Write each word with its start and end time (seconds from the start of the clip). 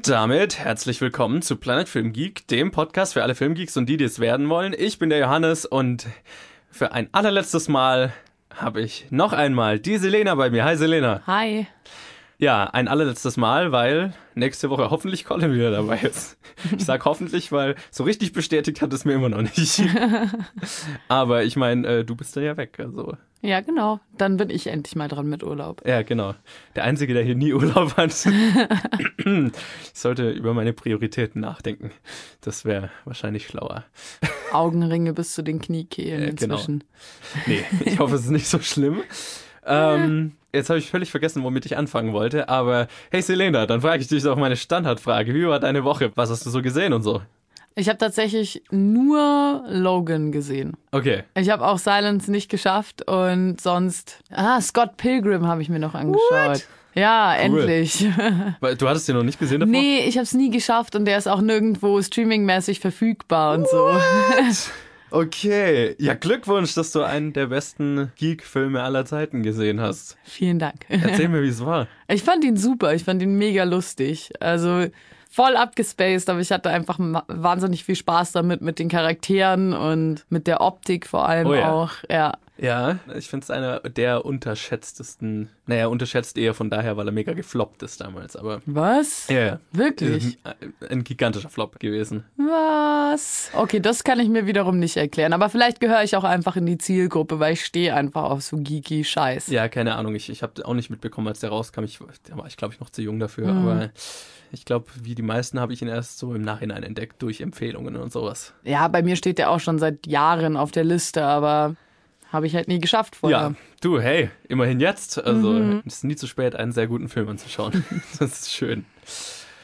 Und 0.00 0.08
damit 0.08 0.58
herzlich 0.58 0.98
willkommen 1.02 1.42
zu 1.42 1.56
Planet 1.56 1.86
Film 1.86 2.14
Geek, 2.14 2.48
dem 2.48 2.70
Podcast 2.70 3.12
für 3.12 3.22
alle 3.22 3.34
Filmgeeks 3.34 3.76
und 3.76 3.84
die, 3.86 3.98
die 3.98 4.04
es 4.04 4.18
werden 4.18 4.48
wollen. 4.48 4.74
Ich 4.74 4.98
bin 4.98 5.10
der 5.10 5.18
Johannes 5.18 5.66
und 5.66 6.06
für 6.70 6.92
ein 6.92 7.10
allerletztes 7.12 7.68
Mal 7.68 8.14
habe 8.54 8.80
ich 8.80 9.08
noch 9.10 9.34
einmal 9.34 9.78
die 9.78 9.98
Selena 9.98 10.34
bei 10.36 10.48
mir. 10.48 10.64
Hi 10.64 10.78
Selena. 10.78 11.20
Hi. 11.26 11.66
Ja, 12.38 12.64
ein 12.64 12.88
allerletztes 12.88 13.36
Mal, 13.36 13.72
weil 13.72 14.14
nächste 14.34 14.70
Woche 14.70 14.88
hoffentlich 14.88 15.26
Colin 15.26 15.52
wieder 15.52 15.70
dabei 15.70 15.98
ist. 15.98 16.38
Ich 16.74 16.86
sag 16.86 17.04
hoffentlich, 17.04 17.52
weil 17.52 17.74
so 17.90 18.04
richtig 18.04 18.32
bestätigt 18.32 18.80
hat 18.80 18.94
es 18.94 19.04
mir 19.04 19.12
immer 19.12 19.28
noch 19.28 19.42
nicht. 19.42 19.82
Aber 21.08 21.44
ich 21.44 21.56
meine, 21.56 21.86
äh, 21.86 22.04
du 22.06 22.16
bist 22.16 22.34
dann 22.34 22.44
ja 22.44 22.56
weg, 22.56 22.78
also. 22.78 23.18
Ja, 23.42 23.60
genau. 23.60 24.00
Dann 24.18 24.36
bin 24.36 24.50
ich 24.50 24.66
endlich 24.66 24.96
mal 24.96 25.08
dran 25.08 25.26
mit 25.26 25.42
Urlaub. 25.42 25.82
Ja, 25.86 26.02
genau. 26.02 26.34
Der 26.76 26.84
Einzige, 26.84 27.14
der 27.14 27.22
hier 27.22 27.34
nie 27.34 27.52
Urlaub 27.54 27.96
hat. 27.96 28.10
ich 29.24 29.50
sollte 29.94 30.30
über 30.30 30.54
meine 30.54 30.72
Prioritäten 30.72 31.40
nachdenken. 31.40 31.90
Das 32.40 32.64
wäre 32.64 32.90
wahrscheinlich 33.04 33.46
schlauer. 33.46 33.84
Augenringe 34.52 35.12
bis 35.12 35.32
zu 35.34 35.42
den 35.42 35.60
Kniekehlen 35.60 36.22
Äh, 36.30 36.32
genau. 36.34 36.54
inzwischen. 36.56 36.84
Nee, 37.46 37.64
ich 37.84 37.98
hoffe, 37.98 38.14
es 38.16 38.22
ist 38.24 38.30
nicht 38.30 38.48
so 38.48 38.58
schlimm. 38.60 39.02
Ähm, 39.64 40.32
jetzt 40.52 40.68
habe 40.70 40.78
ich 40.78 40.90
völlig 40.90 41.10
vergessen, 41.10 41.42
womit 41.42 41.66
ich 41.66 41.76
anfangen 41.76 42.12
wollte. 42.12 42.48
Aber 42.48 42.88
hey 43.10 43.22
Selena, 43.22 43.66
dann 43.66 43.80
frage 43.82 44.02
ich 44.02 44.08
dich 44.08 44.22
doch 44.22 44.36
meine 44.36 44.56
Standardfrage. 44.56 45.34
Wie 45.34 45.46
war 45.46 45.60
deine 45.60 45.84
Woche? 45.84 46.12
Was 46.14 46.30
hast 46.30 46.44
du 46.46 46.50
so 46.50 46.62
gesehen 46.62 46.92
und 46.92 47.02
so? 47.02 47.22
Ich 47.80 47.88
habe 47.88 47.96
tatsächlich 47.96 48.62
nur 48.70 49.64
Logan 49.68 50.32
gesehen. 50.32 50.74
Okay. 50.92 51.22
Ich 51.34 51.48
habe 51.48 51.66
auch 51.66 51.78
Silence 51.78 52.30
nicht 52.30 52.50
geschafft 52.50 53.08
und 53.08 53.58
sonst. 53.58 54.18
Ah, 54.30 54.60
Scott 54.60 54.98
Pilgrim 54.98 55.46
habe 55.46 55.62
ich 55.62 55.70
mir 55.70 55.78
noch 55.78 55.94
angeschaut. 55.94 56.66
Ja, 56.94 57.34
endlich. 57.34 58.06
Weil 58.60 58.76
Du 58.76 58.86
hattest 58.86 59.08
den 59.08 59.16
noch 59.16 59.22
nicht 59.22 59.38
gesehen 59.38 59.60
davor? 59.60 59.72
nee, 59.72 60.00
ich 60.06 60.16
habe 60.16 60.24
es 60.24 60.34
nie 60.34 60.50
geschafft 60.50 60.94
und 60.94 61.06
der 61.06 61.16
ist 61.16 61.26
auch 61.26 61.40
nirgendwo 61.40 62.02
streamingmäßig 62.02 62.80
verfügbar 62.80 63.54
und 63.54 63.66
so. 63.66 63.90
Okay. 65.12 65.96
Ja, 65.98 66.14
Glückwunsch, 66.14 66.74
dass 66.74 66.92
du 66.92 67.02
einen 67.02 67.32
der 67.32 67.46
besten 67.46 68.12
Geek-Filme 68.16 68.80
aller 68.82 69.04
Zeiten 69.04 69.42
gesehen 69.42 69.80
hast. 69.80 70.16
Vielen 70.22 70.60
Dank. 70.60 70.84
Erzähl 70.88 71.28
mir, 71.30 71.42
wie 71.42 71.48
es 71.48 71.64
war. 71.64 71.88
Ich 72.06 72.22
fand 72.22 72.44
ihn 72.44 72.56
super, 72.56 72.94
ich 72.94 73.02
fand 73.02 73.20
ihn 73.20 73.34
mega 73.36 73.64
lustig. 73.64 74.30
Also 74.38 74.86
voll 75.30 75.56
abgespaced, 75.56 76.28
aber 76.28 76.40
ich 76.40 76.50
hatte 76.50 76.70
einfach 76.70 76.98
wahnsinnig 76.98 77.84
viel 77.84 77.94
Spaß 77.94 78.32
damit, 78.32 78.60
mit 78.60 78.78
den 78.78 78.88
Charakteren 78.88 79.72
und 79.72 80.26
mit 80.28 80.46
der 80.48 80.60
Optik 80.60 81.06
vor 81.06 81.26
allem 81.28 81.46
Oh 81.46 81.54
ja. 81.54 81.72
auch. 81.72 81.92
Ja. 82.10 82.34
Ja, 82.60 82.98
ich 83.16 83.28
finde 83.28 83.44
es 83.44 83.50
einer 83.50 83.80
der 83.80 84.26
unterschätztesten. 84.26 85.48
Naja, 85.66 85.86
unterschätzt 85.86 86.36
eher 86.36 86.52
von 86.52 86.68
daher, 86.68 86.96
weil 86.98 87.08
er 87.08 87.12
mega 87.12 87.32
gefloppt 87.32 87.82
ist 87.82 88.00
damals. 88.02 88.36
Aber 88.36 88.60
Was? 88.66 89.28
ja, 89.28 89.40
ja. 89.40 89.60
Wirklich? 89.72 90.38
Ein, 90.44 90.74
ein 90.90 91.04
gigantischer 91.04 91.48
Flop 91.48 91.80
gewesen. 91.80 92.24
Was? 92.36 93.50
Okay, 93.54 93.80
das 93.80 94.04
kann 94.04 94.20
ich 94.20 94.28
mir 94.28 94.46
wiederum 94.46 94.78
nicht 94.78 94.98
erklären. 94.98 95.32
Aber 95.32 95.48
vielleicht 95.48 95.80
gehöre 95.80 96.02
ich 96.02 96.16
auch 96.16 96.24
einfach 96.24 96.56
in 96.56 96.66
die 96.66 96.76
Zielgruppe, 96.76 97.40
weil 97.40 97.54
ich 97.54 97.64
stehe 97.64 97.94
einfach 97.94 98.24
auf 98.24 98.42
so 98.42 98.58
geeky 98.58 99.04
Scheiß. 99.04 99.46
Ja, 99.46 99.68
keine 99.68 99.94
Ahnung. 99.94 100.14
Ich, 100.14 100.28
ich 100.28 100.42
habe 100.42 100.66
auch 100.66 100.74
nicht 100.74 100.90
mitbekommen, 100.90 101.28
als 101.28 101.40
der 101.40 101.48
rauskam. 101.48 101.84
Ich, 101.84 101.98
da 102.28 102.36
war 102.36 102.46
ich, 102.46 102.58
glaube 102.58 102.74
ich, 102.74 102.80
noch 102.80 102.90
zu 102.90 103.00
jung 103.00 103.18
dafür. 103.18 103.52
Mhm. 103.52 103.58
Aber 103.68 103.90
ich 104.52 104.66
glaube, 104.66 104.86
wie 105.02 105.14
die 105.14 105.22
meisten 105.22 105.60
habe 105.60 105.72
ich 105.72 105.80
ihn 105.80 105.88
erst 105.88 106.18
so 106.18 106.34
im 106.34 106.42
Nachhinein 106.42 106.82
entdeckt 106.82 107.22
durch 107.22 107.40
Empfehlungen 107.40 107.96
und 107.96 108.12
sowas. 108.12 108.52
Ja, 108.64 108.86
bei 108.88 109.02
mir 109.02 109.16
steht 109.16 109.38
der 109.38 109.50
auch 109.50 109.60
schon 109.60 109.78
seit 109.78 110.06
Jahren 110.06 110.58
auf 110.58 110.72
der 110.72 110.84
Liste, 110.84 111.24
aber 111.24 111.76
habe 112.32 112.46
ich 112.46 112.54
halt 112.54 112.68
nie 112.68 112.80
geschafft 112.80 113.16
vorher. 113.16 113.38
Ja, 113.38 113.54
du, 113.80 114.00
hey, 114.00 114.30
immerhin 114.48 114.80
jetzt. 114.80 115.22
Also, 115.22 115.52
Mhm. 115.52 115.82
es 115.86 115.96
ist 115.96 116.04
nie 116.04 116.16
zu 116.16 116.26
spät, 116.26 116.54
einen 116.56 116.72
sehr 116.72 116.86
guten 116.86 117.08
Film 117.08 117.28
anzuschauen. 117.28 117.84
das 118.18 118.40
ist 118.42 118.52
schön. 118.52 118.84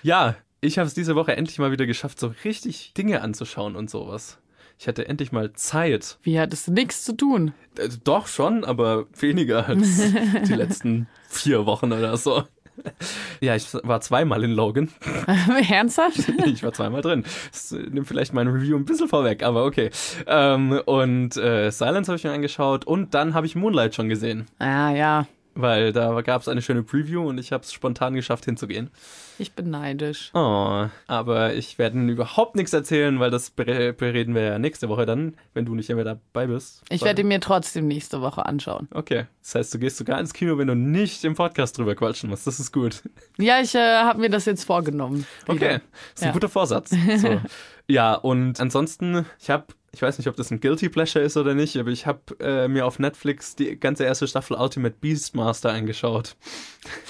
Ja, 0.02 0.36
ich 0.60 0.78
habe 0.78 0.86
es 0.86 0.94
diese 0.94 1.14
Woche 1.14 1.36
endlich 1.36 1.58
mal 1.58 1.70
wieder 1.72 1.86
geschafft, 1.86 2.18
so 2.20 2.32
richtig 2.44 2.92
Dinge 2.94 3.20
anzuschauen 3.22 3.76
und 3.76 3.90
sowas. 3.90 4.38
Ich 4.78 4.88
hatte 4.88 5.08
endlich 5.08 5.32
mal 5.32 5.52
Zeit. 5.54 6.18
Wie 6.22 6.38
hattest 6.38 6.68
du 6.68 6.72
nichts 6.72 7.02
zu 7.04 7.14
tun? 7.16 7.54
Äh, 7.78 7.88
doch 8.04 8.26
schon, 8.26 8.62
aber 8.64 9.06
weniger 9.18 9.66
als 9.66 10.02
die 10.46 10.52
letzten 10.54 11.08
vier 11.28 11.64
Wochen 11.66 11.92
oder 11.92 12.16
so. 12.18 12.44
Ja, 13.40 13.54
ich 13.54 13.66
war 13.82 14.00
zweimal 14.00 14.42
in 14.44 14.52
Logan. 14.52 14.88
Ernsthaft? 15.70 16.18
Ich 16.46 16.62
war 16.62 16.72
zweimal 16.72 17.02
drin. 17.02 17.24
Das 17.52 17.72
nimmt 17.72 18.06
vielleicht 18.06 18.32
mein 18.32 18.48
Review 18.48 18.76
ein 18.76 18.84
bisschen 18.84 19.08
vorweg, 19.08 19.42
aber 19.42 19.64
okay. 19.64 19.90
Ähm, 20.26 20.80
und 20.86 21.36
äh, 21.36 21.70
Silence 21.70 22.08
habe 22.08 22.16
ich 22.16 22.24
mir 22.24 22.32
angeschaut 22.32 22.86
und 22.86 23.12
dann 23.14 23.34
habe 23.34 23.46
ich 23.46 23.54
Moonlight 23.56 23.94
schon 23.94 24.08
gesehen. 24.08 24.46
Ah 24.58 24.90
ja, 24.90 25.26
Weil 25.54 25.92
da 25.92 26.20
gab 26.22 26.42
es 26.42 26.48
eine 26.48 26.62
schöne 26.62 26.82
Preview 26.82 27.26
und 27.28 27.38
ich 27.38 27.52
habe 27.52 27.62
es 27.62 27.72
spontan 27.72 28.14
geschafft 28.14 28.44
hinzugehen. 28.44 28.90
Ich 29.38 29.52
bin 29.52 29.70
neidisch. 29.70 30.30
Oh, 30.34 30.86
aber 31.06 31.54
ich 31.54 31.78
werde 31.78 31.98
überhaupt 32.00 32.56
nichts 32.56 32.72
erzählen, 32.72 33.18
weil 33.20 33.30
das 33.30 33.56
bere- 33.56 33.92
bereden 33.92 34.34
wir 34.34 34.42
ja 34.42 34.58
nächste 34.58 34.88
Woche 34.88 35.06
dann, 35.06 35.36
wenn 35.54 35.64
du 35.66 35.74
nicht 35.74 35.88
mehr 35.88 36.04
dabei 36.04 36.46
bist. 36.46 36.82
Ich 36.90 37.02
werde 37.02 37.22
ihn 37.22 37.28
mir 37.28 37.40
trotzdem 37.40 37.86
nächste 37.86 38.20
Woche 38.20 38.46
anschauen. 38.46 38.88
Okay, 38.92 39.26
das 39.42 39.54
heißt, 39.54 39.74
du 39.74 39.78
gehst 39.78 39.96
sogar 39.98 40.18
ins 40.20 40.32
Kino, 40.32 40.58
wenn 40.58 40.66
du 40.68 40.74
nicht 40.74 41.24
im 41.24 41.34
Podcast 41.34 41.78
drüber 41.78 41.94
quatschen 41.94 42.30
musst. 42.30 42.46
Das 42.46 42.60
ist 42.60 42.72
gut. 42.72 43.02
Ja, 43.38 43.60
ich 43.60 43.74
äh, 43.74 43.78
habe 44.02 44.20
mir 44.20 44.30
das 44.30 44.44
jetzt 44.44 44.64
vorgenommen. 44.64 45.26
wieder. 45.46 45.52
Okay, 45.54 45.80
ist 46.14 46.22
ein 46.22 46.26
Ja. 46.28 46.32
guter 46.32 46.48
Vorsatz. 46.48 46.90
So. 47.16 47.40
ja, 47.88 48.14
und 48.14 48.60
ansonsten, 48.60 49.26
ich 49.40 49.50
habe, 49.50 49.66
ich 49.92 50.02
weiß 50.02 50.18
nicht, 50.18 50.28
ob 50.28 50.36
das 50.36 50.50
ein 50.50 50.60
Guilty 50.60 50.88
Pleasure 50.90 51.24
ist 51.24 51.36
oder 51.38 51.54
nicht, 51.54 51.76
aber 51.78 51.88
ich 51.90 52.06
habe 52.06 52.20
äh, 52.40 52.68
mir 52.68 52.84
auf 52.84 52.98
Netflix 52.98 53.56
die 53.56 53.78
ganze 53.80 54.04
erste 54.04 54.28
Staffel 54.28 54.56
Ultimate 54.56 54.94
Beastmaster 55.00 55.72
angeschaut. 55.72 56.36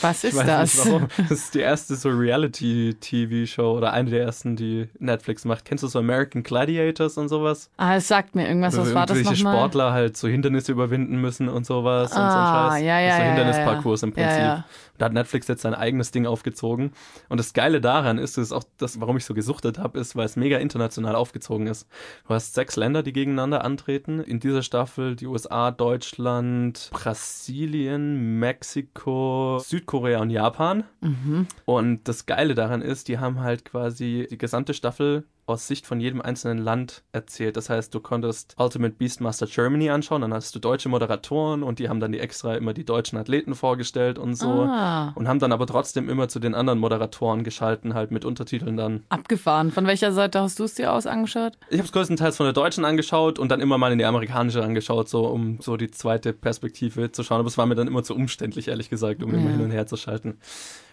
Was 0.00 0.22
ist 0.25 0.38
das? 0.38 0.84
nicht. 0.84 1.00
Das 1.28 1.31
ist 1.32 1.54
die 1.54 1.60
erste 1.60 1.97
so 1.97 2.10
Reality-TV-Show 2.19 3.77
oder 3.77 3.93
eine 3.93 4.10
der 4.10 4.22
ersten, 4.22 4.56
die 4.56 4.88
Netflix 4.99 5.44
macht. 5.44 5.65
Kennst 5.65 5.84
du 5.84 5.88
so 5.88 5.99
American 5.99 6.43
Gladiators 6.43 7.16
und 7.19 7.28
sowas? 7.28 7.71
Ah, 7.77 7.97
es 7.97 8.09
sagt 8.09 8.34
mir 8.34 8.47
irgendwas. 8.49 8.77
Was 8.77 8.91
Wo 8.91 8.94
war 8.94 9.06
das 9.06 9.16
irgendwelche 9.16 9.44
nochmal? 9.44 9.59
Sportler 9.60 9.93
halt 9.93 10.16
so 10.16 10.28
Hindernisse 10.28 10.72
überwinden 10.72 11.21
müssen 11.21 11.49
und 11.49 11.66
sowas 11.66 12.10
und 12.12 12.16
so 12.16 12.22
Ah, 12.22 12.69
ein 12.69 12.72
Scheiß. 12.72 12.82
ja, 12.87 13.00
ja, 13.00 13.06
das 13.09 13.09
ist 13.09 13.16
so 13.16 13.22
ja, 13.22 13.28
Hindernisparcours 13.34 14.00
ja, 14.03 14.09
im 14.09 14.15
ja. 14.15 14.15
Prinzip. 14.25 14.41
Ja, 14.41 14.47
ja. 14.47 14.65
Da 14.99 15.07
hat 15.07 15.12
Netflix 15.12 15.49
jetzt 15.49 15.62
sein 15.62 15.75
eigenes 15.75 16.11
Ding 16.11 16.27
aufgezogen. 16.27 16.93
Und 17.29 17.39
das 17.39 17.53
Geile 17.53 17.81
daran 17.81 18.19
ist, 18.19 18.39
ist 18.39 18.53
auch 18.53 18.65
das, 18.79 19.01
warum 19.01 19.17
ich 19.17 19.25
so 19.25 19.34
gesuchtet 19.34 19.79
habe, 19.79 19.99
ist, 19.99 20.17
weil 20.17 20.27
es 20.27 20.37
mega 20.37 20.59
international 20.59 21.15
aufgezogen 21.15 21.67
ist. 21.67 21.89
Du 22.27 22.34
hast 22.34 22.55
sechs 22.55 22.77
Länder, 22.77 23.03
die 23.03 23.12
gegeneinander 23.12 23.65
antreten. 23.65 24.21
In 24.21 24.41
dieser 24.41 24.62
Staffel 24.62 25.17
die 25.17 25.27
USA, 25.27 25.71
Deutschland, 25.71 26.91
Brasilien, 26.93 28.39
Mexiko, 28.39 29.59
Südkorea 29.62 30.21
und 30.21 30.31
Japan. 30.31 30.84
Mhm. 31.01 31.47
Und 31.65 32.09
das 32.09 32.27
Geile 32.27 32.55
daran 32.55 32.83
ist, 32.83 33.09
die 33.09 33.19
haben 33.19 33.41
halt 33.41 33.65
quasi 33.65 34.27
die 34.31 34.39
gesamte 34.39 34.75
Staffel 34.75 35.25
aus 35.47 35.69
Sicht 35.69 35.87
von 35.87 36.01
jedem 36.01 36.21
einzelnen 36.21 36.59
Land 36.59 37.05
erzählt. 37.12 37.57
Das 37.57 37.71
heißt, 37.71 37.95
du 37.95 38.01
konntest 38.01 38.57
Ultimate 38.59 38.95
Beastmaster 38.97 39.47
Germany 39.47 39.91
anschauen, 39.91 40.23
dann 40.23 40.34
hast 40.34 40.55
du 40.55 40.59
deutsche 40.59 40.89
Moderatoren 40.89 41.62
und 41.62 41.79
die 41.79 41.89
haben 41.89 42.01
dann 42.01 42.11
die 42.12 42.19
extra 42.19 42.57
immer 42.57 42.75
die 42.75 42.84
deutschen 42.84 43.17
Athleten 43.17 43.55
vorgestellt 43.55 44.19
und 44.19 44.34
so. 44.34 44.62
Ah, 44.65 45.12
Und 45.15 45.29
haben 45.29 45.39
dann 45.39 45.53
aber 45.53 45.67
trotzdem 45.67 46.09
immer 46.09 46.29
zu 46.29 46.41
den 46.41 46.55
anderen 46.55 46.81
Moderatoren 46.81 47.45
geschalten, 47.45 47.95
halt 47.95 48.11
mit 48.11 48.25
Untertiteln 48.25 48.77
dann. 48.77 49.05
abgefahren. 49.09 49.71
Von 49.71 49.87
welcher 49.87 50.12
Seite 50.12 50.41
hast 50.41 50.59
du 50.59 50.65
es 50.65 50.75
dir 50.75 50.93
aus 50.93 51.07
angeschaut? 51.07 51.53
Ich 51.71 51.78
habe 51.78 51.87
es 51.87 51.93
größtenteils 51.93 52.37
von 52.37 52.45
der 52.47 52.53
deutschen 52.53 52.84
angeschaut 52.84 53.39
und 53.39 53.49
dann 53.51 53.61
immer 53.61 53.78
mal 53.78 53.93
in 53.93 53.99
die 53.99 54.05
amerikanische 54.05 54.65
angeschaut, 54.65 55.09
so 55.09 55.27
um 55.28 55.59
so 55.61 55.77
die 55.77 55.91
zweite 55.93 56.33
Perspektive 56.33 57.13
zu 57.13 57.23
schauen. 57.23 57.39
Aber 57.39 57.49
es 57.49 57.57
war 57.57 57.67
mir 57.67 57.77
dann 57.77 57.87
immer 57.87 58.03
zu 58.03 58.15
umständlich, 58.17 58.69
ehrlich 58.69 58.91
gesagt, 58.91 59.23
um 59.23 59.33
immer 59.33 59.45
Ja. 59.51 59.57
hin 59.57 59.61
und 59.65 59.71
her 59.71 59.87
zu 59.87 59.97
schalten. 59.97 60.39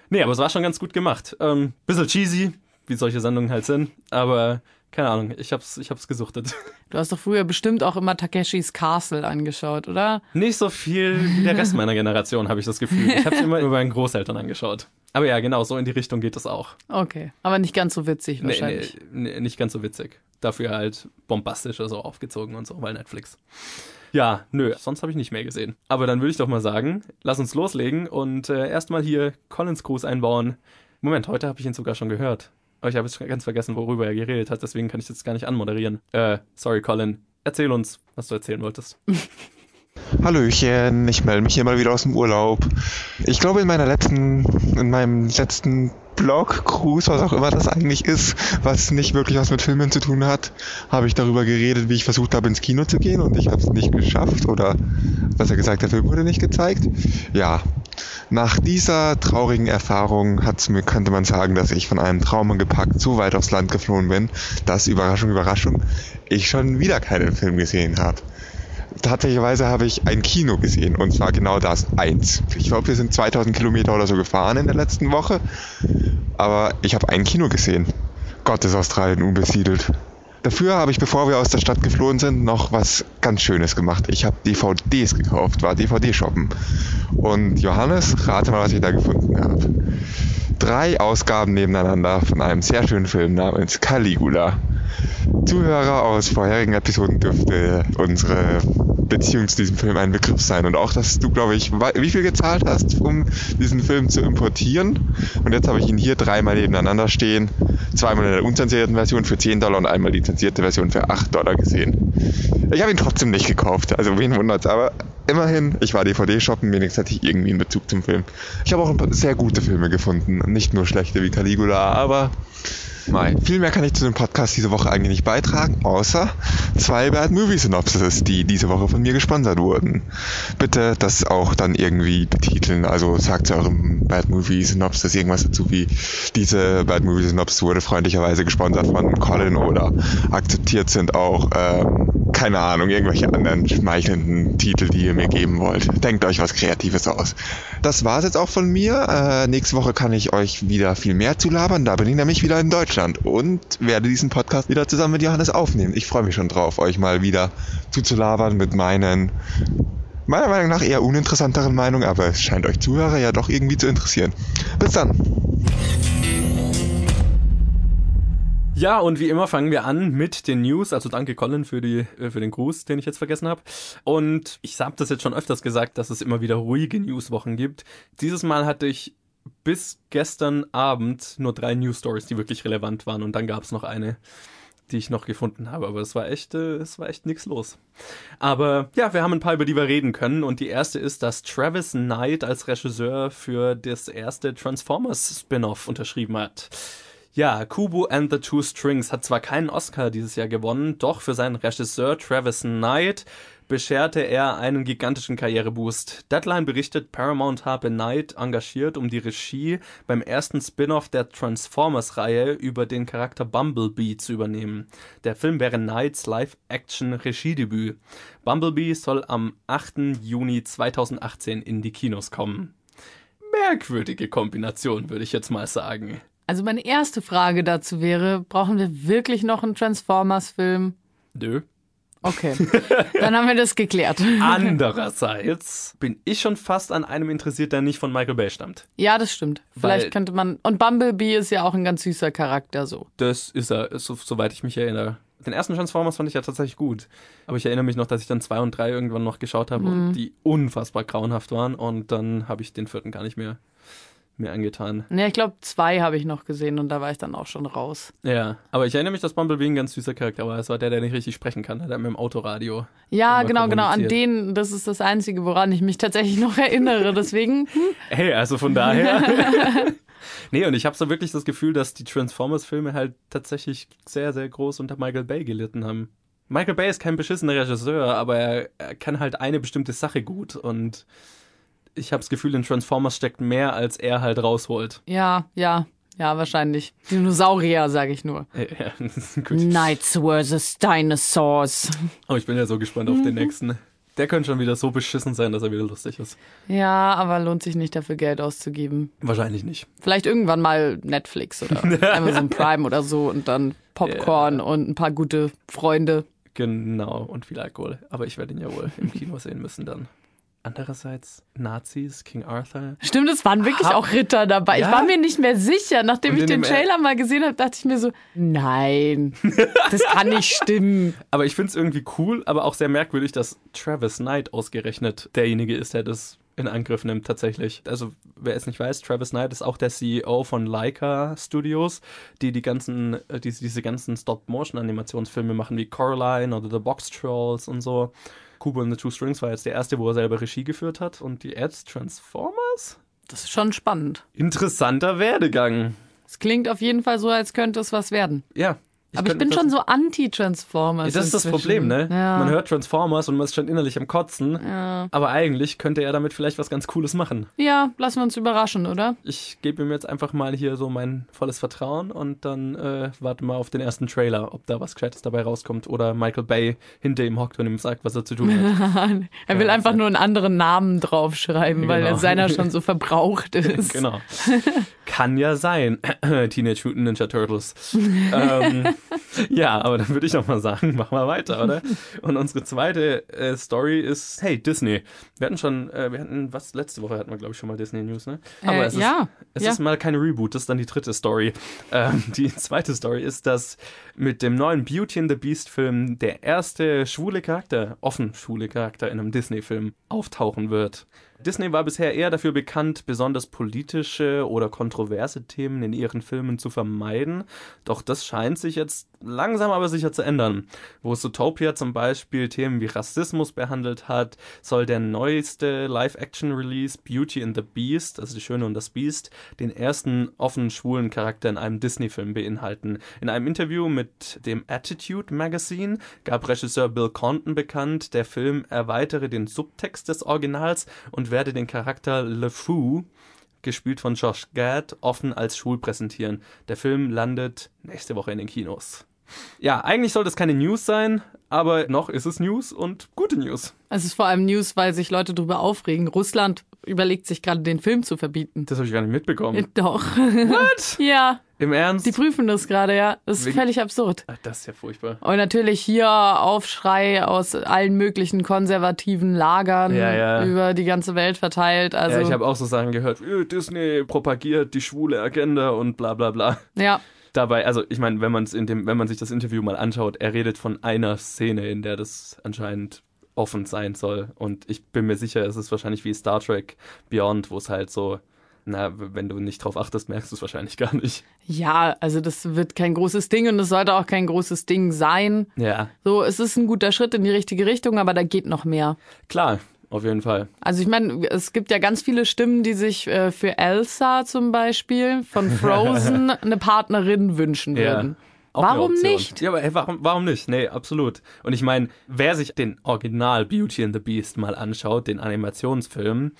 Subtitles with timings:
[0.10, 1.36] Nee, aber es war schon ganz gut gemacht.
[1.40, 2.52] Ähm, bisschen cheesy,
[2.88, 6.54] wie solche Sendungen halt sind, aber keine Ahnung, ich hab's, ich hab's gesuchtet.
[6.90, 10.22] Du hast doch früher bestimmt auch immer Takeshis Castle angeschaut, oder?
[10.36, 13.10] Nicht so viel wie der Rest meiner Generation, habe ich das Gefühl.
[13.10, 14.90] Ich habe es immer über meinen Großeltern angeschaut.
[15.12, 16.76] Aber ja, genau, so in die Richtung geht es auch.
[16.90, 17.34] Okay.
[17.42, 19.00] Aber nicht ganz so witzig Nee, wahrscheinlich.
[19.12, 20.20] nee, nee, nicht ganz so witzig.
[20.40, 23.40] Dafür halt bombastisch so aufgezogen und so, weil Netflix.
[24.12, 25.76] Ja, nö, sonst habe ich nicht mehr gesehen.
[25.88, 29.82] Aber dann würde ich doch mal sagen, lass uns loslegen und äh, erstmal hier Collins
[29.82, 30.58] Gruß einbauen.
[31.02, 32.52] Moment, heute habe ich ihn sogar schon gehört.
[32.84, 35.32] Aber ich habe jetzt ganz vergessen, worüber er geredet hat, deswegen kann ich jetzt gar
[35.32, 36.02] nicht anmoderieren.
[36.12, 37.26] Äh, sorry, Colin.
[37.46, 39.00] Erzähl uns, was du erzählen wolltest.
[40.24, 42.60] Hallöchen, ich melde mich hier mal wieder aus dem Urlaub.
[43.26, 44.46] Ich glaube, in meiner letzten,
[44.78, 49.50] in meinem letzten Blog, Cruise, was auch immer das eigentlich ist, was nicht wirklich was
[49.50, 50.54] mit Filmen zu tun hat,
[50.90, 53.62] habe ich darüber geredet, wie ich versucht habe, ins Kino zu gehen und ich habe
[53.62, 54.76] es nicht geschafft oder
[55.38, 56.88] besser gesagt, der Film wurde nicht gezeigt.
[57.34, 57.62] Ja,
[58.30, 63.02] nach dieser traurigen Erfahrung hat's mir, könnte man sagen, dass ich von einem Trauma gepackt
[63.02, 64.30] so weit aufs Land geflohen bin,
[64.66, 65.82] dass Überraschung, Überraschung,
[66.30, 68.22] ich schon wieder keinen Film gesehen habe
[69.02, 72.44] tatsächlicherweise habe ich ein Kino gesehen und zwar genau das, eins.
[72.56, 75.42] Ich glaube, wir sind 2000 Kilometer oder so gefahren in der letzten Woche,
[76.34, 77.88] aber ich habe ein Kino gesehen.
[78.44, 79.92] Gott ist Australien unbesiedelt.
[80.44, 84.06] Dafür habe ich, bevor wir aus der Stadt geflohen sind, noch was ganz Schönes gemacht.
[84.10, 86.50] Ich habe DVDs gekauft, war DVD-Shoppen.
[87.16, 89.74] Und Johannes, rate mal, was ich da gefunden habe.
[90.60, 94.60] Drei Ausgaben nebeneinander von einem sehr schönen Film namens Caligula.
[95.46, 98.60] Zuhörer aus vorherigen Episoden dürfte unsere
[99.10, 100.66] Beziehung zu diesem Film ein Begriff sein.
[100.66, 103.26] Und auch, dass du, glaube ich, wie viel gezahlt hast, um
[103.60, 105.00] diesen Film zu importieren.
[105.44, 107.50] Und jetzt habe ich ihn hier dreimal nebeneinander stehen.
[107.96, 111.34] Zweimal in der unzensierten Version für 10 Dollar und einmal die zensierte Version für 8
[111.34, 112.14] Dollar gesehen.
[112.72, 114.66] Ich habe ihn trotzdem nicht gekauft, also wen wundert's.
[114.66, 114.92] Aber
[115.28, 118.24] immerhin, ich war DVD-Shoppen, wenigstens hatte ich irgendwie einen Bezug zum Film.
[118.66, 120.42] Ich habe auch ein paar sehr gute Filme gefunden.
[120.52, 122.32] Nicht nur schlechte wie Caligula, aber
[123.08, 123.36] Mai.
[123.44, 126.30] Viel mehr kann ich zu dem Podcast diese Woche eigentlich nicht beitragen, außer
[126.78, 130.04] zwei Bad Movie Synopsis, die diese Woche von mir gesponsert wurden.
[130.58, 132.86] Bitte das auch dann irgendwie betiteln.
[132.86, 135.88] Also sagt zu eurem Bad Movie Synopsis irgendwas dazu wie
[136.36, 139.92] diese Bad Movie Synopsis wurde freundlicherweise gesponsert von Colin oder
[140.32, 146.04] akzeptiert sind auch ähm, keine Ahnung, irgendwelche anderen schmeichelnden Titel, die ihr mir geben wollt.
[146.04, 147.36] Denkt euch was Kreatives aus.
[147.84, 149.08] Das war's jetzt auch von mir.
[149.08, 151.86] Äh, nächste Woche kann ich euch wieder viel mehr zu labern.
[151.86, 152.93] Da bin ich nämlich wieder in Deutschland
[153.24, 155.94] und werde diesen Podcast wieder zusammen mit Johannes aufnehmen.
[155.96, 157.52] Ich freue mich schon drauf, euch mal wieder
[157.92, 159.32] zuzulabern mit meinen
[160.26, 163.88] meiner Meinung nach eher uninteressanteren Meinungen, aber es scheint euch Zuhörer ja doch irgendwie zu
[163.88, 164.34] interessieren.
[164.80, 165.12] Bis dann.
[168.76, 170.94] Ja, und wie immer fangen wir an mit den News.
[170.94, 173.62] Also danke Colin für, die, äh, für den Gruß, den ich jetzt vergessen habe.
[174.04, 177.86] Und ich habe das jetzt schon öfters gesagt, dass es immer wieder ruhige Newswochen gibt.
[178.20, 179.14] Dieses Mal hatte ich
[179.64, 183.24] bis gestern Abend nur drei News Stories, die wirklich relevant waren.
[183.24, 184.18] Und dann gab es noch eine,
[184.92, 185.88] die ich noch gefunden habe.
[185.88, 187.78] Aber es war echt, äh, es war echt nichts los.
[188.40, 190.44] Aber ja, wir haben ein paar, über die wir reden können.
[190.44, 196.38] Und die erste ist, dass Travis Knight als Regisseur für das erste Transformers Spin-off unterschrieben
[196.38, 196.70] hat.
[197.36, 201.34] Ja, Kubo and the Two Strings hat zwar keinen Oscar dieses Jahr gewonnen, doch für
[201.34, 203.26] seinen Regisseur Travis Knight
[203.74, 206.32] bescherte er einen gigantischen Karriereboost.
[206.32, 212.86] Deadline berichtet, Paramount habe Knight engagiert, um die Regie beim ersten Spin-off der Transformers-Reihe über
[212.86, 214.86] den Charakter Bumblebee zu übernehmen.
[215.24, 217.98] Der Film wäre Knights Live-Action-Regiedebüt.
[218.46, 220.22] Bumblebee soll am 8.
[220.22, 222.76] Juni 2018 in die Kinos kommen.
[223.52, 226.22] Merkwürdige Kombination, würde ich jetzt mal sagen.
[226.46, 230.94] Also meine erste Frage dazu wäre, brauchen wir wirklich noch einen Transformers-Film?
[231.34, 231.62] Nö.
[232.24, 232.56] Okay,
[233.20, 234.22] dann haben wir das geklärt.
[234.42, 238.88] Andererseits bin ich schon fast an einem interessiert, der nicht von Michael Bay stammt.
[238.96, 239.62] Ja, das stimmt.
[239.78, 240.58] Vielleicht Weil könnte man.
[240.64, 243.08] Und Bumblebee ist ja auch ein ganz süßer Charakter so.
[243.18, 245.18] Das ist er, so, soweit ich mich erinnere.
[245.46, 247.10] Den ersten Transformers fand ich ja tatsächlich gut.
[247.48, 249.84] Aber ich erinnere mich noch, dass ich dann zwei und drei irgendwann noch geschaut habe
[249.84, 250.08] mhm.
[250.08, 251.76] und die unfassbar grauenhaft waren.
[251.76, 253.58] Und dann habe ich den vierten gar nicht mehr
[254.38, 255.06] mir angetan.
[255.10, 257.66] Ne, ich glaube, zwei habe ich noch gesehen und da war ich dann auch schon
[257.66, 258.14] raus.
[258.24, 260.58] Ja, aber ich erinnere mich, dass Bumblebee ein ganz süßer Charakter war.
[260.58, 262.88] Es war der, der nicht richtig sprechen kann, der mit dem Autoradio.
[263.10, 263.86] Ja, genau, genau.
[263.86, 267.14] An den, das ist das Einzige, woran ich mich tatsächlich noch erinnere.
[267.14, 267.68] Deswegen.
[267.68, 267.82] Hm.
[268.10, 269.24] Hey, also von daher.
[270.52, 274.48] nee, und ich habe so wirklich das Gefühl, dass die Transformers-Filme halt tatsächlich sehr, sehr
[274.48, 276.10] groß unter Michael Bay gelitten haben.
[276.48, 280.56] Michael Bay ist kein beschissener Regisseur, aber er, er kann halt eine bestimmte Sache gut
[280.56, 281.06] und
[281.96, 285.02] ich habe das Gefühl, in Transformers steckt mehr, als er halt rausholt.
[285.06, 285.86] Ja, ja.
[286.20, 286.94] Ja, wahrscheinlich.
[287.10, 288.46] Dinosaurier, sage ich nur.
[288.56, 288.92] Ja,
[289.44, 290.78] Knights vs.
[290.78, 291.90] Dinosaurs.
[292.28, 293.78] Oh, ich bin ja so gespannt auf den nächsten.
[294.18, 296.38] Der könnte schon wieder so beschissen sein, dass er wieder lustig ist.
[296.68, 299.12] Ja, aber lohnt sich nicht dafür Geld auszugeben.
[299.22, 299.88] Wahrscheinlich nicht.
[300.02, 301.82] Vielleicht irgendwann mal Netflix oder
[302.16, 304.64] Amazon Prime oder so und dann Popcorn ja.
[304.64, 306.26] und ein paar gute Freunde.
[306.54, 307.98] Genau, und viel Alkohol.
[308.12, 310.08] Aber ich werde ihn ja wohl im Kino sehen müssen dann.
[310.66, 312.96] Andererseits Nazis, King Arthur.
[313.02, 314.80] Stimmt, es waren wirklich Hab, auch Ritter dabei.
[314.80, 314.88] Ja?
[314.88, 316.04] Ich war mir nicht mehr sicher.
[316.04, 319.34] Nachdem ich den Trailer mal gesehen habe, dachte ich mir so, nein,
[319.92, 321.16] das kann nicht stimmen.
[321.32, 325.76] Aber ich finde es irgendwie cool, aber auch sehr merkwürdig, dass Travis Knight ausgerechnet derjenige
[325.76, 327.82] ist, der das in Angriff nimmt tatsächlich.
[327.86, 332.02] Also wer es nicht weiß, Travis Knight ist auch der CEO von Leica Studios,
[332.42, 337.68] die die ganzen, äh, die, diese ganzen Stop-Motion-Animationsfilme machen wie Coraline oder The Box Trolls
[337.68, 338.14] und so.
[338.64, 341.22] Kubo and the Two Strings war jetzt der erste, wo er selber Regie geführt hat.
[341.22, 342.98] Und die Ads Transformers?
[343.28, 344.26] Das ist schon spannend.
[344.34, 345.96] Interessanter Werdegang.
[346.26, 348.44] Es klingt auf jeden Fall so, als könnte es was werden.
[348.56, 348.78] Ja.
[349.16, 351.14] Aber ich bin schon so anti-Transformers.
[351.14, 351.46] Das ist das.
[351.48, 352.08] Problem, ne?
[352.10, 352.40] Ja.
[352.40, 354.58] Man hört Transformers und man ist schon innerlich am Kotzen.
[354.66, 355.08] Ja.
[355.12, 357.46] Aber eigentlich könnte er damit vielleicht was ganz Cooles machen.
[357.58, 359.16] ja, lassen wir uns überraschen, oder?
[359.24, 363.44] Ich gebe ihm jetzt einfach mal hier so mein volles Vertrauen und dann äh, warte
[363.46, 367.24] mal auf den ersten Trailer, ob da was Gescheites dabei rauskommt oder Michael Bay hinter
[367.24, 369.12] ihm hockt und ihm sagt, was er zu tun hat.
[369.48, 369.98] er will Ja, einfach ja.
[369.98, 372.16] nur einen anderen Namen draufschreiben, weil Genau.
[372.18, 373.94] seiner schon so verbraucht ist.
[373.94, 374.20] genau.
[375.06, 376.00] Kann ja sein.
[376.50, 377.76] Teenage Mutant Ninja Turtles.
[378.34, 378.88] ähm,
[379.50, 381.82] ja, aber dann würde ich noch mal sagen, mach mal weiter, oder?
[382.22, 385.04] Und unsere zweite äh, Story ist, hey, Disney.
[385.38, 387.78] Wir hatten schon, äh, wir hatten, was, letzte Woche hatten wir, glaube ich, schon mal
[387.78, 388.40] Disney News, ne?
[388.62, 389.72] Aber Äh, es ist, ja, es ja.
[389.72, 391.54] ist mal keine Reboot, das ist dann die dritte Story.
[391.92, 393.78] Ähm, die zweite Story ist, dass
[394.16, 399.10] mit dem neuen Beauty and the Beast Film der erste schwule Charakter, offen schwule Charakter
[399.12, 401.08] in einem Disney-Film auftauchen wird.
[401.44, 406.70] Disney war bisher eher dafür bekannt, besonders politische oder kontroverse Themen in ihren Filmen zu
[406.70, 407.44] vermeiden.
[407.84, 410.68] Doch das scheint sich jetzt langsam aber sicher zu ändern.
[411.02, 417.56] Wo Zootopia zum Beispiel Themen wie Rassismus behandelt hat, soll der neueste Live-Action-Release Beauty and
[417.56, 421.80] the Beast, also die Schöne und das Biest, den ersten offen schwulen Charakter in einem
[421.80, 423.00] Disney-Film beinhalten.
[423.22, 429.30] In einem Interview mit dem Attitude Magazine gab Regisseur Bill Condon bekannt, der Film erweitere
[429.30, 433.04] den Subtext des Originals und werde den Charakter LeFou,
[433.64, 436.42] gespielt von Josh Gad, offen als schwul präsentieren.
[436.70, 439.06] Der Film landet nächste Woche in den Kinos.
[439.60, 443.74] Ja, eigentlich sollte es keine News sein, aber noch ist es News und gute News.
[443.90, 446.08] Es ist vor allem News, weil sich Leute darüber aufregen.
[446.08, 448.66] Russland überlegt sich gerade, den Film zu verbieten.
[448.66, 449.68] Das habe ich gar nicht mitbekommen.
[449.74, 450.04] Doch.
[450.16, 450.98] What?
[451.00, 452.06] ja, Im Ernst?
[452.06, 453.18] die prüfen das gerade, ja.
[453.26, 454.24] Das ist Wegen- völlig absurd.
[454.28, 455.18] Ah, Das ist ja furchtbar.
[455.22, 460.46] Und natürlich hier Aufschrei aus allen möglichen konservativen Lagern Ja, ja.
[460.46, 461.96] über die ganze Welt verteilt.
[461.96, 465.98] Also, ja, ich habe auch so Sachen gehört, äh, Disney propagiert die schwule Agenda und
[465.98, 466.58] bla bla bla.
[466.76, 467.00] ja.
[467.34, 469.76] Dabei, also ich meine, wenn man es in dem, wenn man sich das Interview mal
[469.76, 473.02] anschaut, er redet von einer Szene, in der das anscheinend
[473.34, 474.30] offen sein soll.
[474.36, 476.78] Und ich bin mir sicher, es ist wahrscheinlich wie Star Trek
[477.10, 478.20] Beyond, wo es halt so,
[478.66, 481.24] na, wenn du nicht drauf achtest, merkst du es wahrscheinlich gar nicht.
[481.46, 485.48] ja, also das wird kein großes Ding und es sollte auch kein großes Ding sein.
[485.56, 488.66] Ja, So, es ist ein guter Schritt in die richtige Richtung, aber da geht noch
[488.66, 488.98] mehr.
[489.30, 490.48] klar, auf jeden Fall.
[490.62, 494.52] Also ich meine, es gibt ja ganz viele Stimmen, die sich äh, für Elsa zum
[494.52, 497.96] Beispiel von Frozen eine Partnerin wünschen Ja.
[497.98, 498.16] würden.
[498.56, 499.42] Auch Warum nicht?
[499.42, 500.48] Ja, aber hey, warum, warum nicht?
[500.48, 501.24] Nee, absolut.
[501.42, 506.34] Und ich meine, wer sich den Original Beauty and the Beast mal anschaut, den Animationsfilm,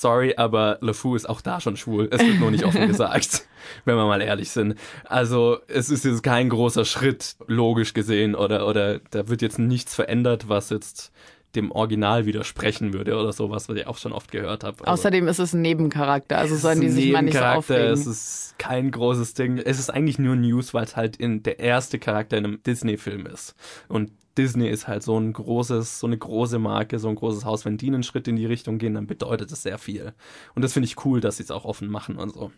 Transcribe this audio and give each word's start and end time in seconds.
sorry, 0.00 0.34
aber 0.36 0.78
LeFou 0.80 1.14
ist 1.14 1.28
auch 1.28 1.40
da 1.40 1.60
schon 1.60 1.76
schwul. 1.76 2.08
Es 2.10 2.20
wird 2.20 2.40
nur 2.40 2.50
nicht 2.50 2.64
offen 2.64 2.86
gesagt, 2.88 3.46
wenn 3.84 3.96
wir 3.96 4.06
mal 4.06 4.22
ehrlich 4.22 4.50
sind. 4.50 4.76
Also, 5.04 5.58
es 5.68 5.90
ist 5.90 6.04
jetzt 6.04 6.22
kein 6.22 6.48
großer 6.48 6.84
Schritt, 6.84 7.36
logisch 7.46 7.92
gesehen, 7.92 8.34
oder, 8.34 8.66
oder 8.66 9.00
da 9.10 9.28
wird 9.28 9.42
jetzt 9.42 9.58
nichts 9.58 9.94
verändert, 9.94 10.48
was 10.48 10.70
jetzt 10.70 11.12
dem 11.54 11.72
Original 11.72 12.26
widersprechen 12.26 12.92
würde 12.92 13.16
oder 13.16 13.32
sowas, 13.32 13.68
was 13.68 13.76
ich 13.76 13.86
auch 13.86 13.98
schon 13.98 14.12
oft 14.12 14.30
gehört 14.30 14.62
habe. 14.62 14.78
Also, 14.82 14.92
Außerdem 14.92 15.26
ist 15.26 15.40
es 15.40 15.52
ein 15.52 15.62
Nebencharakter, 15.62 16.38
also 16.38 16.54
sollen 16.56 16.80
die 16.80 16.88
sich 16.90 17.12
mal 17.12 17.22
nicht 17.22 17.36
so 17.36 17.44
aufregen. 17.44 17.92
Es 17.92 18.06
ist 18.06 18.54
kein 18.58 18.90
großes 18.90 19.34
Ding. 19.34 19.58
Es 19.58 19.80
ist 19.80 19.90
eigentlich 19.90 20.18
nur 20.18 20.36
News, 20.36 20.74
weil 20.74 20.84
es 20.84 20.96
halt 20.96 21.16
in 21.16 21.42
der 21.42 21.58
erste 21.58 21.98
Charakter 21.98 22.38
in 22.38 22.44
einem 22.44 22.62
Disney-Film 22.62 23.26
ist. 23.26 23.54
Und 23.88 24.12
Disney 24.38 24.68
ist 24.68 24.88
halt 24.88 25.02
so 25.02 25.18
ein 25.18 25.32
großes, 25.32 26.00
so 26.00 26.06
eine 26.06 26.18
große 26.18 26.58
Marke, 26.58 26.98
so 26.98 27.08
ein 27.08 27.14
großes 27.14 27.44
Haus. 27.44 27.64
Wenn 27.64 27.76
die 27.76 27.88
einen 27.88 28.02
Schritt 28.02 28.28
in 28.28 28.36
die 28.36 28.46
Richtung 28.46 28.78
gehen, 28.78 28.94
dann 28.94 29.06
bedeutet 29.06 29.50
das 29.50 29.62
sehr 29.62 29.78
viel. 29.78 30.14
Und 30.54 30.62
das 30.62 30.72
finde 30.72 30.86
ich 30.86 31.04
cool, 31.04 31.20
dass 31.20 31.38
sie 31.38 31.42
es 31.42 31.50
auch 31.50 31.64
offen 31.64 31.88
machen 31.88 32.16
und 32.16 32.32
so. 32.32 32.52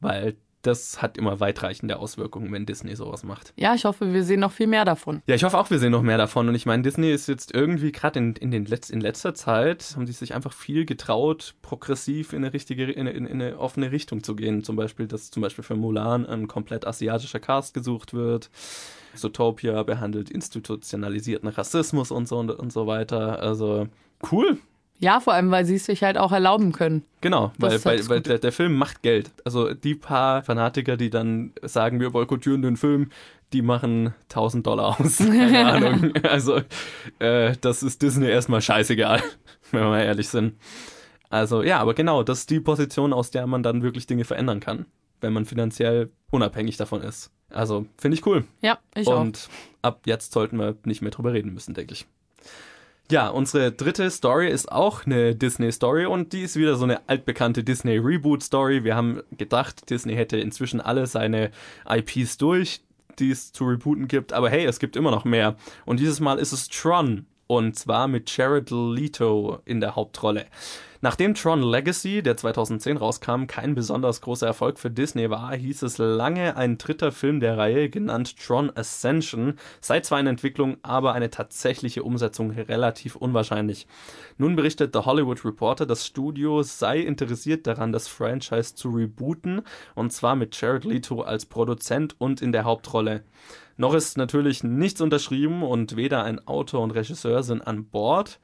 Weil 0.00 0.36
das 0.66 1.00
hat 1.00 1.16
immer 1.16 1.38
weitreichende 1.38 1.98
Auswirkungen, 1.98 2.52
wenn 2.52 2.66
Disney 2.66 2.96
sowas 2.96 3.22
macht. 3.22 3.52
Ja, 3.56 3.74
ich 3.74 3.84
hoffe, 3.84 4.12
wir 4.12 4.24
sehen 4.24 4.40
noch 4.40 4.52
viel 4.52 4.66
mehr 4.66 4.84
davon. 4.84 5.22
Ja, 5.26 5.34
ich 5.34 5.44
hoffe 5.44 5.58
auch, 5.58 5.70
wir 5.70 5.78
sehen 5.78 5.92
noch 5.92 6.02
mehr 6.02 6.18
davon. 6.18 6.48
Und 6.48 6.54
ich 6.54 6.66
meine, 6.66 6.82
Disney 6.82 7.12
ist 7.12 7.28
jetzt 7.28 7.54
irgendwie 7.54 7.92
gerade 7.92 8.18
in, 8.18 8.34
in, 8.34 8.50
den 8.50 8.66
Letz-, 8.66 8.90
in 8.90 9.00
letzter 9.00 9.34
Zeit, 9.34 9.92
haben 9.94 10.06
die 10.06 10.12
sich 10.12 10.34
einfach 10.34 10.52
viel 10.52 10.84
getraut, 10.84 11.54
progressiv 11.62 12.32
in 12.32 12.44
eine 12.44 12.52
richtige, 12.52 12.90
in 12.90 13.06
eine, 13.06 13.10
in 13.10 13.28
eine 13.28 13.58
offene 13.58 13.92
Richtung 13.92 14.24
zu 14.24 14.34
gehen. 14.34 14.64
Zum 14.64 14.76
Beispiel, 14.76 15.06
dass 15.06 15.30
zum 15.30 15.42
Beispiel 15.42 15.64
für 15.64 15.76
Mulan 15.76 16.26
ein 16.26 16.48
komplett 16.48 16.86
asiatischer 16.86 17.40
Cast 17.40 17.72
gesucht 17.72 18.12
wird. 18.12 18.50
Zootopia 19.18 19.82
behandelt 19.82 20.30
institutionalisierten 20.30 21.48
Rassismus 21.48 22.10
und 22.10 22.28
so 22.28 22.38
und, 22.38 22.50
und 22.50 22.72
so 22.72 22.86
weiter. 22.86 23.40
Also 23.40 23.88
cool. 24.30 24.58
Ja, 24.98 25.20
vor 25.20 25.34
allem, 25.34 25.50
weil 25.50 25.66
sie 25.66 25.74
es 25.74 25.84
sich 25.84 26.02
halt 26.02 26.16
auch 26.16 26.32
erlauben 26.32 26.72
können. 26.72 27.04
Genau, 27.20 27.52
Das 27.58 27.84
weil, 27.84 27.92
halt 27.92 28.08
weil, 28.08 28.08
weil 28.08 28.20
der, 28.22 28.38
der 28.38 28.52
Film 28.52 28.76
macht 28.76 29.02
Geld. 29.02 29.30
Also 29.44 29.74
die 29.74 29.94
paar 29.94 30.42
Fanatiker, 30.42 30.96
die 30.96 31.10
dann 31.10 31.52
sagen, 31.62 32.00
wir 32.00 32.10
boykottieren 32.10 32.62
den 32.62 32.76
Film, 32.78 33.10
die 33.52 33.62
machen 33.62 34.14
1000 34.24 34.66
Dollar 34.66 34.98
aus. 34.98 35.18
Keine 35.18 35.66
Ahnung. 35.66 36.12
Also 36.22 36.60
äh, 37.18 37.54
das 37.60 37.82
ist 37.82 38.00
Disney 38.02 38.28
erstmal 38.28 38.62
scheißegal, 38.62 39.22
wenn 39.70 39.82
wir 39.82 39.88
mal 39.88 40.02
ehrlich 40.02 40.28
sind. 40.28 40.54
Also 41.28 41.62
ja, 41.62 41.78
aber 41.78 41.94
genau, 41.94 42.22
das 42.22 42.40
ist 42.40 42.50
die 42.50 42.60
Position, 42.60 43.12
aus 43.12 43.30
der 43.30 43.46
man 43.46 43.62
dann 43.62 43.82
wirklich 43.82 44.06
Dinge 44.06 44.24
verändern 44.24 44.60
kann, 44.60 44.86
wenn 45.20 45.32
man 45.32 45.44
finanziell 45.44 46.10
unabhängig 46.30 46.76
davon 46.76 47.02
ist. 47.02 47.30
Also 47.50 47.86
finde 47.96 48.16
ich 48.16 48.26
cool. 48.26 48.44
Ja, 48.60 48.78
ich 48.94 49.08
auch. 49.08 49.20
Und 49.20 49.48
ab 49.82 50.02
jetzt 50.06 50.32
sollten 50.32 50.58
wir 50.58 50.76
nicht 50.84 51.02
mehr 51.02 51.10
drüber 51.10 51.32
reden 51.32 51.54
müssen, 51.54 51.74
denke 51.74 51.94
ich. 51.94 52.06
Ja, 53.08 53.28
unsere 53.28 53.70
dritte 53.70 54.10
Story 54.10 54.50
ist 54.50 54.72
auch 54.72 55.06
eine 55.06 55.36
Disney-Story 55.36 56.06
und 56.06 56.32
die 56.32 56.42
ist 56.42 56.56
wieder 56.56 56.74
so 56.74 56.82
eine 56.82 57.08
altbekannte 57.08 57.62
Disney-Reboot-Story. 57.62 58.82
Wir 58.82 58.96
haben 58.96 59.22
gedacht, 59.30 59.88
Disney 59.90 60.16
hätte 60.16 60.38
inzwischen 60.38 60.80
alle 60.80 61.06
seine 61.06 61.52
IPs 61.88 62.36
durch, 62.36 62.80
die 63.20 63.30
es 63.30 63.52
zu 63.52 63.64
rebooten 63.64 64.08
gibt, 64.08 64.32
aber 64.32 64.50
hey, 64.50 64.66
es 64.66 64.80
gibt 64.80 64.96
immer 64.96 65.12
noch 65.12 65.24
mehr. 65.24 65.54
Und 65.84 66.00
dieses 66.00 66.18
Mal 66.18 66.38
ist 66.38 66.52
es 66.52 66.68
Tron. 66.68 67.26
Und 67.46 67.78
zwar 67.78 68.08
mit 68.08 68.36
Jared 68.36 68.70
Leto 68.72 69.60
in 69.64 69.80
der 69.80 69.94
Hauptrolle. 69.94 70.46
Nachdem 71.00 71.34
Tron 71.34 71.62
Legacy, 71.62 72.22
der 72.22 72.36
2010 72.36 72.96
rauskam, 72.96 73.46
kein 73.46 73.74
besonders 73.74 74.20
großer 74.20 74.46
Erfolg 74.46 74.78
für 74.78 74.90
Disney 74.90 75.28
war, 75.30 75.54
hieß 75.54 75.82
es 75.82 75.98
lange, 75.98 76.56
ein 76.56 76.78
dritter 76.78 77.12
Film 77.12 77.40
der 77.40 77.58
Reihe, 77.58 77.90
genannt 77.90 78.36
Tron 78.38 78.70
Ascension, 78.74 79.54
sei 79.80 80.00
zwar 80.00 80.20
in 80.20 80.26
Entwicklung, 80.26 80.78
aber 80.82 81.12
eine 81.12 81.30
tatsächliche 81.30 82.02
Umsetzung 82.02 82.50
relativ 82.50 83.16
unwahrscheinlich. 83.16 83.86
Nun 84.38 84.56
berichtet 84.56 84.94
The 84.94 85.00
Hollywood 85.00 85.44
Reporter, 85.44 85.86
das 85.86 86.06
Studio 86.06 86.62
sei 86.62 87.00
interessiert 87.00 87.66
daran, 87.66 87.92
das 87.92 88.08
Franchise 88.08 88.74
zu 88.74 88.90
rebooten, 88.90 89.62
und 89.94 90.12
zwar 90.12 90.36
mit 90.36 90.58
Jared 90.60 90.84
Leto 90.84 91.20
als 91.20 91.46
Produzent 91.46 92.16
und 92.18 92.40
in 92.40 92.52
der 92.52 92.64
Hauptrolle. 92.64 93.22
Noch 93.76 93.92
ist 93.92 94.16
natürlich 94.16 94.64
nichts 94.64 95.02
unterschrieben 95.02 95.62
und 95.62 95.96
weder 95.96 96.24
ein 96.24 96.46
Autor 96.46 96.82
und 96.82 96.92
Regisseur 96.92 97.42
sind 97.42 97.66
an 97.66 97.84
Bord. 97.84 98.40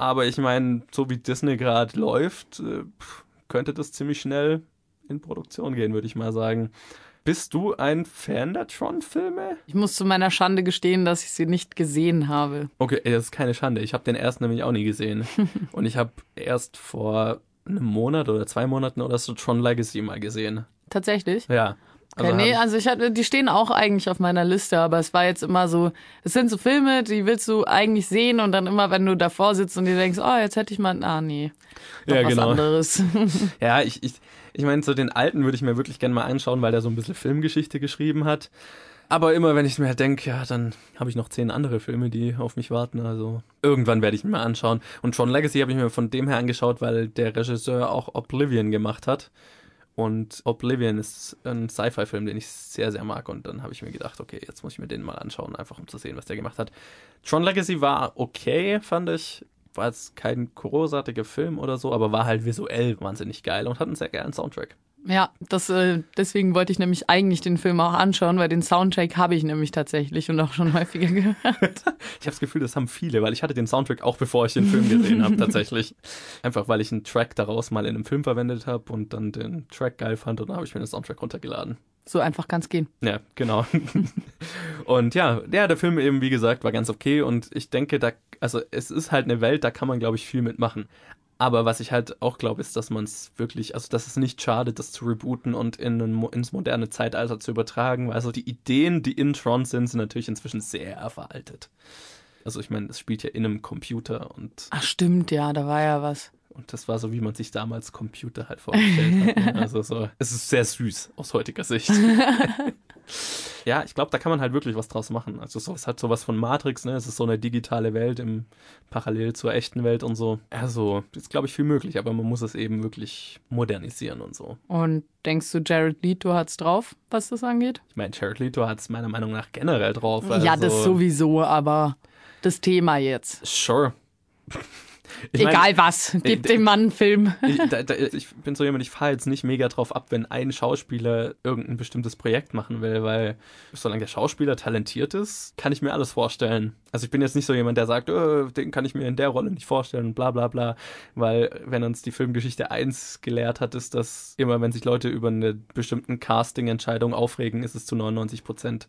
Aber 0.00 0.24
ich 0.24 0.38
meine, 0.38 0.80
so 0.92 1.10
wie 1.10 1.18
Disney 1.18 1.58
gerade 1.58 2.00
läuft, 2.00 2.60
äh, 2.60 2.84
könnte 3.48 3.74
das 3.74 3.92
ziemlich 3.92 4.18
schnell 4.18 4.62
in 5.10 5.20
Produktion 5.20 5.74
gehen, 5.74 5.92
würde 5.92 6.06
ich 6.06 6.16
mal 6.16 6.32
sagen. 6.32 6.70
Bist 7.22 7.52
du 7.52 7.74
ein 7.74 8.06
Fan 8.06 8.54
der 8.54 8.66
Tron-Filme? 8.66 9.58
Ich 9.66 9.74
muss 9.74 9.96
zu 9.96 10.06
meiner 10.06 10.30
Schande 10.30 10.62
gestehen, 10.62 11.04
dass 11.04 11.22
ich 11.22 11.32
sie 11.32 11.44
nicht 11.44 11.76
gesehen 11.76 12.28
habe. 12.28 12.70
Okay, 12.78 13.02
das 13.04 13.24
ist 13.24 13.30
keine 13.30 13.52
Schande. 13.52 13.82
Ich 13.82 13.92
habe 13.92 14.02
den 14.04 14.14
ersten 14.16 14.44
nämlich 14.44 14.62
auch 14.62 14.72
nie 14.72 14.84
gesehen. 14.84 15.28
Und 15.72 15.84
ich 15.84 15.98
habe 15.98 16.12
erst 16.34 16.78
vor 16.78 17.42
einem 17.66 17.84
Monat 17.84 18.30
oder 18.30 18.46
zwei 18.46 18.66
Monaten 18.66 19.02
oder 19.02 19.18
so 19.18 19.34
Tron 19.34 19.60
Legacy 19.60 20.00
mal 20.00 20.18
gesehen. 20.18 20.64
Tatsächlich? 20.88 21.46
Ja. 21.48 21.76
Also 22.16 22.34
nee, 22.34 22.54
also 22.54 22.76
ich 22.76 22.88
hatte, 22.88 23.10
die 23.10 23.24
stehen 23.24 23.48
auch 23.48 23.70
eigentlich 23.70 24.10
auf 24.10 24.18
meiner 24.18 24.44
Liste, 24.44 24.78
aber 24.78 24.98
es 24.98 25.14
war 25.14 25.24
jetzt 25.24 25.42
immer 25.42 25.68
so, 25.68 25.92
es 26.24 26.32
sind 26.32 26.50
so 26.50 26.58
Filme, 26.58 27.04
die 27.04 27.24
willst 27.24 27.46
du 27.48 27.64
eigentlich 27.64 28.08
sehen 28.08 28.40
und 28.40 28.52
dann 28.52 28.66
immer, 28.66 28.90
wenn 28.90 29.06
du 29.06 29.16
davor 29.16 29.54
sitzt 29.54 29.78
und 29.78 29.84
dir 29.84 29.96
denkst, 29.96 30.18
oh, 30.18 30.36
jetzt 30.38 30.56
hätte 30.56 30.74
ich 30.74 30.80
mal, 30.80 31.02
ah 31.04 31.20
nee, 31.20 31.52
doch 32.06 32.16
Ja, 32.16 32.24
was 32.24 32.30
genau. 32.30 32.50
anderes. 32.50 33.02
Ja, 33.60 33.80
ich, 33.80 34.02
ich, 34.02 34.14
ich 34.52 34.64
meine, 34.64 34.82
so 34.82 34.92
den 34.92 35.10
alten 35.10 35.44
würde 35.44 35.54
ich 35.54 35.62
mir 35.62 35.76
wirklich 35.76 35.98
gerne 35.98 36.14
mal 36.14 36.24
anschauen, 36.24 36.60
weil 36.62 36.72
der 36.72 36.80
so 36.80 36.88
ein 36.88 36.96
bisschen 36.96 37.14
Filmgeschichte 37.14 37.78
geschrieben 37.78 38.24
hat. 38.24 38.50
Aber 39.08 39.34
immer, 39.34 39.56
wenn 39.56 39.66
ich 39.66 39.78
mir 39.80 39.88
halt 39.88 39.98
denke, 39.98 40.30
ja, 40.30 40.44
dann 40.44 40.72
habe 40.96 41.10
ich 41.10 41.16
noch 41.16 41.28
zehn 41.28 41.50
andere 41.50 41.80
Filme, 41.80 42.10
die 42.10 42.36
auf 42.38 42.54
mich 42.54 42.70
warten. 42.70 43.00
Also 43.04 43.42
irgendwann 43.60 44.02
werde 44.02 44.16
ich 44.16 44.22
mir 44.22 44.30
mal 44.30 44.42
anschauen. 44.42 44.80
Und 45.02 45.16
Tron 45.16 45.30
Legacy 45.30 45.58
habe 45.58 45.72
ich 45.72 45.76
mir 45.76 45.90
von 45.90 46.10
dem 46.10 46.28
her 46.28 46.36
angeschaut, 46.36 46.80
weil 46.80 47.08
der 47.08 47.34
Regisseur 47.34 47.90
auch 47.90 48.14
Oblivion 48.14 48.70
gemacht 48.70 49.08
hat. 49.08 49.32
Und 50.00 50.40
Oblivion 50.44 50.96
ist 50.98 51.36
ein 51.44 51.68
Sci-Fi-Film, 51.68 52.24
den 52.24 52.36
ich 52.36 52.46
sehr, 52.46 52.90
sehr 52.90 53.04
mag. 53.04 53.28
Und 53.28 53.46
dann 53.46 53.62
habe 53.62 53.72
ich 53.72 53.82
mir 53.82 53.90
gedacht, 53.90 54.18
okay, 54.20 54.40
jetzt 54.46 54.62
muss 54.62 54.72
ich 54.72 54.78
mir 54.78 54.88
den 54.88 55.02
mal 55.02 55.16
anschauen, 55.16 55.54
einfach 55.54 55.78
um 55.78 55.86
zu 55.88 55.98
sehen, 55.98 56.16
was 56.16 56.24
der 56.24 56.36
gemacht 56.36 56.58
hat. 56.58 56.72
Tron 57.22 57.42
Legacy 57.42 57.80
war 57.80 58.12
okay, 58.14 58.80
fand 58.80 59.10
ich. 59.10 59.44
War 59.74 59.86
jetzt 59.86 60.16
kein 60.16 60.50
großartiger 60.54 61.24
Film 61.24 61.58
oder 61.58 61.76
so, 61.78 61.92
aber 61.92 62.10
war 62.10 62.24
halt 62.24 62.44
visuell 62.44 63.00
wahnsinnig 63.00 63.42
geil 63.42 63.68
und 63.68 63.78
hat 63.78 63.86
einen 63.86 63.94
sehr 63.94 64.08
geilen 64.08 64.32
Soundtrack. 64.32 64.74
Ja, 65.06 65.30
das, 65.40 65.70
äh, 65.70 66.02
deswegen 66.16 66.54
wollte 66.54 66.72
ich 66.72 66.78
nämlich 66.78 67.08
eigentlich 67.08 67.40
den 67.40 67.56
Film 67.56 67.80
auch 67.80 67.94
anschauen, 67.94 68.38
weil 68.38 68.48
den 68.48 68.62
Soundtrack 68.62 69.16
habe 69.16 69.34
ich 69.34 69.44
nämlich 69.44 69.70
tatsächlich 69.70 70.30
und 70.30 70.38
auch 70.40 70.52
schon 70.52 70.72
häufiger 70.74 71.08
gehört. 71.08 71.36
Ich 71.44 71.82
habe 71.84 72.00
das 72.24 72.40
Gefühl, 72.40 72.60
das 72.60 72.76
haben 72.76 72.88
viele, 72.88 73.22
weil 73.22 73.32
ich 73.32 73.42
hatte 73.42 73.54
den 73.54 73.66
Soundtrack 73.66 74.02
auch 74.02 74.16
bevor 74.16 74.46
ich 74.46 74.52
den 74.52 74.66
Film 74.66 74.88
gesehen 74.88 75.24
habe, 75.24 75.36
tatsächlich. 75.38 75.94
Einfach 76.42 76.68
weil 76.68 76.80
ich 76.80 76.92
einen 76.92 77.04
Track 77.04 77.34
daraus 77.34 77.70
mal 77.70 77.86
in 77.86 77.94
einem 77.94 78.04
Film 78.04 78.24
verwendet 78.24 78.66
habe 78.66 78.92
und 78.92 79.12
dann 79.12 79.32
den 79.32 79.66
Track 79.68 79.98
geil 79.98 80.16
fand 80.16 80.40
und 80.40 80.48
dann 80.48 80.56
habe 80.56 80.66
ich 80.66 80.74
mir 80.74 80.80
den 80.80 80.86
Soundtrack 80.86 81.20
runtergeladen. 81.22 81.78
So 82.06 82.18
einfach 82.18 82.48
kann's 82.48 82.68
gehen. 82.68 82.88
Ja, 83.02 83.20
genau. 83.34 83.66
und 84.84 85.14
ja, 85.14 85.42
ja, 85.52 85.66
der 85.68 85.76
Film 85.76 85.98
eben, 85.98 86.20
wie 86.20 86.30
gesagt, 86.30 86.64
war 86.64 86.72
ganz 86.72 86.90
okay 86.90 87.22
und 87.22 87.48
ich 87.52 87.70
denke, 87.70 87.98
da, 87.98 88.12
also 88.40 88.60
es 88.70 88.90
ist 88.90 89.12
halt 89.12 89.26
eine 89.26 89.40
Welt, 89.40 89.64
da 89.64 89.70
kann 89.70 89.88
man, 89.88 90.00
glaube 90.00 90.16
ich, 90.16 90.26
viel 90.26 90.42
mitmachen. 90.42 90.88
Aber 91.40 91.64
was 91.64 91.80
ich 91.80 91.90
halt 91.90 92.20
auch 92.20 92.36
glaube, 92.36 92.60
ist, 92.60 92.76
dass 92.76 92.90
man 92.90 93.04
es 93.04 93.32
wirklich, 93.36 93.74
also 93.74 93.88
dass 93.88 94.06
es 94.06 94.16
nicht 94.16 94.42
schadet, 94.42 94.78
das 94.78 94.92
zu 94.92 95.06
rebooten 95.06 95.54
und 95.54 95.76
in 95.76 95.98
ein, 95.98 96.22
ins 96.32 96.52
moderne 96.52 96.90
Zeitalter 96.90 97.40
zu 97.40 97.50
übertragen. 97.50 98.08
Weil 98.08 98.14
also 98.14 98.30
die 98.30 98.46
Ideen, 98.46 99.02
die 99.02 99.12
in 99.12 99.32
Tron 99.32 99.64
sind, 99.64 99.86
sind 99.86 99.98
natürlich 100.00 100.28
inzwischen 100.28 100.60
sehr 100.60 101.08
veraltet. 101.08 101.70
Also 102.44 102.60
ich 102.60 102.68
meine, 102.68 102.88
es 102.88 102.98
spielt 102.98 103.22
ja 103.22 103.30
in 103.30 103.46
einem 103.46 103.62
Computer 103.62 104.36
und, 104.36 104.66
Ach 104.68 104.82
stimmt, 104.82 105.30
ja, 105.30 105.54
da 105.54 105.66
war 105.66 105.80
ja 105.80 106.02
was. 106.02 106.30
und 106.50 106.74
das 106.74 106.88
war 106.88 106.98
so, 106.98 107.10
wie 107.10 107.22
man 107.22 107.34
sich 107.34 107.50
damals 107.50 107.92
Computer 107.92 108.50
halt 108.50 108.60
vorgestellt 108.60 109.36
hat. 109.36 109.36
ne? 109.54 109.54
Also 109.62 109.80
so, 109.80 110.10
es 110.18 110.32
ist 110.32 110.50
sehr 110.50 110.66
süß 110.66 111.12
aus 111.16 111.32
heutiger 111.32 111.64
Sicht. 111.64 111.90
ja, 113.64 113.82
ich 113.84 113.94
glaube, 113.94 114.10
da 114.10 114.18
kann 114.18 114.30
man 114.30 114.40
halt 114.40 114.52
wirklich 114.52 114.76
was 114.76 114.88
draus 114.88 115.10
machen. 115.10 115.40
Also 115.40 115.58
so, 115.58 115.74
es 115.74 115.86
hat 115.86 116.00
sowas 116.00 116.24
von 116.24 116.36
Matrix, 116.36 116.84
ne? 116.84 116.92
Es 116.92 117.06
ist 117.06 117.16
so 117.16 117.24
eine 117.24 117.38
digitale 117.38 117.94
Welt 117.94 118.18
im 118.18 118.44
parallel 118.90 119.32
zur 119.34 119.54
echten 119.54 119.84
Welt 119.84 120.02
und 120.02 120.16
so. 120.16 120.38
Also, 120.50 121.04
ist 121.14 121.30
glaube 121.30 121.46
ich 121.46 121.52
viel 121.52 121.64
möglich, 121.64 121.98
aber 121.98 122.12
man 122.12 122.26
muss 122.26 122.42
es 122.42 122.54
eben 122.54 122.82
wirklich 122.82 123.40
modernisieren 123.48 124.20
und 124.20 124.34
so. 124.34 124.56
Und 124.68 125.04
denkst 125.24 125.50
du, 125.52 125.60
Jared 125.64 126.02
Leto 126.02 126.34
hat's 126.34 126.56
drauf, 126.56 126.96
was 127.10 127.28
das 127.28 127.44
angeht? 127.44 127.80
Ich 127.88 127.96
meine, 127.96 128.12
Jared 128.14 128.38
Leto 128.38 128.66
hat 128.66 128.80
es 128.80 128.88
meiner 128.88 129.08
Meinung 129.08 129.32
nach 129.32 129.52
generell 129.52 129.92
drauf. 129.92 130.30
Also, 130.30 130.44
Ja, 130.44 130.56
das 130.56 130.84
sowieso, 130.84 131.42
aber 131.42 131.96
das 132.42 132.60
Thema 132.60 132.96
jetzt. 132.96 133.44
Sure. 133.44 133.92
Ich 135.32 135.42
mein- 135.42 135.52
Egal 135.52 135.76
was, 135.76 136.16
gib 136.22 136.44
äh, 136.44 136.48
dem 136.48 136.62
Mann 136.62 136.80
einen 136.80 136.90
Film. 136.90 137.34
ich, 137.46 137.56
da, 137.68 137.82
da, 137.82 137.94
ich 137.94 138.28
bin 138.34 138.54
so 138.54 138.64
jemand, 138.64 138.82
ich 138.82 138.90
fahre 138.90 139.12
jetzt 139.12 139.26
nicht 139.26 139.44
mega 139.44 139.68
drauf 139.68 139.94
ab, 139.94 140.06
wenn 140.10 140.26
ein 140.26 140.52
Schauspieler 140.52 141.34
irgendein 141.44 141.76
bestimmtes 141.76 142.16
Projekt 142.16 142.54
machen 142.54 142.80
will, 142.80 143.02
weil 143.02 143.36
solange 143.72 144.00
der 144.00 144.06
Schauspieler 144.06 144.56
talentiert 144.56 145.14
ist, 145.14 145.56
kann 145.56 145.72
ich 145.72 145.82
mir 145.82 145.92
alles 145.92 146.12
vorstellen. 146.12 146.74
Also 146.92 147.04
ich 147.04 147.10
bin 147.10 147.22
jetzt 147.22 147.36
nicht 147.36 147.46
so 147.46 147.54
jemand, 147.54 147.78
der 147.78 147.86
sagt, 147.86 148.08
äh, 148.08 148.46
den 148.50 148.70
kann 148.72 148.84
ich 148.84 148.94
mir 148.94 149.06
in 149.06 149.16
der 149.16 149.28
Rolle 149.28 149.50
nicht 149.50 149.66
vorstellen 149.66 150.06
und 150.06 150.14
bla 150.14 150.30
bla 150.32 150.48
bla, 150.48 150.76
weil 151.14 151.50
wenn 151.64 151.82
uns 151.84 152.02
die 152.02 152.10
Filmgeschichte 152.10 152.70
1 152.70 153.20
gelehrt 153.20 153.60
hat, 153.60 153.74
ist 153.74 153.94
das 153.94 154.34
immer, 154.38 154.60
wenn 154.60 154.72
sich 154.72 154.84
Leute 154.84 155.08
über 155.08 155.28
eine 155.28 155.54
bestimmten 155.54 156.18
Casting-Entscheidung 156.18 157.14
aufregen, 157.14 157.62
ist 157.62 157.74
es 157.74 157.86
zu 157.86 157.94
99 157.96 158.42
Prozent 158.44 158.88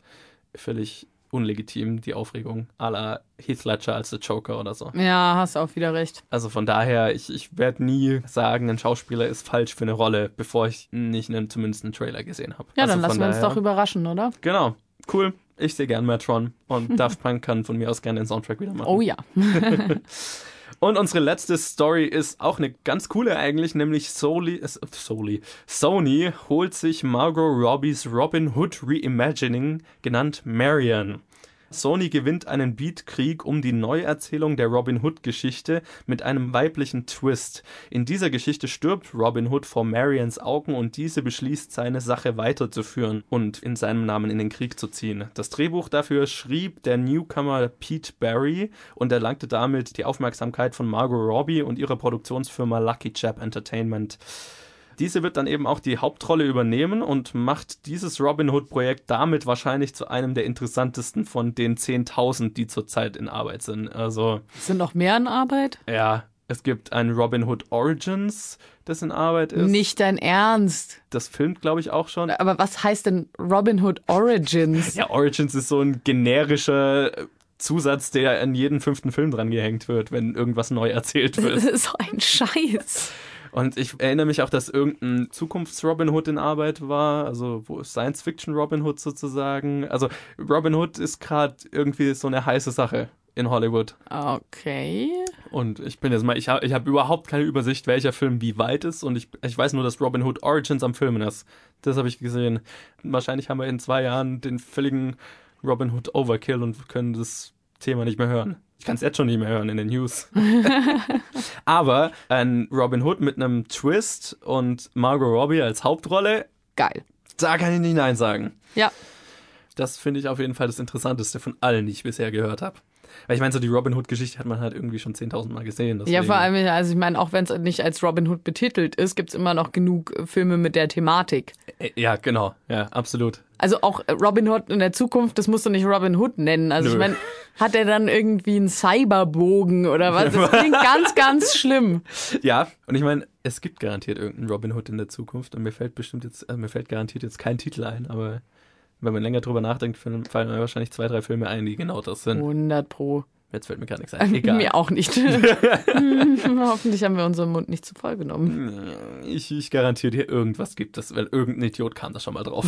völlig 0.55 1.07
unlegitim, 1.31 2.01
die 2.01 2.13
Aufregung, 2.13 2.67
à 2.77 2.89
la 2.89 3.21
Heath 3.37 3.63
Ledger 3.63 3.95
als 3.95 4.09
der 4.09 4.19
Joker 4.19 4.59
oder 4.59 4.73
so. 4.73 4.91
Ja, 4.93 5.35
hast 5.35 5.57
auch 5.57 5.75
wieder 5.75 5.93
recht. 5.93 6.23
Also 6.29 6.49
von 6.49 6.65
daher, 6.65 7.13
ich, 7.13 7.29
ich 7.33 7.57
werde 7.57 7.83
nie 7.83 8.21
sagen, 8.25 8.69
ein 8.69 8.77
Schauspieler 8.77 9.27
ist 9.27 9.47
falsch 9.47 9.73
für 9.75 9.83
eine 9.83 9.93
Rolle, 9.93 10.29
bevor 10.29 10.67
ich 10.67 10.89
nicht 10.91 11.29
einen, 11.29 11.49
zumindest 11.49 11.83
einen 11.83 11.93
Trailer 11.93 12.23
gesehen 12.23 12.57
habe. 12.57 12.69
Ja, 12.75 12.83
also 12.83 12.93
dann 12.93 13.01
lassen 13.01 13.19
wir 13.19 13.27
uns 13.27 13.39
doch 13.39 13.57
überraschen, 13.57 14.05
oder? 14.05 14.31
Genau, 14.41 14.75
cool. 15.13 15.33
Ich 15.57 15.75
sehe 15.75 15.87
gern 15.87 16.05
mehr 16.05 16.19
Tron 16.19 16.53
und 16.67 16.95
Daft 16.99 17.21
Punk 17.21 17.43
kann 17.43 17.63
von 17.63 17.77
mir 17.77 17.89
aus 17.89 18.01
gerne 18.01 18.19
den 18.19 18.27
Soundtrack 18.27 18.59
wieder 18.59 18.73
machen. 18.73 18.87
Oh 18.87 19.01
ja. 19.01 19.15
Und 20.83 20.97
unsere 20.97 21.19
letzte 21.19 21.59
Story 21.59 22.05
ist 22.05 22.41
auch 22.41 22.57
eine 22.57 22.71
ganz 22.83 23.07
coole 23.07 23.37
eigentlich, 23.37 23.75
nämlich 23.75 24.09
Soli, 24.09 24.59
Soli, 24.63 25.41
Sony 25.67 26.31
holt 26.49 26.73
sich 26.73 27.03
Margot 27.03 27.55
Robbies 27.55 28.07
Robin 28.11 28.55
Hood 28.55 28.79
Reimagining, 28.81 29.83
genannt 30.01 30.41
Marian. 30.43 31.21
Sony 31.71 32.09
gewinnt 32.09 32.47
einen 32.47 32.75
Beatkrieg 32.75 33.45
um 33.45 33.61
die 33.61 33.71
Neuerzählung 33.71 34.57
der 34.57 34.67
Robin 34.67 35.01
Hood-Geschichte 35.01 35.81
mit 36.05 36.21
einem 36.21 36.53
weiblichen 36.53 37.05
Twist. 37.05 37.63
In 37.89 38.05
dieser 38.05 38.29
Geschichte 38.29 38.67
stirbt 38.67 39.13
Robin 39.13 39.47
Hood 39.47 39.65
vor 39.65 39.83
Marians 39.83 40.39
Augen 40.39 40.75
und 40.75 40.97
diese 40.97 41.21
beschließt, 41.21 41.71
seine 41.71 42.01
Sache 42.01 42.37
weiterzuführen 42.37 43.23
und 43.29 43.59
in 43.59 43.75
seinem 43.75 44.05
Namen 44.05 44.29
in 44.29 44.37
den 44.37 44.49
Krieg 44.49 44.79
zu 44.79 44.87
ziehen. 44.87 45.25
Das 45.33 45.49
Drehbuch 45.49 45.89
dafür 45.89 46.27
schrieb 46.27 46.83
der 46.83 46.97
Newcomer 46.97 47.67
Pete 47.67 48.13
Barry 48.19 48.71
und 48.95 49.11
erlangte 49.11 49.47
damit 49.47 49.97
die 49.97 50.05
Aufmerksamkeit 50.05 50.75
von 50.75 50.87
Margot 50.87 51.19
Robbie 51.19 51.61
und 51.61 51.79
ihrer 51.79 51.95
Produktionsfirma 51.95 52.79
Lucky 52.79 53.13
Chap 53.13 53.41
Entertainment. 53.41 54.17
Diese 55.01 55.21
wird 55.23 55.35
dann 55.35 55.47
eben 55.47 55.67
auch 55.67 55.79
die 55.81 55.97
Hauptrolle 55.97 56.45
übernehmen 56.45 57.01
und 57.01 57.33
macht 57.35 57.85
dieses 57.87 58.21
Robin 58.21 58.49
Hood-Projekt 58.49 59.09
damit 59.09 59.45
wahrscheinlich 59.45 59.93
zu 59.95 60.07
einem 60.07 60.33
der 60.35 60.45
interessantesten 60.45 61.25
von 61.25 61.53
den 61.55 61.75
10.000, 61.75 62.53
die 62.53 62.67
zurzeit 62.67 63.17
in 63.17 63.27
Arbeit 63.27 63.63
sind. 63.63 63.89
Also, 63.89 64.39
Sind 64.59 64.77
noch 64.77 64.93
mehr 64.93 65.17
in 65.17 65.27
Arbeit? 65.27 65.79
ja, 65.89 66.23
es 66.47 66.63
gibt 66.63 66.91
ein 66.93 67.11
Robin 67.11 67.45
Hood 67.45 67.63
Origins, 67.71 68.57
das 68.85 69.01
in 69.01 69.11
Arbeit 69.11 69.53
ist. 69.53 69.69
Nicht 69.71 69.99
dein 70.01 70.17
Ernst. 70.17 71.01
Das 71.09 71.27
filmt, 71.29 71.61
glaube 71.61 71.79
ich, 71.79 71.89
auch 71.91 72.07
schon. 72.09 72.29
Aber 72.29 72.59
was 72.59 72.83
heißt 72.83 73.05
denn 73.05 73.29
Robin 73.39 73.81
Hood 73.81 74.01
Origins? 74.07 74.95
Ja, 74.95 75.09
Origins 75.09 75.55
ist 75.55 75.67
so 75.69 75.81
ein 75.81 76.01
generischer 76.03 77.11
Zusatz, 77.57 78.11
der 78.11 78.41
an 78.41 78.53
jeden 78.55 78.81
fünften 78.81 79.11
Film 79.11 79.31
dran 79.31 79.49
gehängt 79.51 79.87
wird, 79.87 80.11
wenn 80.11 80.35
irgendwas 80.35 80.71
neu 80.71 80.89
erzählt 80.89 81.37
Das 81.37 81.43
wird. 81.45 81.63
ist 81.63 81.83
so 81.85 81.91
ein 81.97 82.19
Scheiß. 82.19 83.11
Und 83.51 83.77
ich 83.77 83.99
erinnere 83.99 84.25
mich 84.25 84.41
auch, 84.41 84.49
dass 84.49 84.69
irgendein 84.69 85.29
Zukunfts-Robin 85.31 86.09
Hood 86.09 86.27
in 86.27 86.37
Arbeit 86.37 86.87
war, 86.87 87.25
also 87.25 87.63
wo 87.67 87.83
Science-Fiction-Robin 87.83 88.81
Hood 88.83 88.99
sozusagen. 88.99 89.87
Also 89.87 90.09
Robin 90.39 90.75
Hood 90.75 90.97
ist 90.99 91.19
gerade 91.19 91.55
irgendwie 91.71 92.13
so 92.13 92.27
eine 92.27 92.45
heiße 92.45 92.71
Sache 92.71 93.09
in 93.35 93.49
Hollywood. 93.49 93.95
Okay. 94.09 95.09
Und 95.51 95.79
ich 95.79 95.99
bin 95.99 96.11
jetzt 96.11 96.23
mal, 96.23 96.37
ich 96.37 96.49
habe 96.49 96.65
ich 96.65 96.73
hab 96.73 96.87
überhaupt 96.87 97.27
keine 97.27 97.43
Übersicht, 97.43 97.87
welcher 97.87 98.13
Film 98.13 98.41
wie 98.41 98.57
weit 98.57 98.85
ist. 98.85 99.03
Und 99.03 99.15
ich, 99.15 99.29
ich 99.45 99.57
weiß 99.57 99.73
nur, 99.73 99.83
dass 99.83 100.01
Robin 100.01 100.23
Hood 100.23 100.43
Origins 100.43 100.83
am 100.83 100.93
Filmen 100.93 101.21
ist. 101.21 101.45
Das 101.81 101.97
habe 101.97 102.07
ich 102.07 102.19
gesehen. 102.19 102.59
Wahrscheinlich 103.03 103.49
haben 103.49 103.59
wir 103.59 103.67
in 103.67 103.79
zwei 103.79 104.03
Jahren 104.03 104.41
den 104.41 104.59
völligen 104.59 105.15
Robin 105.63 105.91
Hood 105.91 106.13
Overkill 106.15 106.63
und 106.63 106.89
können 106.89 107.13
das 107.13 107.53
Thema 107.81 108.05
nicht 108.05 108.17
mehr 108.17 108.27
hören. 108.29 108.55
Ich 108.79 108.85
kann 108.85 108.95
es 108.95 109.01
jetzt 109.01 109.17
schon 109.17 109.27
nicht 109.27 109.37
mehr 109.37 109.49
hören 109.49 109.69
in 109.69 109.77
den 109.77 109.87
News. 109.87 110.29
Aber 111.65 112.11
ein 112.29 112.67
Robin 112.71 113.01
Hood 113.03 113.21
mit 113.21 113.35
einem 113.35 113.67
Twist 113.67 114.37
und 114.43 114.89
Margot 114.93 115.27
Robbie 115.29 115.61
als 115.61 115.83
Hauptrolle, 115.83 116.45
Geil. 116.75 117.03
da 117.37 117.57
kann 117.57 117.73
ich 117.73 117.79
nicht 117.79 117.95
Nein 117.95 118.15
sagen. 118.15 118.53
Ja. 118.75 118.91
Das 119.75 119.97
finde 119.97 120.19
ich 120.19 120.27
auf 120.27 120.39
jeden 120.39 120.53
Fall 120.55 120.67
das 120.67 120.79
Interessanteste 120.79 121.39
von 121.39 121.55
allen, 121.61 121.85
die 121.85 121.91
ich 121.91 122.03
bisher 122.03 122.31
gehört 122.31 122.61
habe. 122.61 122.77
Weil 123.27 123.35
ich 123.35 123.41
meine, 123.41 123.51
so 123.51 123.59
die 123.59 123.67
Robin 123.67 123.93
Hood-Geschichte 123.93 124.39
hat 124.39 124.45
man 124.45 124.59
halt 124.61 124.73
irgendwie 124.73 124.97
schon 124.97 125.13
10.000 125.13 125.49
Mal 125.51 125.63
gesehen. 125.63 125.99
Ja, 125.99 126.05
deswegen- 126.05 126.23
vor 126.25 126.35
allem, 126.37 126.67
also 126.67 126.91
ich 126.91 126.97
meine, 126.97 127.19
auch 127.19 127.33
wenn 127.33 127.43
es 127.43 127.49
nicht 127.59 127.81
als 127.83 128.01
Robin 128.03 128.27
Hood 128.27 128.43
betitelt 128.43 128.95
ist, 128.95 129.15
gibt's 129.15 129.33
immer 129.33 129.53
noch 129.53 129.71
genug 129.73 130.17
äh, 130.17 130.25
Filme 130.25 130.57
mit 130.57 130.75
der 130.75 130.87
Thematik. 130.87 131.53
Ja, 131.95 132.15
genau. 132.15 132.55
Ja, 132.69 132.83
absolut. 132.87 133.41
Also 133.57 133.81
auch 133.81 134.01
äh, 134.07 134.13
Robin 134.13 134.47
Hood 134.47 134.69
in 134.69 134.79
der 134.79 134.93
Zukunft, 134.93 135.37
das 135.37 135.47
musst 135.47 135.65
du 135.65 135.69
nicht 135.69 135.85
Robin 135.85 136.15
Hood 136.15 136.37
nennen. 136.37 136.71
Also 136.71 136.87
Nö. 136.89 136.93
ich 136.95 136.99
meine, 136.99 137.15
hat 137.59 137.75
er 137.75 137.85
dann 137.85 138.07
irgendwie 138.07 138.55
einen 138.55 138.69
Cyberbogen 138.69 139.85
oder 139.85 140.13
was? 140.13 140.33
Das 140.33 140.51
klingt 140.51 140.73
ganz, 140.73 141.15
ganz 141.15 141.55
schlimm. 141.55 142.01
Ja, 142.41 142.67
und 142.87 142.95
ich 142.95 143.03
meine, 143.03 143.27
es 143.43 143.61
gibt 143.61 143.79
garantiert 143.79 144.17
irgendeinen 144.17 144.49
Robin 144.49 144.73
Hood 144.73 144.89
in 144.89 144.97
der 144.97 145.07
Zukunft 145.07 145.55
und 145.55 145.63
mir 145.63 145.71
fällt 145.71 145.95
bestimmt 145.95 146.23
jetzt, 146.23 146.49
also 146.49 146.59
mir 146.59 146.69
fällt 146.69 146.89
garantiert 146.89 147.23
jetzt 147.23 147.39
kein 147.39 147.57
Titel 147.57 147.83
ein, 147.83 148.07
aber 148.07 148.41
wenn 149.01 149.13
man 149.13 149.23
länger 149.23 149.41
drüber 149.41 149.61
nachdenkt, 149.61 149.97
fallen 149.97 150.23
mir 150.31 150.59
wahrscheinlich 150.59 150.91
zwei, 150.91 151.07
drei 151.07 151.21
Filme 151.21 151.47
ein, 151.47 151.65
die 151.65 151.75
genau 151.75 152.01
das 152.01 152.23
sind. 152.23 152.37
100 152.37 152.87
pro. 152.87 153.25
Jetzt 153.51 153.67
fällt 153.67 153.79
mir 153.79 153.85
gar 153.85 153.97
nichts 153.97 154.13
ein. 154.13 154.33
Egal. 154.35 154.57
Mir 154.57 154.75
auch 154.75 154.91
nicht. 154.91 155.15
Hoffentlich 156.59 157.03
haben 157.03 157.17
wir 157.17 157.25
unseren 157.25 157.51
Mund 157.51 157.67
nicht 157.67 157.83
zu 157.83 157.93
voll 157.95 158.15
genommen. 158.15 158.93
Ich, 159.25 159.51
ich 159.51 159.71
garantiere 159.71 160.11
dir, 160.11 160.29
irgendwas 160.29 160.75
gibt 160.75 160.97
es, 160.97 161.13
weil 161.15 161.27
irgendein 161.31 161.69
Idiot 161.69 161.95
kam 161.95 162.13
da 162.13 162.19
schon 162.19 162.35
mal 162.35 162.43
drauf. 162.43 162.65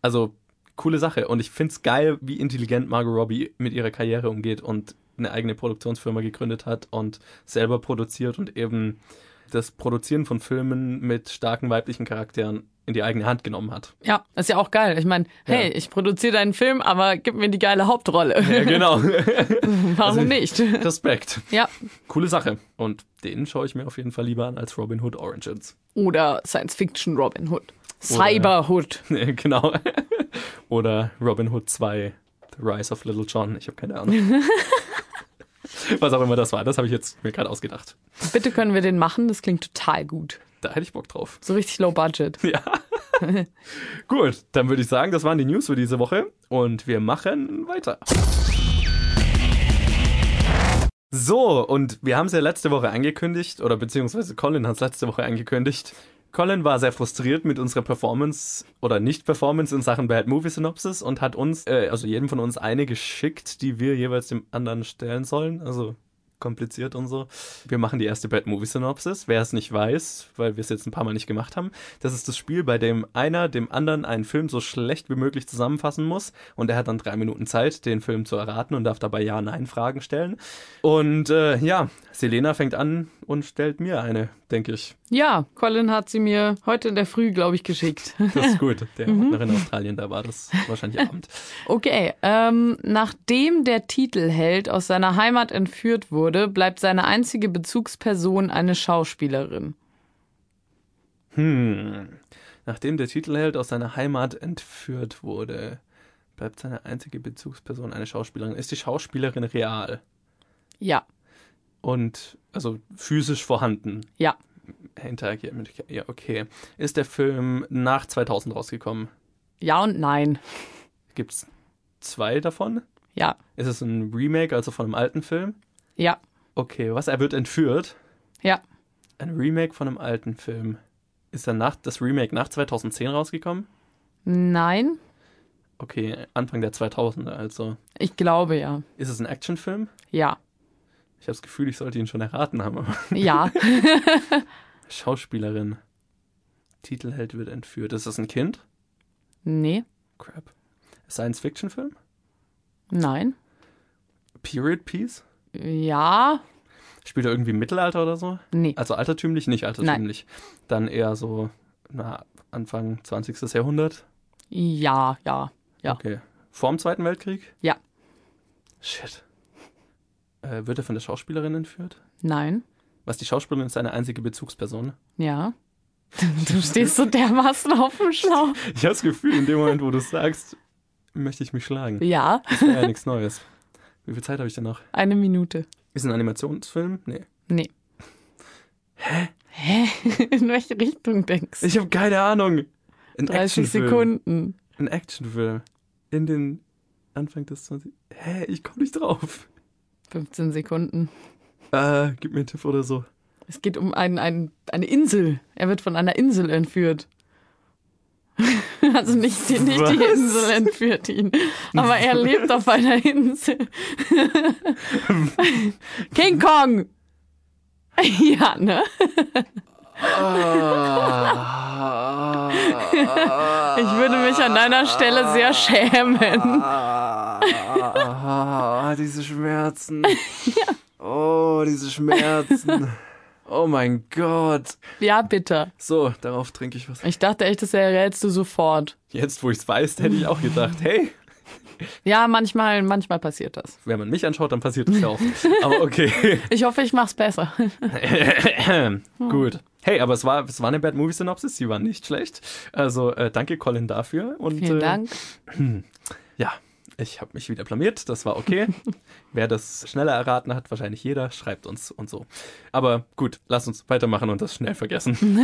Also, 0.00 0.34
coole 0.76 0.98
Sache. 0.98 1.28
Und 1.28 1.40
ich 1.40 1.50
finde 1.50 1.72
es 1.72 1.82
geil, 1.82 2.18
wie 2.20 2.38
intelligent 2.38 2.88
Margot 2.88 3.14
Robbie 3.14 3.52
mit 3.58 3.72
ihrer 3.72 3.90
Karriere 3.90 4.30
umgeht 4.30 4.60
und 4.60 4.94
eine 5.18 5.30
eigene 5.30 5.54
Produktionsfirma 5.54 6.20
gegründet 6.22 6.66
hat 6.66 6.88
und 6.90 7.18
selber 7.44 7.80
produziert 7.80 8.38
und 8.38 8.56
eben 8.56 9.00
das 9.50 9.70
Produzieren 9.70 10.24
von 10.24 10.40
Filmen 10.40 11.00
mit 11.00 11.28
starken 11.28 11.68
weiblichen 11.68 12.06
Charakteren 12.06 12.62
in 12.86 12.94
die 12.94 13.02
eigene 13.04 13.26
Hand 13.26 13.44
genommen 13.44 13.70
hat. 13.70 13.94
Ja, 14.02 14.24
ist 14.34 14.48
ja 14.48 14.56
auch 14.56 14.70
geil. 14.72 14.98
Ich 14.98 15.04
meine, 15.04 15.26
hey, 15.44 15.68
Ja. 15.68 15.76
ich 15.76 15.88
produziere 15.90 16.32
deinen 16.32 16.52
Film, 16.54 16.80
aber 16.80 17.16
gib 17.16 17.34
mir 17.36 17.48
die 17.48 17.58
geile 17.60 17.86
Hauptrolle. 17.86 18.42
Ja, 18.42 18.64
genau. 18.64 19.00
Warum 19.96 20.00
Also- 20.00 20.20
nicht? 20.22 20.58
Respekt. 20.60 21.40
Ja. 21.50 21.68
Coole 22.08 22.26
Sache. 22.28 22.58
Und 22.76 23.04
den 23.22 23.46
schaue 23.46 23.66
ich 23.66 23.74
mir 23.74 23.86
auf 23.86 23.98
jeden 23.98 24.10
Fall 24.10 24.24
lieber 24.24 24.46
an 24.46 24.58
als 24.58 24.76
Robin 24.78 25.00
Hood 25.02 25.14
Origins. 25.16 25.76
Oder 25.94 26.40
Science 26.46 26.74
Fiction 26.74 27.16
Robin 27.16 27.48
Hood. 27.50 27.72
Cyber 28.02 28.68
Hood. 28.68 29.00
genau. 29.08 29.72
Oder 30.68 31.12
Robin 31.20 31.52
Hood 31.52 31.70
2, 31.70 32.12
The 32.56 32.62
Rise 32.62 32.92
of 32.92 33.04
Little 33.04 33.24
John. 33.24 33.56
Ich 33.56 33.68
habe 33.68 33.76
keine 33.76 34.00
Ahnung. 34.00 34.14
Was 36.00 36.12
auch 36.12 36.20
immer 36.20 36.36
das 36.36 36.52
war, 36.52 36.64
das 36.64 36.76
habe 36.76 36.86
ich 36.86 36.92
jetzt 36.92 37.22
mir 37.22 37.32
gerade 37.32 37.48
ausgedacht. 37.48 37.96
Bitte 38.32 38.50
können 38.50 38.74
wir 38.74 38.80
den 38.80 38.98
machen, 38.98 39.28
das 39.28 39.42
klingt 39.42 39.72
total 39.72 40.04
gut. 40.04 40.40
Da 40.60 40.70
hätte 40.70 40.82
ich 40.82 40.92
Bock 40.92 41.08
drauf. 41.08 41.38
So 41.40 41.54
richtig 41.54 41.78
low 41.78 41.92
budget. 41.92 42.38
Ja. 42.42 42.62
Gut, 44.08 44.44
dann 44.52 44.68
würde 44.68 44.82
ich 44.82 44.88
sagen, 44.88 45.12
das 45.12 45.22
waren 45.22 45.38
die 45.38 45.44
News 45.44 45.66
für 45.66 45.76
diese 45.76 45.98
Woche 45.98 46.26
und 46.48 46.86
wir 46.86 47.00
machen 47.00 47.66
weiter. 47.68 47.98
So, 51.14 51.66
und 51.66 51.98
wir 52.00 52.16
haben 52.16 52.26
es 52.26 52.32
ja 52.32 52.40
letzte 52.40 52.70
Woche 52.70 52.88
angekündigt, 52.88 53.60
oder 53.60 53.76
beziehungsweise 53.76 54.34
Colin 54.34 54.66
hat 54.66 54.76
es 54.76 54.80
letzte 54.80 55.06
Woche 55.06 55.22
angekündigt. 55.22 55.94
Colin 56.32 56.64
war 56.64 56.78
sehr 56.78 56.92
frustriert 56.92 57.44
mit 57.44 57.58
unserer 57.58 57.82
Performance 57.82 58.64
oder 58.80 59.00
Nicht-Performance 59.00 59.74
in 59.74 59.82
Sachen 59.82 60.08
Bad 60.08 60.26
Movie 60.26 60.48
Synopsis 60.48 61.02
und 61.02 61.20
hat 61.20 61.36
uns, 61.36 61.66
äh, 61.66 61.88
also 61.90 62.06
jedem 62.06 62.30
von 62.30 62.40
uns 62.40 62.56
eine 62.56 62.86
geschickt, 62.86 63.60
die 63.60 63.78
wir 63.78 63.96
jeweils 63.96 64.28
dem 64.28 64.46
anderen 64.50 64.82
stellen 64.84 65.24
sollen. 65.24 65.60
Also 65.60 65.94
kompliziert 66.42 66.94
und 66.96 67.06
so. 67.06 67.28
Wir 67.68 67.78
machen 67.78 67.98
die 67.98 68.04
erste 68.04 68.28
Bad 68.28 68.46
Movie 68.46 68.66
Synopsis. 68.66 69.28
Wer 69.28 69.40
es 69.40 69.52
nicht 69.52 69.72
weiß, 69.72 70.30
weil 70.36 70.56
wir 70.56 70.60
es 70.62 70.70
jetzt 70.70 70.86
ein 70.86 70.90
paar 70.90 71.04
Mal 71.04 71.12
nicht 71.12 71.28
gemacht 71.28 71.56
haben, 71.56 71.70
das 72.00 72.14
ist 72.14 72.26
das 72.26 72.36
Spiel, 72.36 72.64
bei 72.64 72.78
dem 72.78 73.06
einer 73.12 73.48
dem 73.48 73.70
anderen 73.70 74.04
einen 74.04 74.24
Film 74.24 74.48
so 74.48 74.60
schlecht 74.60 75.08
wie 75.08 75.14
möglich 75.14 75.46
zusammenfassen 75.46 76.04
muss 76.04 76.32
und 76.56 76.68
er 76.68 76.76
hat 76.76 76.88
dann 76.88 76.98
drei 76.98 77.16
Minuten 77.16 77.46
Zeit, 77.46 77.86
den 77.86 78.00
Film 78.00 78.24
zu 78.24 78.36
erraten 78.36 78.74
und 78.74 78.84
darf 78.84 78.98
dabei 78.98 79.22
Ja-Nein-Fragen 79.22 80.00
stellen. 80.00 80.36
Und 80.80 81.30
äh, 81.30 81.58
ja, 81.58 81.88
Selena 82.10 82.54
fängt 82.54 82.74
an 82.74 83.08
und 83.26 83.44
stellt 83.44 83.80
mir 83.80 84.02
eine, 84.02 84.28
denke 84.50 84.72
ich. 84.72 84.96
Ja, 85.12 85.44
Colin 85.56 85.90
hat 85.90 86.08
sie 86.08 86.20
mir 86.20 86.54
heute 86.64 86.88
in 86.88 86.94
der 86.94 87.04
Früh, 87.04 87.32
glaube 87.32 87.54
ich, 87.54 87.64
geschickt. 87.64 88.14
Das 88.34 88.46
ist 88.46 88.58
gut. 88.58 88.86
Der 88.96 89.08
noch 89.08 89.40
in 89.40 89.50
Australien, 89.50 89.94
da 89.94 90.08
war 90.08 90.22
das 90.22 90.50
wahrscheinlich 90.68 91.00
Abend. 91.06 91.28
Okay, 91.66 92.14
ähm, 92.22 92.78
nachdem 92.82 93.64
der 93.64 93.86
Titelheld 93.86 94.70
aus 94.70 94.86
seiner 94.86 95.14
Heimat 95.16 95.52
entführt 95.52 96.10
wurde, 96.12 96.48
bleibt 96.48 96.80
seine 96.80 97.04
einzige 97.04 97.50
Bezugsperson 97.50 98.48
eine 98.50 98.74
Schauspielerin. 98.74 99.74
Hm. 101.34 102.08
Nachdem 102.64 102.96
der 102.96 103.06
Titelheld 103.08 103.58
aus 103.58 103.68
seiner 103.68 103.96
Heimat 103.96 104.34
entführt 104.34 105.22
wurde, 105.22 105.78
bleibt 106.36 106.58
seine 106.60 106.86
einzige 106.86 107.20
Bezugsperson 107.20 107.92
eine 107.92 108.06
Schauspielerin. 108.06 108.54
Ist 108.54 108.70
die 108.70 108.76
Schauspielerin 108.76 109.44
real? 109.44 110.00
Ja, 110.78 111.04
Und 111.82 112.38
also 112.52 112.78
physisch 112.96 113.44
vorhanden? 113.44 114.06
ja, 114.16 114.36
interagiert 115.02 115.54
mit. 115.54 115.72
Ja, 115.90 116.04
okay. 116.08 116.46
Ist 116.78 116.96
der 116.96 117.04
Film 117.04 117.66
nach 117.70 118.06
2000 118.06 118.54
rausgekommen? 118.54 119.08
ja 119.60 119.82
und 119.82 119.98
nein. 119.98 120.38
Gibt's 121.14 121.46
zwei 122.00 122.40
davon? 122.40 122.82
Ja, 123.14 123.36
Ist 123.56 123.66
es 123.66 123.80
ein 123.82 124.12
Remake, 124.14 124.54
also 124.56 124.70
von 124.70 124.86
einem 124.86 124.94
alten 124.94 125.22
Film? 125.22 125.54
ja, 125.96 126.18
Okay, 126.54 126.92
was? 126.94 127.08
Er 127.08 127.18
wird 127.20 127.32
entführt? 127.32 127.96
ja, 128.42 128.60
Ein 129.18 129.36
Remake 129.36 129.72
von 129.74 129.86
einem 129.88 129.98
alten 129.98 130.34
Film. 130.34 130.78
Ist 131.30 131.46
dann 131.46 131.58
nach, 131.58 131.76
das 131.76 132.00
Remake 132.02 132.34
nach 132.34 132.48
2010 132.48 133.08
rausgekommen? 133.08 133.66
nein. 134.24 134.98
Okay, 135.78 136.16
Anfang 136.34 136.60
der 136.60 136.72
2000er, 136.72 137.30
also. 137.30 137.76
Ich 137.98 138.14
glaube 138.16 138.56
ja. 138.56 138.82
Ist 138.98 139.08
es 139.08 139.18
ein 139.20 139.26
Actionfilm? 139.26 139.88
Ja, 140.12 140.38
Ich 141.22 141.28
habe 141.28 141.34
das 141.36 141.42
Gefühl, 141.42 141.68
ich 141.68 141.76
sollte 141.76 142.00
ihn 142.00 142.08
schon 142.08 142.20
erraten 142.20 142.62
haben. 142.62 142.84
Ja, 143.14 143.48
Schauspielerin. 144.88 145.76
Titelheld 146.82 147.34
wird 147.34 147.48
entführt. 147.48 147.92
Ist 147.92 148.06
das 148.08 148.18
ein 148.18 148.26
Kind? 148.26 148.64
nee, 149.44 149.84
Crap. 150.18 150.52
Science-Fiction-Film? 151.08 151.94
nein, 152.90 153.34
Period 154.42 154.84
Piece? 154.84 155.22
ja, 155.52 156.40
Spielt 157.04 157.26
er 157.26 157.32
irgendwie 157.32 157.52
Mittelalter 157.52 158.02
oder 158.02 158.16
so? 158.16 158.40
nee, 158.50 158.74
Also 158.76 158.94
altertümlich, 158.94 159.46
nicht 159.46 159.64
altertümlich. 159.64 160.26
Dann 160.66 160.88
eher 160.88 161.14
so, 161.14 161.50
na, 161.88 162.24
Anfang 162.50 162.98
20. 163.04 163.52
Jahrhundert? 163.54 164.04
ja, 164.48 165.18
ja, 165.24 165.52
ja. 165.82 165.92
Okay. 165.92 166.18
Vorm 166.50 166.80
Zweiten 166.80 167.04
Weltkrieg? 167.04 167.54
Ja. 167.60 167.76
Shit. 168.80 169.22
Äh, 170.42 170.66
wird 170.66 170.78
er 170.78 170.84
von 170.84 170.94
der 170.94 171.00
Schauspielerin 171.00 171.54
entführt? 171.54 172.00
nein, 172.20 172.62
Was 173.04 173.16
die 173.16 173.24
Schauspielerin 173.24 173.66
ist 173.66 173.72
seine 173.74 173.92
einzige 173.92 174.22
Bezugsperson? 174.22 174.92
ja. 175.16 175.54
Du 176.46 176.60
stehst 176.60 176.96
so 176.96 177.06
dermaßen 177.06 177.72
auf 177.72 177.96
dem 177.96 178.12
Schlauch. 178.12 178.48
Ich 178.74 178.84
habe 178.84 178.88
das 178.88 179.00
Gefühl, 179.02 179.34
in 179.34 179.46
dem 179.46 179.58
Moment, 179.58 179.80
wo 179.80 179.90
du 179.90 179.96
es 179.96 180.10
sagst, 180.10 180.58
möchte 181.14 181.42
ich 181.42 181.54
mich 181.54 181.64
schlagen. 181.64 182.02
Ja, 182.04 182.42
Das 182.50 182.60
wäre 182.60 182.82
ja 182.82 182.86
nichts 182.86 183.06
Neues. 183.06 183.40
Wie 184.04 184.12
viel 184.12 184.22
Zeit 184.22 184.38
habe 184.38 184.46
ich 184.48 184.54
denn 184.54 184.64
noch? 184.64 184.80
eine 184.92 185.14
Minute. 185.16 185.64
Ist 185.94 186.04
ein 186.04 186.12
Animationsfilm? 186.12 186.98
Nee. 187.06 187.24
Nee. 187.48 187.70
Hä? 188.96 189.28
Hä? 189.48 189.88
In 190.30 190.48
welche 190.48 190.78
Richtung 190.78 191.24
denkst 191.24 191.60
du? 191.60 191.66
Ich 191.66 191.78
habe 191.78 191.88
keine 191.88 192.20
Ahnung. 192.20 192.64
Ein 193.18 193.26
30 193.26 193.40
Actionfilm. 193.64 193.88
Sekunden. 193.88 194.54
Ein 194.78 194.88
Actionfilm. 194.88 195.62
In 196.10 196.26
den 196.26 196.60
Anfang 197.14 197.46
des 197.46 197.64
20. 197.64 197.92
Hä? 198.12 198.44
Ich 198.48 198.62
komme 198.62 198.80
nicht 198.82 198.92
drauf. 199.00 199.48
15 200.12 200.52
Sekunden. 200.52 201.08
Äh, 201.72 202.10
gib 202.20 202.32
mir 202.32 202.38
einen 202.40 202.46
Tipp 202.46 202.64
oder 202.64 202.82
so. 202.82 203.04
Es 203.48 203.62
geht 203.62 203.76
um 203.76 203.92
ein, 203.94 204.18
ein, 204.18 204.50
eine 204.70 204.86
Insel. 204.86 205.40
Er 205.54 205.68
wird 205.68 205.80
von 205.80 205.96
einer 205.96 206.16
Insel 206.16 206.50
entführt. 206.50 207.08
Also 208.94 209.16
nicht, 209.16 209.48
die- 209.48 209.60
nicht 209.60 209.88
die? 209.88 209.94
Insel 210.04 210.50
entführt 210.50 211.08
ihn, 211.08 211.30
aber 211.76 211.96
er 211.98 212.14
lebt 212.16 212.50
auf 212.50 212.66
einer 212.68 212.96
Insel. 213.04 213.56
King 216.14 216.40
Kong! 216.40 216.86
Ja, 218.20 218.56
ne? 218.58 218.82
Ich 223.76 223.90
würde 223.96 224.16
mich 224.26 224.36
an 224.42 224.54
deiner 224.54 224.86
Stelle 224.86 225.32
sehr 225.32 225.54
schämen. 225.54 226.18
Ah, 227.54 228.94
diese 228.96 229.22
Schmerzen. 229.22 230.02
Oh, 231.04 231.64
diese 231.66 231.90
Schmerzen. 231.90 232.88
Oh 233.50 233.66
mein 233.66 234.04
Gott. 234.14 234.78
Ja, 235.00 235.22
bitte. 235.22 235.72
So, 235.76 236.14
darauf 236.20 236.52
trinke 236.52 236.78
ich 236.78 236.88
was. 236.88 237.02
Ich 237.02 237.18
dachte 237.18 237.44
echt, 237.44 237.60
das 237.60 237.74
errätst 237.74 238.22
du 238.22 238.28
sofort. 238.28 238.96
Jetzt, 239.10 239.42
wo 239.42 239.50
ich 239.50 239.58
es 239.58 239.66
weiß, 239.66 239.98
hätte 239.98 240.14
ich 240.14 240.28
auch 240.28 240.40
gedacht, 240.40 240.76
hey, 240.80 241.10
Ja, 242.04 242.28
manchmal, 242.28 242.82
manchmal 242.82 243.18
passiert 243.18 243.56
das. 243.56 243.78
wenn 243.84 243.98
man 243.98 244.10
mich 244.10 244.24
anschaut, 244.24 244.52
dann 244.52 244.60
passiert 244.60 244.88
das 244.88 245.00
ja 245.00 245.08
oft. 245.08 245.22
Aber 245.64 245.80
okay. 245.82 246.40
Ich 246.50 246.62
hoffe, 246.62 246.82
ich 246.82 246.92
mach's 246.92 247.14
besser. 247.14 247.52
Gut. 249.18 249.58
Hey, 249.82 249.98
aber 249.98 250.14
es 250.14 250.24
war, 250.24 250.44
es 250.48 250.60
war 250.60 250.68
eine 250.68 250.78
Bad 250.78 250.94
Movie 250.94 251.12
Synopsis, 251.12 251.56
sie 251.56 251.68
war 251.68 251.80
nicht 251.80 252.06
schlecht. 252.06 252.40
Also 252.72 253.12
äh, 253.14 253.32
danke 253.32 253.56
Colin 253.58 253.88
dafür. 253.88 254.36
Und, 254.38 254.58
Vielen 254.60 254.78
äh, 254.78 254.80
Dank. 254.80 255.10
Ja, 256.38 256.52
ich 257.02 257.20
habe 257.20 257.32
mich 257.34 257.48
wieder 257.48 257.64
blamiert, 257.64 258.08
das 258.08 258.24
war 258.24 258.36
okay. 258.36 258.68
Wer 259.32 259.48
das 259.48 259.84
schneller 259.88 260.12
erraten 260.12 260.54
hat, 260.54 260.70
wahrscheinlich 260.70 261.04
jeder, 261.04 261.30
schreibt 261.30 261.66
uns 261.66 261.90
und 261.90 262.08
so. 262.08 262.26
Aber 262.70 263.04
gut, 263.16 263.40
lass 263.48 263.66
uns 263.66 263.84
weitermachen 263.88 264.30
und 264.30 264.40
das 264.40 264.54
schnell 264.54 264.74
vergessen. 264.74 265.16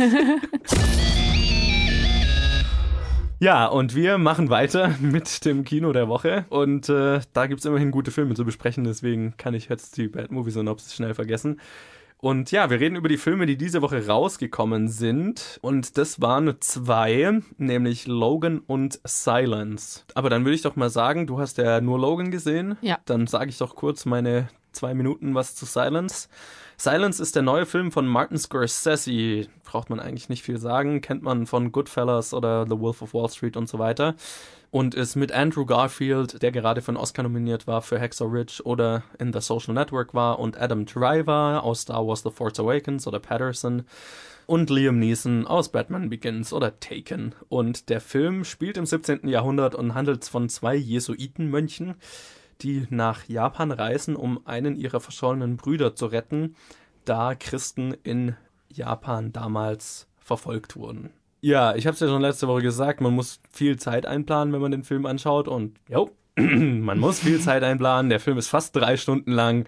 Ja, 3.41 3.67
und 3.67 3.95
wir 3.95 4.17
machen 4.17 4.49
weiter 4.49 4.95
mit 4.99 5.45
dem 5.45 5.63
Kino 5.63 5.93
der 5.93 6.09
Woche. 6.09 6.43
Und 6.49 6.89
äh, 6.89 7.21
da 7.31 7.47
gibt 7.47 7.61
es 7.61 7.65
immerhin 7.65 7.89
gute 7.89 8.11
Filme 8.11 8.35
zu 8.35 8.43
besprechen, 8.43 8.83
deswegen 8.83 9.37
kann 9.37 9.53
ich 9.53 9.69
jetzt 9.69 9.95
die 9.95 10.09
Bad 10.09 10.29
Movie 10.29 10.51
Synopsis 10.51 10.93
schnell 10.93 11.13
vergessen. 11.13 11.61
Und 12.21 12.51
ja, 12.51 12.69
wir 12.69 12.81
reden 12.81 12.97
über 12.97 13.07
die 13.07 13.17
Filme, 13.17 13.45
die 13.45 13.55
diese 13.55 13.81
Woche 13.81 14.05
rausgekommen 14.05 14.89
sind. 14.89 15.57
Und 15.61 15.97
das 15.97 16.21
waren 16.21 16.53
zwei, 16.59 17.39
nämlich 17.57 18.07
Logan 18.07 18.59
und 18.59 18.99
Silence. 19.05 20.03
Aber 20.15 20.29
dann 20.29 20.43
würde 20.43 20.55
ich 20.55 20.61
doch 20.61 20.75
mal 20.75 20.89
sagen, 20.89 21.27
du 21.27 21.39
hast 21.39 21.57
ja 21.57 21.79
nur 21.79 21.97
Logan 21.97 22.29
gesehen. 22.29 22.77
Ja. 22.81 22.97
Dann 23.05 23.25
sage 23.25 23.49
ich 23.49 23.57
doch 23.57 23.75
kurz 23.75 24.05
meine 24.05 24.49
zwei 24.73 24.93
Minuten 24.93 25.33
was 25.33 25.55
zu 25.55 25.65
Silence. 25.65 26.27
Silence 26.75 27.21
ist 27.21 27.35
der 27.35 27.41
neue 27.41 27.65
Film 27.65 27.89
von 27.91 28.05
Martin 28.05 28.37
Scorsese. 28.37 29.47
Braucht 29.63 29.89
man 29.89 30.01
eigentlich 30.01 30.27
nicht 30.27 30.43
viel 30.43 30.57
sagen. 30.57 30.99
Kennt 30.99 31.23
man 31.23 31.45
von 31.45 31.71
Goodfellas 31.71 32.33
oder 32.33 32.65
The 32.67 32.79
Wolf 32.79 33.01
of 33.01 33.13
Wall 33.13 33.29
Street 33.29 33.55
und 33.55 33.69
so 33.69 33.79
weiter 33.79 34.15
und 34.71 34.93
ist 34.95 35.15
mit 35.15 35.31
Andrew 35.31 35.65
Garfield, 35.65 36.41
der 36.41 36.51
gerade 36.51 36.81
für 36.81 36.89
einen 36.89 36.97
Oscar 36.97 37.23
nominiert 37.23 37.67
war 37.67 37.81
für 37.81 37.99
Hacksaw 37.99 38.29
Ridge 38.29 38.61
oder 38.63 39.03
in 39.17 39.33
The 39.33 39.41
Social 39.41 39.73
Network 39.73 40.13
war 40.13 40.39
und 40.39 40.59
Adam 40.59 40.85
Driver 40.85 41.63
aus 41.63 41.81
Star 41.81 42.05
Wars 42.05 42.21
The 42.23 42.31
Force 42.31 42.59
Awakens 42.59 43.07
oder 43.07 43.19
Patterson 43.19 43.83
und 44.45 44.69
Liam 44.69 44.99
Neeson 44.99 45.45
aus 45.47 45.69
Batman 45.69 46.09
Begins 46.09 46.53
oder 46.53 46.79
Taken. 46.79 47.33
Und 47.49 47.89
der 47.89 48.01
Film 48.01 48.43
spielt 48.43 48.77
im 48.77 48.85
17. 48.85 49.27
Jahrhundert 49.27 49.75
und 49.75 49.93
handelt 49.93 50.25
von 50.25 50.49
zwei 50.49 50.75
Jesuitenmönchen, 50.75 51.95
die 52.61 52.87
nach 52.89 53.27
Japan 53.27 53.71
reisen, 53.71 54.15
um 54.15 54.45
einen 54.45 54.75
ihrer 54.75 54.99
verschollenen 54.99 55.57
Brüder 55.57 55.95
zu 55.95 56.07
retten, 56.07 56.55
da 57.05 57.35
Christen 57.35 57.95
in 58.03 58.35
Japan 58.69 59.31
damals 59.31 60.07
verfolgt 60.19 60.75
wurden. 60.75 61.11
Ja, 61.41 61.75
ich 61.75 61.87
habe 61.87 61.93
es 61.93 61.99
ja 62.01 62.07
schon 62.07 62.21
letzte 62.21 62.47
Woche 62.47 62.61
gesagt, 62.61 63.01
man 63.01 63.13
muss 63.13 63.39
viel 63.49 63.77
Zeit 63.77 64.05
einplanen, 64.05 64.53
wenn 64.53 64.61
man 64.61 64.71
den 64.71 64.83
Film 64.83 65.05
anschaut. 65.05 65.47
Und 65.47 65.77
jo, 65.87 66.11
man 66.35 66.99
muss 66.99 67.19
viel 67.19 67.39
Zeit 67.39 67.63
einplanen. 67.63 68.09
Der 68.09 68.19
Film 68.19 68.37
ist 68.37 68.49
fast 68.49 68.75
drei 68.75 68.97
Stunden 68.97 69.31
lang 69.31 69.65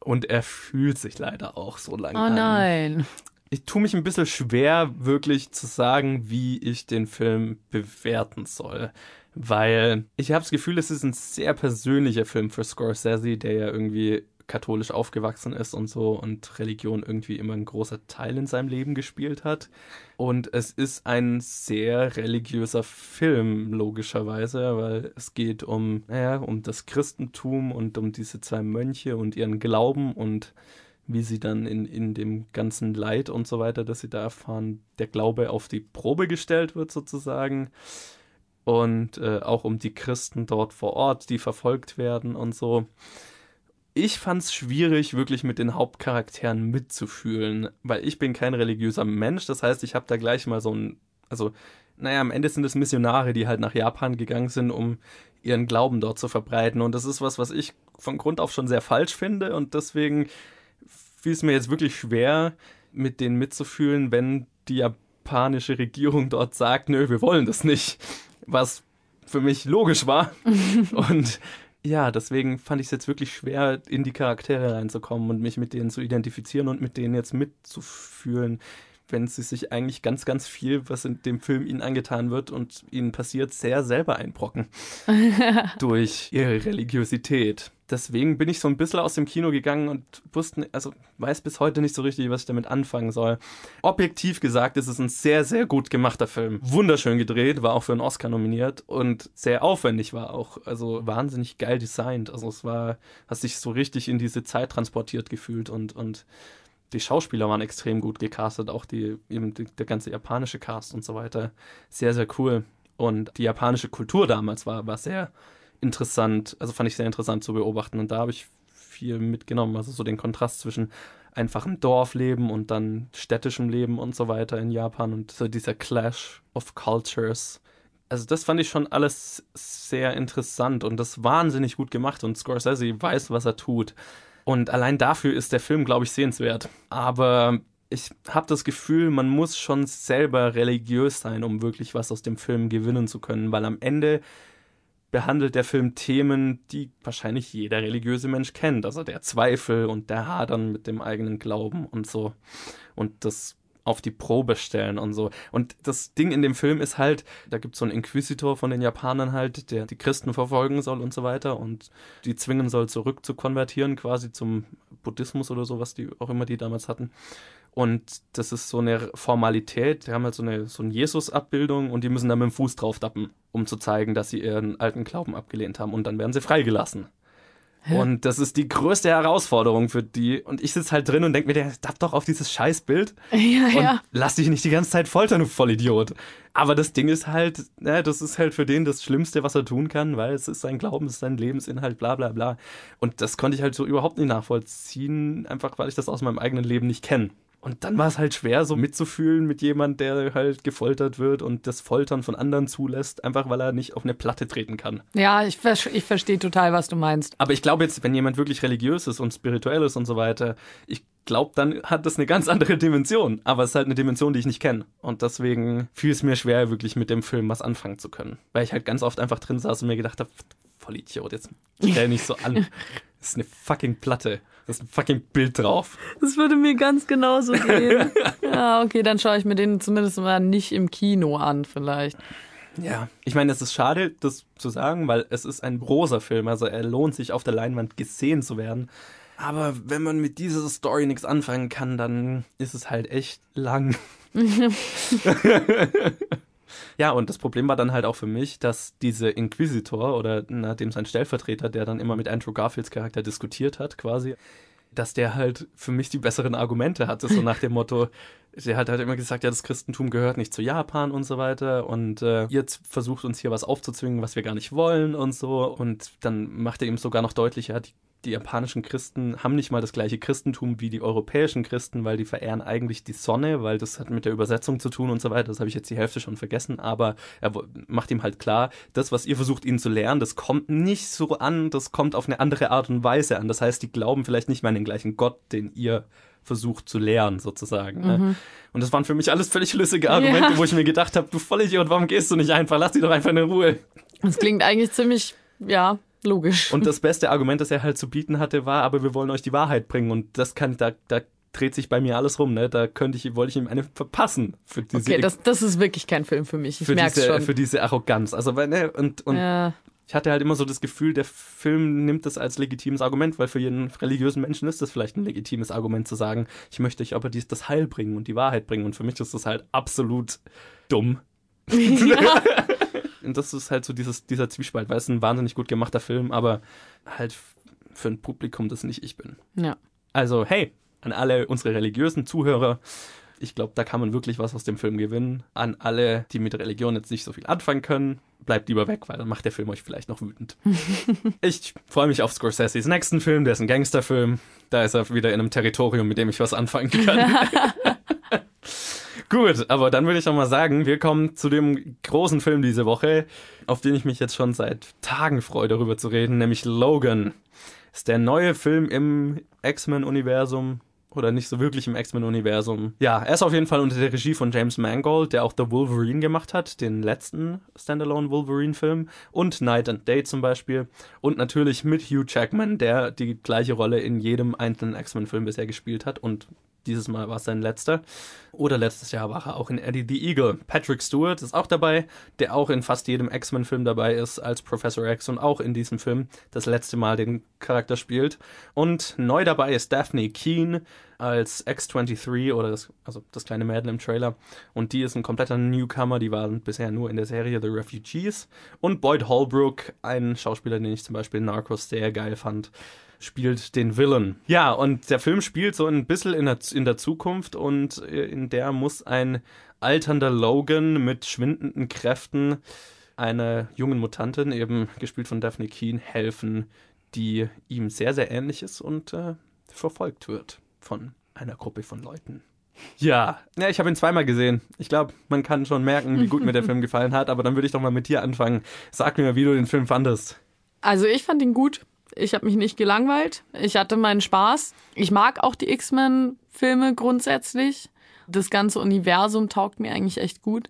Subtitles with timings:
[0.00, 2.34] und er fühlt sich leider auch so lang Oh an.
[2.34, 3.06] nein.
[3.50, 8.90] Ich tue mich ein bisschen schwer, wirklich zu sagen, wie ich den Film bewerten soll.
[9.34, 13.66] Weil ich habe das Gefühl, es ist ein sehr persönlicher Film für Scorsese, der ja
[13.66, 18.68] irgendwie katholisch aufgewachsen ist und so und Religion irgendwie immer ein großer Teil in seinem
[18.68, 19.70] Leben gespielt hat.
[20.18, 26.84] Und es ist ein sehr religiöser Film, logischerweise, weil es geht um, naja, um das
[26.84, 30.52] Christentum und um diese zwei Mönche und ihren Glauben und
[31.06, 34.82] wie sie dann in, in dem ganzen Leid und so weiter, das sie da erfahren,
[34.98, 37.70] der Glaube auf die Probe gestellt wird sozusagen.
[38.64, 42.86] Und äh, auch um die Christen dort vor Ort, die verfolgt werden und so.
[43.94, 49.44] Ich fand es schwierig, wirklich mit den Hauptcharakteren mitzufühlen, weil ich bin kein religiöser Mensch.
[49.46, 50.96] Das heißt, ich habe da gleich mal so ein,
[51.28, 51.52] also,
[51.98, 54.98] naja, am Ende sind es Missionare, die halt nach Japan gegangen sind, um
[55.42, 56.80] ihren Glauben dort zu verbreiten.
[56.80, 59.54] Und das ist was, was ich von Grund auf schon sehr falsch finde.
[59.54, 60.26] Und deswegen
[60.86, 62.54] fiel es mir jetzt wirklich schwer,
[62.92, 68.02] mit denen mitzufühlen, wenn die japanische Regierung dort sagt, nö, wir wollen das nicht.
[68.46, 68.82] Was
[69.26, 70.32] für mich logisch war.
[70.92, 71.40] und
[71.84, 75.72] ja, deswegen fand ich es jetzt wirklich schwer, in die Charaktere reinzukommen und mich mit
[75.72, 78.60] denen zu identifizieren und mit denen jetzt mitzufühlen,
[79.08, 82.84] wenn sie sich eigentlich ganz, ganz viel, was in dem Film ihnen angetan wird und
[82.90, 84.68] ihnen passiert, sehr selber einbrocken.
[85.78, 87.70] durch ihre Religiosität.
[87.92, 91.60] Deswegen bin ich so ein bisschen aus dem Kino gegangen und wusste, also weiß bis
[91.60, 93.38] heute nicht so richtig, was ich damit anfangen soll.
[93.82, 96.58] Objektiv gesagt ist es ein sehr, sehr gut gemachter Film.
[96.62, 100.56] Wunderschön gedreht, war auch für einen Oscar nominiert und sehr aufwendig war auch.
[100.64, 102.30] Also wahnsinnig geil designt.
[102.30, 102.96] Also es war,
[103.28, 106.24] hast dich so richtig in diese Zeit transportiert gefühlt und, und
[106.92, 111.04] die Schauspieler waren extrem gut gecastet, auch die, eben die, der ganze japanische Cast und
[111.04, 111.52] so weiter.
[111.88, 112.64] Sehr, sehr cool.
[112.96, 115.32] Und die japanische Kultur damals war, war sehr
[115.80, 117.98] interessant, also fand ich sehr interessant zu beobachten.
[117.98, 120.92] Und da habe ich viel mitgenommen, also so den Kontrast zwischen
[121.34, 126.42] einfachem Dorfleben und dann städtischem Leben und so weiter in Japan und so dieser Clash
[126.54, 127.60] of Cultures.
[128.08, 133.00] Also das fand ich schon alles sehr interessant und das wahnsinnig gut gemacht und Scorsese
[133.00, 133.94] weiß, was er tut.
[134.44, 136.68] Und allein dafür ist der Film, glaube ich, sehenswert.
[136.90, 142.22] Aber ich habe das Gefühl, man muss schon selber religiös sein, um wirklich was aus
[142.22, 144.20] dem Film gewinnen zu können, weil am Ende
[145.10, 148.86] behandelt der Film Themen, die wahrscheinlich jeder religiöse Mensch kennt.
[148.86, 152.32] Also der Zweifel und der Hadern mit dem eigenen Glauben und so.
[152.94, 155.30] Und das auf die Probe stellen und so.
[155.50, 158.70] Und das Ding in dem Film ist halt, da gibt es so einen Inquisitor von
[158.70, 161.90] den Japanern halt, der die Christen verfolgen soll und so weiter und
[162.24, 164.64] die zwingen soll, zurück zu konvertieren, quasi zum
[165.02, 167.10] Buddhismus oder so, was die auch immer die damals hatten.
[167.74, 170.06] Und das ist so eine Formalität.
[170.06, 172.76] Die haben halt so eine, so eine Jesus-Abbildung und die müssen da mit dem Fuß
[172.76, 175.94] drauf dappen, um zu zeigen, dass sie ihren alten Glauben abgelehnt haben.
[175.94, 177.08] Und dann werden sie freigelassen.
[177.84, 177.98] Hä?
[177.98, 180.40] Und das ist die größte Herausforderung für die.
[180.40, 183.14] Und ich sitze halt drin und denke mir, der darf doch auf dieses Scheißbild.
[183.32, 184.02] Ja, und ja.
[184.12, 186.14] lass dich nicht die ganze Zeit foltern, du Vollidiot.
[186.54, 189.64] Aber das Ding ist halt, ne, das ist halt für den das Schlimmste, was er
[189.64, 192.56] tun kann, weil es ist sein Glauben, es ist sein Lebensinhalt, bla bla bla.
[193.00, 196.38] Und das konnte ich halt so überhaupt nicht nachvollziehen, einfach weil ich das aus meinem
[196.38, 197.30] eigenen Leben nicht kenne.
[197.62, 201.68] Und dann war es halt schwer, so mitzufühlen mit jemand, der halt gefoltert wird und
[201.68, 205.00] das Foltern von anderen zulässt, einfach weil er nicht auf eine Platte treten kann.
[205.14, 207.36] Ja, ich, ver ich verstehe total, was du meinst.
[207.38, 210.56] Aber ich glaube jetzt, wenn jemand wirklich religiös ist und spirituell ist und so weiter,
[210.88, 213.40] ich glaube, dann hat das eine ganz andere Dimension.
[213.44, 214.84] Aber es ist halt eine Dimension, die ich nicht kenne.
[215.00, 218.38] Und deswegen fiel es mir schwer, wirklich mit dem Film was anfangen zu können.
[218.52, 220.30] Weil ich halt ganz oft einfach drin saß und mir gedacht habe,
[220.78, 221.48] voll Idiot, jetzt
[221.80, 222.66] stell nicht so an.
[223.20, 224.40] Das ist eine fucking Platte.
[224.66, 225.98] Da ist ein fucking Bild drauf.
[226.20, 228.10] Das würde mir ganz genauso gehen.
[228.42, 232.16] ja, okay, dann schaue ich mir den zumindest mal nicht im Kino an, vielleicht.
[232.80, 236.48] Ja, ich meine, es ist schade, das zu sagen, weil es ist ein großer Film,
[236.48, 238.88] also er lohnt sich auf der Leinwand gesehen zu werden.
[239.36, 243.96] Aber wenn man mit dieser Story nichts anfangen kann, dann ist es halt echt lang.
[246.98, 250.92] ja, und das Problem war dann halt auch für mich, dass diese Inquisitor oder nachdem
[250.92, 254.34] sein Stellvertreter, der dann immer mit Andrew Garfields Charakter diskutiert hat, quasi,
[254.94, 258.08] dass der halt für mich die besseren Argumente hatte, so nach dem Motto,
[258.54, 261.86] der hat halt immer gesagt, ja, das Christentum gehört nicht zu Japan und so weiter
[261.86, 265.64] und äh, ihr versucht uns hier was aufzuzwingen, was wir gar nicht wollen und so
[265.64, 267.92] und dann macht er ihm sogar noch deutlicher, die
[268.24, 272.24] die japanischen Christen haben nicht mal das gleiche Christentum wie die europäischen Christen, weil die
[272.24, 275.48] verehren eigentlich die Sonne, weil das hat mit der Übersetzung zu tun und so weiter.
[275.48, 277.52] Das habe ich jetzt die Hälfte schon vergessen, aber er
[277.88, 281.38] macht ihm halt klar, das, was ihr versucht ihnen zu lernen, das kommt nicht so
[281.38, 283.48] an, das kommt auf eine andere Art und Weise an.
[283.48, 286.04] Das heißt, die glauben vielleicht nicht mehr an den gleichen Gott, den ihr
[286.44, 288.00] versucht zu lehren, sozusagen.
[288.00, 288.18] Ne?
[288.18, 288.36] Mhm.
[288.72, 290.56] Und das waren für mich alles völlig schlüssige Argumente, ja.
[290.56, 292.78] wo ich mir gedacht habe, du Vollidiot, warum gehst du nicht einfach?
[292.78, 293.78] Lass sie doch einfach in Ruhe.
[294.22, 296.72] Das klingt eigentlich ziemlich, ja, Logisch.
[296.72, 299.42] Und das beste Argument, das er halt zu bieten hatte, war, aber wir wollen euch
[299.42, 300.10] die Wahrheit bringen.
[300.10, 301.20] Und das kann, da, da
[301.52, 302.68] dreht sich bei mir alles rum, ne?
[302.68, 305.02] Da könnte ich, wollte ich ihm eine verpassen für diese.
[305.02, 306.80] Okay, das, das ist wirklich kein Film für mich.
[306.80, 307.42] Ich für merk's diese, schon.
[307.42, 308.34] Für diese Arroganz.
[308.34, 309.74] Also, ne, und, und ja.
[310.06, 313.48] ich hatte halt immer so das Gefühl, der Film nimmt das als legitimes Argument, weil
[313.48, 317.14] für jeden religiösen Menschen ist das vielleicht ein legitimes Argument zu sagen, ich möchte euch
[317.14, 318.84] aber dies, das Heil bringen und die Wahrheit bringen.
[318.84, 320.38] Und für mich ist das halt absolut
[320.88, 321.18] dumm.
[321.68, 322.42] Ja.
[323.24, 326.32] Und das ist halt so dieses, dieser Zwiespalt, weil es ein wahnsinnig gut gemachter Film,
[326.32, 326.62] aber
[327.06, 327.36] halt
[327.92, 329.36] für ein Publikum, das nicht ich bin.
[329.54, 329.76] Ja.
[330.12, 332.80] Also, hey, an alle unsere religiösen Zuhörer,
[333.42, 335.42] ich glaube, da kann man wirklich was aus dem Film gewinnen.
[335.52, 339.18] An alle, die mit Religion jetzt nicht so viel anfangen können, bleibt lieber weg, weil
[339.18, 340.56] dann macht der Film euch vielleicht noch wütend.
[341.40, 344.38] ich freue mich auf Scorseses nächsten Film, der ist ein Gangsterfilm.
[344.70, 347.18] Da ist er wieder in einem Territorium, mit dem ich was anfangen kann.
[349.32, 352.84] Gut, aber dann würde ich auch mal sagen, wir kommen zu dem großen Film diese
[352.84, 353.24] Woche,
[353.66, 357.32] auf den ich mich jetzt schon seit Tagen freue, darüber zu reden, nämlich Logan.
[357.94, 362.92] Ist der neue Film im X-Men-Universum oder nicht so wirklich im X-Men-Universum.
[362.98, 365.70] Ja, er ist auf jeden Fall unter der Regie von James Mangold, der auch The
[365.70, 370.88] Wolverine gemacht hat, den letzten Standalone Wolverine-Film und Night and Day zum Beispiel.
[371.22, 376.04] Und natürlich mit Hugh Jackman, der die gleiche Rolle in jedem einzelnen X-Men-Film bisher gespielt
[376.04, 376.48] hat und
[376.86, 378.02] dieses Mal war es sein letzter.
[378.52, 380.58] Oder letztes Jahr war er auch in Eddie the Eagle.
[380.66, 382.06] Patrick Stewart ist auch dabei,
[382.38, 385.98] der auch in fast jedem X-Men-Film dabei ist als Professor X und auch in diesem
[385.98, 388.38] Film das letzte Mal den Charakter spielt.
[388.74, 390.82] Und neu dabei ist Daphne Keen
[391.16, 394.34] als X-23 oder das, also das kleine Mädel im Trailer.
[394.74, 398.48] Und die ist ein kompletter Newcomer, die waren bisher nur in der Serie The Refugees.
[398.80, 402.70] Und Boyd Holbrook, ein Schauspieler, den ich zum Beispiel in Narcos sehr geil fand
[403.22, 404.36] spielt den Villain.
[404.46, 408.24] Ja, und der Film spielt so ein bisschen in der, in der Zukunft und äh,
[408.24, 409.42] in der muss ein
[409.80, 412.58] alternder Logan mit schwindenden Kräften
[413.16, 416.70] einer jungen Mutantin, eben gespielt von Daphne Keen, helfen,
[417.14, 419.34] die ihm sehr, sehr ähnlich ist und äh,
[419.68, 422.42] verfolgt wird von einer Gruppe von Leuten.
[422.96, 424.62] Ja, ja ich habe ihn zweimal gesehen.
[424.78, 427.54] Ich glaube, man kann schon merken, wie gut mir der Film gefallen hat, aber dann
[427.54, 428.62] würde ich doch mal mit dir anfangen.
[428.90, 430.40] Sag mir, wie du den Film fandest.
[430.80, 431.84] Also ich fand ihn gut.
[432.14, 433.42] Ich habe mich nicht gelangweilt.
[433.58, 434.74] Ich hatte meinen Spaß.
[434.94, 437.88] Ich mag auch die X-Men-Filme grundsätzlich.
[438.28, 440.68] Das ganze Universum taugt mir eigentlich echt gut.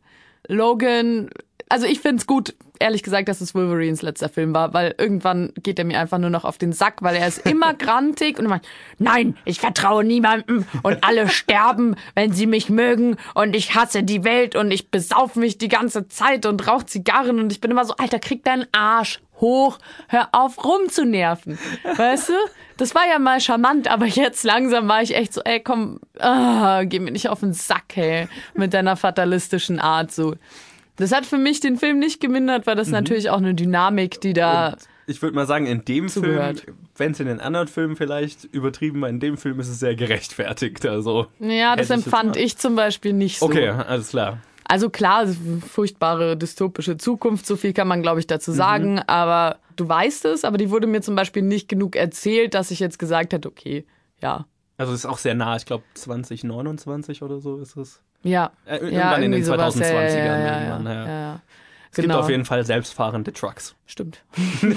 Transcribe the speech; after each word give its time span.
Logan, 0.48 1.30
also 1.68 1.86
ich 1.86 2.00
finde 2.00 2.18
es 2.18 2.26
gut, 2.26 2.54
ehrlich 2.78 3.02
gesagt, 3.02 3.28
dass 3.28 3.40
es 3.40 3.54
Wolverines 3.54 4.02
letzter 4.02 4.28
Film 4.28 4.54
war, 4.54 4.74
weil 4.74 4.94
irgendwann 4.98 5.52
geht 5.62 5.78
er 5.78 5.84
mir 5.84 5.98
einfach 5.98 6.18
nur 6.18 6.30
noch 6.30 6.44
auf 6.44 6.58
den 6.58 6.72
Sack, 6.72 7.00
weil 7.00 7.16
er 7.16 7.28
ist 7.28 7.46
immer 7.46 7.74
grantig 7.78 8.38
und 8.38 8.46
meint, 8.46 8.66
nein, 8.98 9.36
ich 9.44 9.60
vertraue 9.60 10.04
niemandem 10.04 10.66
und 10.82 11.02
alle 11.04 11.28
sterben, 11.28 11.96
wenn 12.14 12.32
sie 12.32 12.46
mich 12.46 12.68
mögen 12.68 13.16
und 13.34 13.54
ich 13.54 13.74
hasse 13.74 14.02
die 14.02 14.24
Welt 14.24 14.56
und 14.56 14.70
ich 14.70 14.90
besauf 14.90 15.36
mich 15.36 15.58
die 15.58 15.68
ganze 15.68 16.08
Zeit 16.08 16.44
und 16.44 16.66
rauche 16.66 16.86
Zigarren 16.86 17.38
und 17.38 17.52
ich 17.52 17.60
bin 17.60 17.70
immer 17.70 17.84
so, 17.84 17.94
Alter, 17.96 18.18
krieg 18.18 18.44
deinen 18.44 18.66
Arsch 18.72 19.20
hoch, 19.42 19.78
hör 20.08 20.30
auf 20.32 20.64
rumzunerven. 20.64 21.58
Weißt 21.96 22.30
du? 22.30 22.34
Das 22.78 22.94
war 22.94 23.06
ja 23.06 23.18
mal 23.18 23.40
charmant, 23.40 23.88
aber 23.88 24.06
jetzt 24.06 24.44
langsam 24.44 24.88
war 24.88 25.02
ich 25.02 25.14
echt 25.14 25.34
so, 25.34 25.42
ey, 25.42 25.60
komm, 25.60 26.00
ah, 26.18 26.84
geh 26.84 26.98
mir 26.98 27.10
nicht 27.10 27.28
auf 27.28 27.40
den 27.40 27.52
Sack, 27.52 27.92
hey, 27.94 28.28
mit 28.54 28.72
deiner 28.72 28.96
fatalistischen 28.96 29.78
Art 29.78 30.10
so. 30.10 30.34
Das 30.96 31.12
hat 31.12 31.26
für 31.26 31.38
mich 31.38 31.60
den 31.60 31.76
Film 31.76 31.98
nicht 31.98 32.20
gemindert, 32.20 32.66
weil 32.66 32.76
das 32.76 32.88
mhm. 32.88 32.94
natürlich 32.94 33.30
auch 33.30 33.38
eine 33.38 33.54
Dynamik, 33.54 34.20
die 34.20 34.32
da. 34.32 34.70
Und 34.70 34.88
ich 35.06 35.20
würde 35.20 35.34
mal 35.34 35.46
sagen, 35.46 35.66
in 35.66 35.84
dem 35.84 36.08
zugehört. 36.08 36.60
Film, 36.60 36.76
wenn 36.96 37.12
es 37.12 37.20
in 37.20 37.26
den 37.26 37.40
anderen 37.40 37.68
Filmen 37.68 37.96
vielleicht 37.96 38.44
übertrieben 38.44 39.00
war, 39.00 39.08
in 39.08 39.20
dem 39.20 39.36
Film 39.36 39.58
ist 39.60 39.68
es 39.68 39.80
sehr 39.80 39.94
gerechtfertigt. 39.94 40.86
Also 40.86 41.26
ja, 41.40 41.76
das 41.76 41.90
empfand 41.90 42.36
ich, 42.36 42.44
ich 42.44 42.58
zum 42.58 42.76
Beispiel 42.76 43.12
nicht 43.12 43.38
so. 43.38 43.46
Okay, 43.46 43.68
alles 43.68 44.10
klar. 44.10 44.38
Also 44.64 44.90
klar, 44.90 45.26
furchtbare 45.26 46.36
dystopische 46.36 46.96
Zukunft, 46.96 47.46
so 47.46 47.56
viel 47.56 47.72
kann 47.72 47.88
man, 47.88 48.02
glaube 48.02 48.20
ich, 48.20 48.26
dazu 48.26 48.52
mhm. 48.52 48.56
sagen. 48.56 48.92
Mhm. 48.94 49.02
Aber 49.06 49.58
du 49.76 49.88
weißt 49.88 50.24
es, 50.26 50.44
aber 50.44 50.58
die 50.58 50.70
wurde 50.70 50.86
mir 50.86 51.02
zum 51.02 51.14
Beispiel 51.14 51.42
nicht 51.42 51.68
genug 51.68 51.96
erzählt, 51.96 52.54
dass 52.54 52.70
ich 52.70 52.80
jetzt 52.80 52.98
gesagt 52.98 53.32
hätte, 53.32 53.48
okay, 53.48 53.86
ja. 54.20 54.46
Also 54.78 54.92
es 54.92 55.00
ist 55.00 55.06
auch 55.06 55.18
sehr 55.18 55.34
nah, 55.34 55.56
ich 55.56 55.66
glaube 55.66 55.84
2029 55.94 57.22
oder 57.22 57.38
so 57.38 57.58
ist 57.58 57.76
es. 57.76 58.02
Ja. 58.22 58.52
Äh, 58.66 58.76
irgendwann 58.76 58.94
ja, 58.94 59.16
in 59.16 59.32
den 59.32 59.44
2020ern. 59.44 59.82
Ja, 59.82 60.16
ja, 60.16 60.60
ja, 60.60 60.80
ja, 60.80 61.06
ja. 61.06 61.40
Es 61.90 61.96
genau. 61.96 62.14
gibt 62.14 62.24
auf 62.24 62.30
jeden 62.30 62.44
Fall 62.46 62.64
selbstfahrende 62.64 63.32
Trucks. 63.34 63.74
Stimmt. 63.84 64.22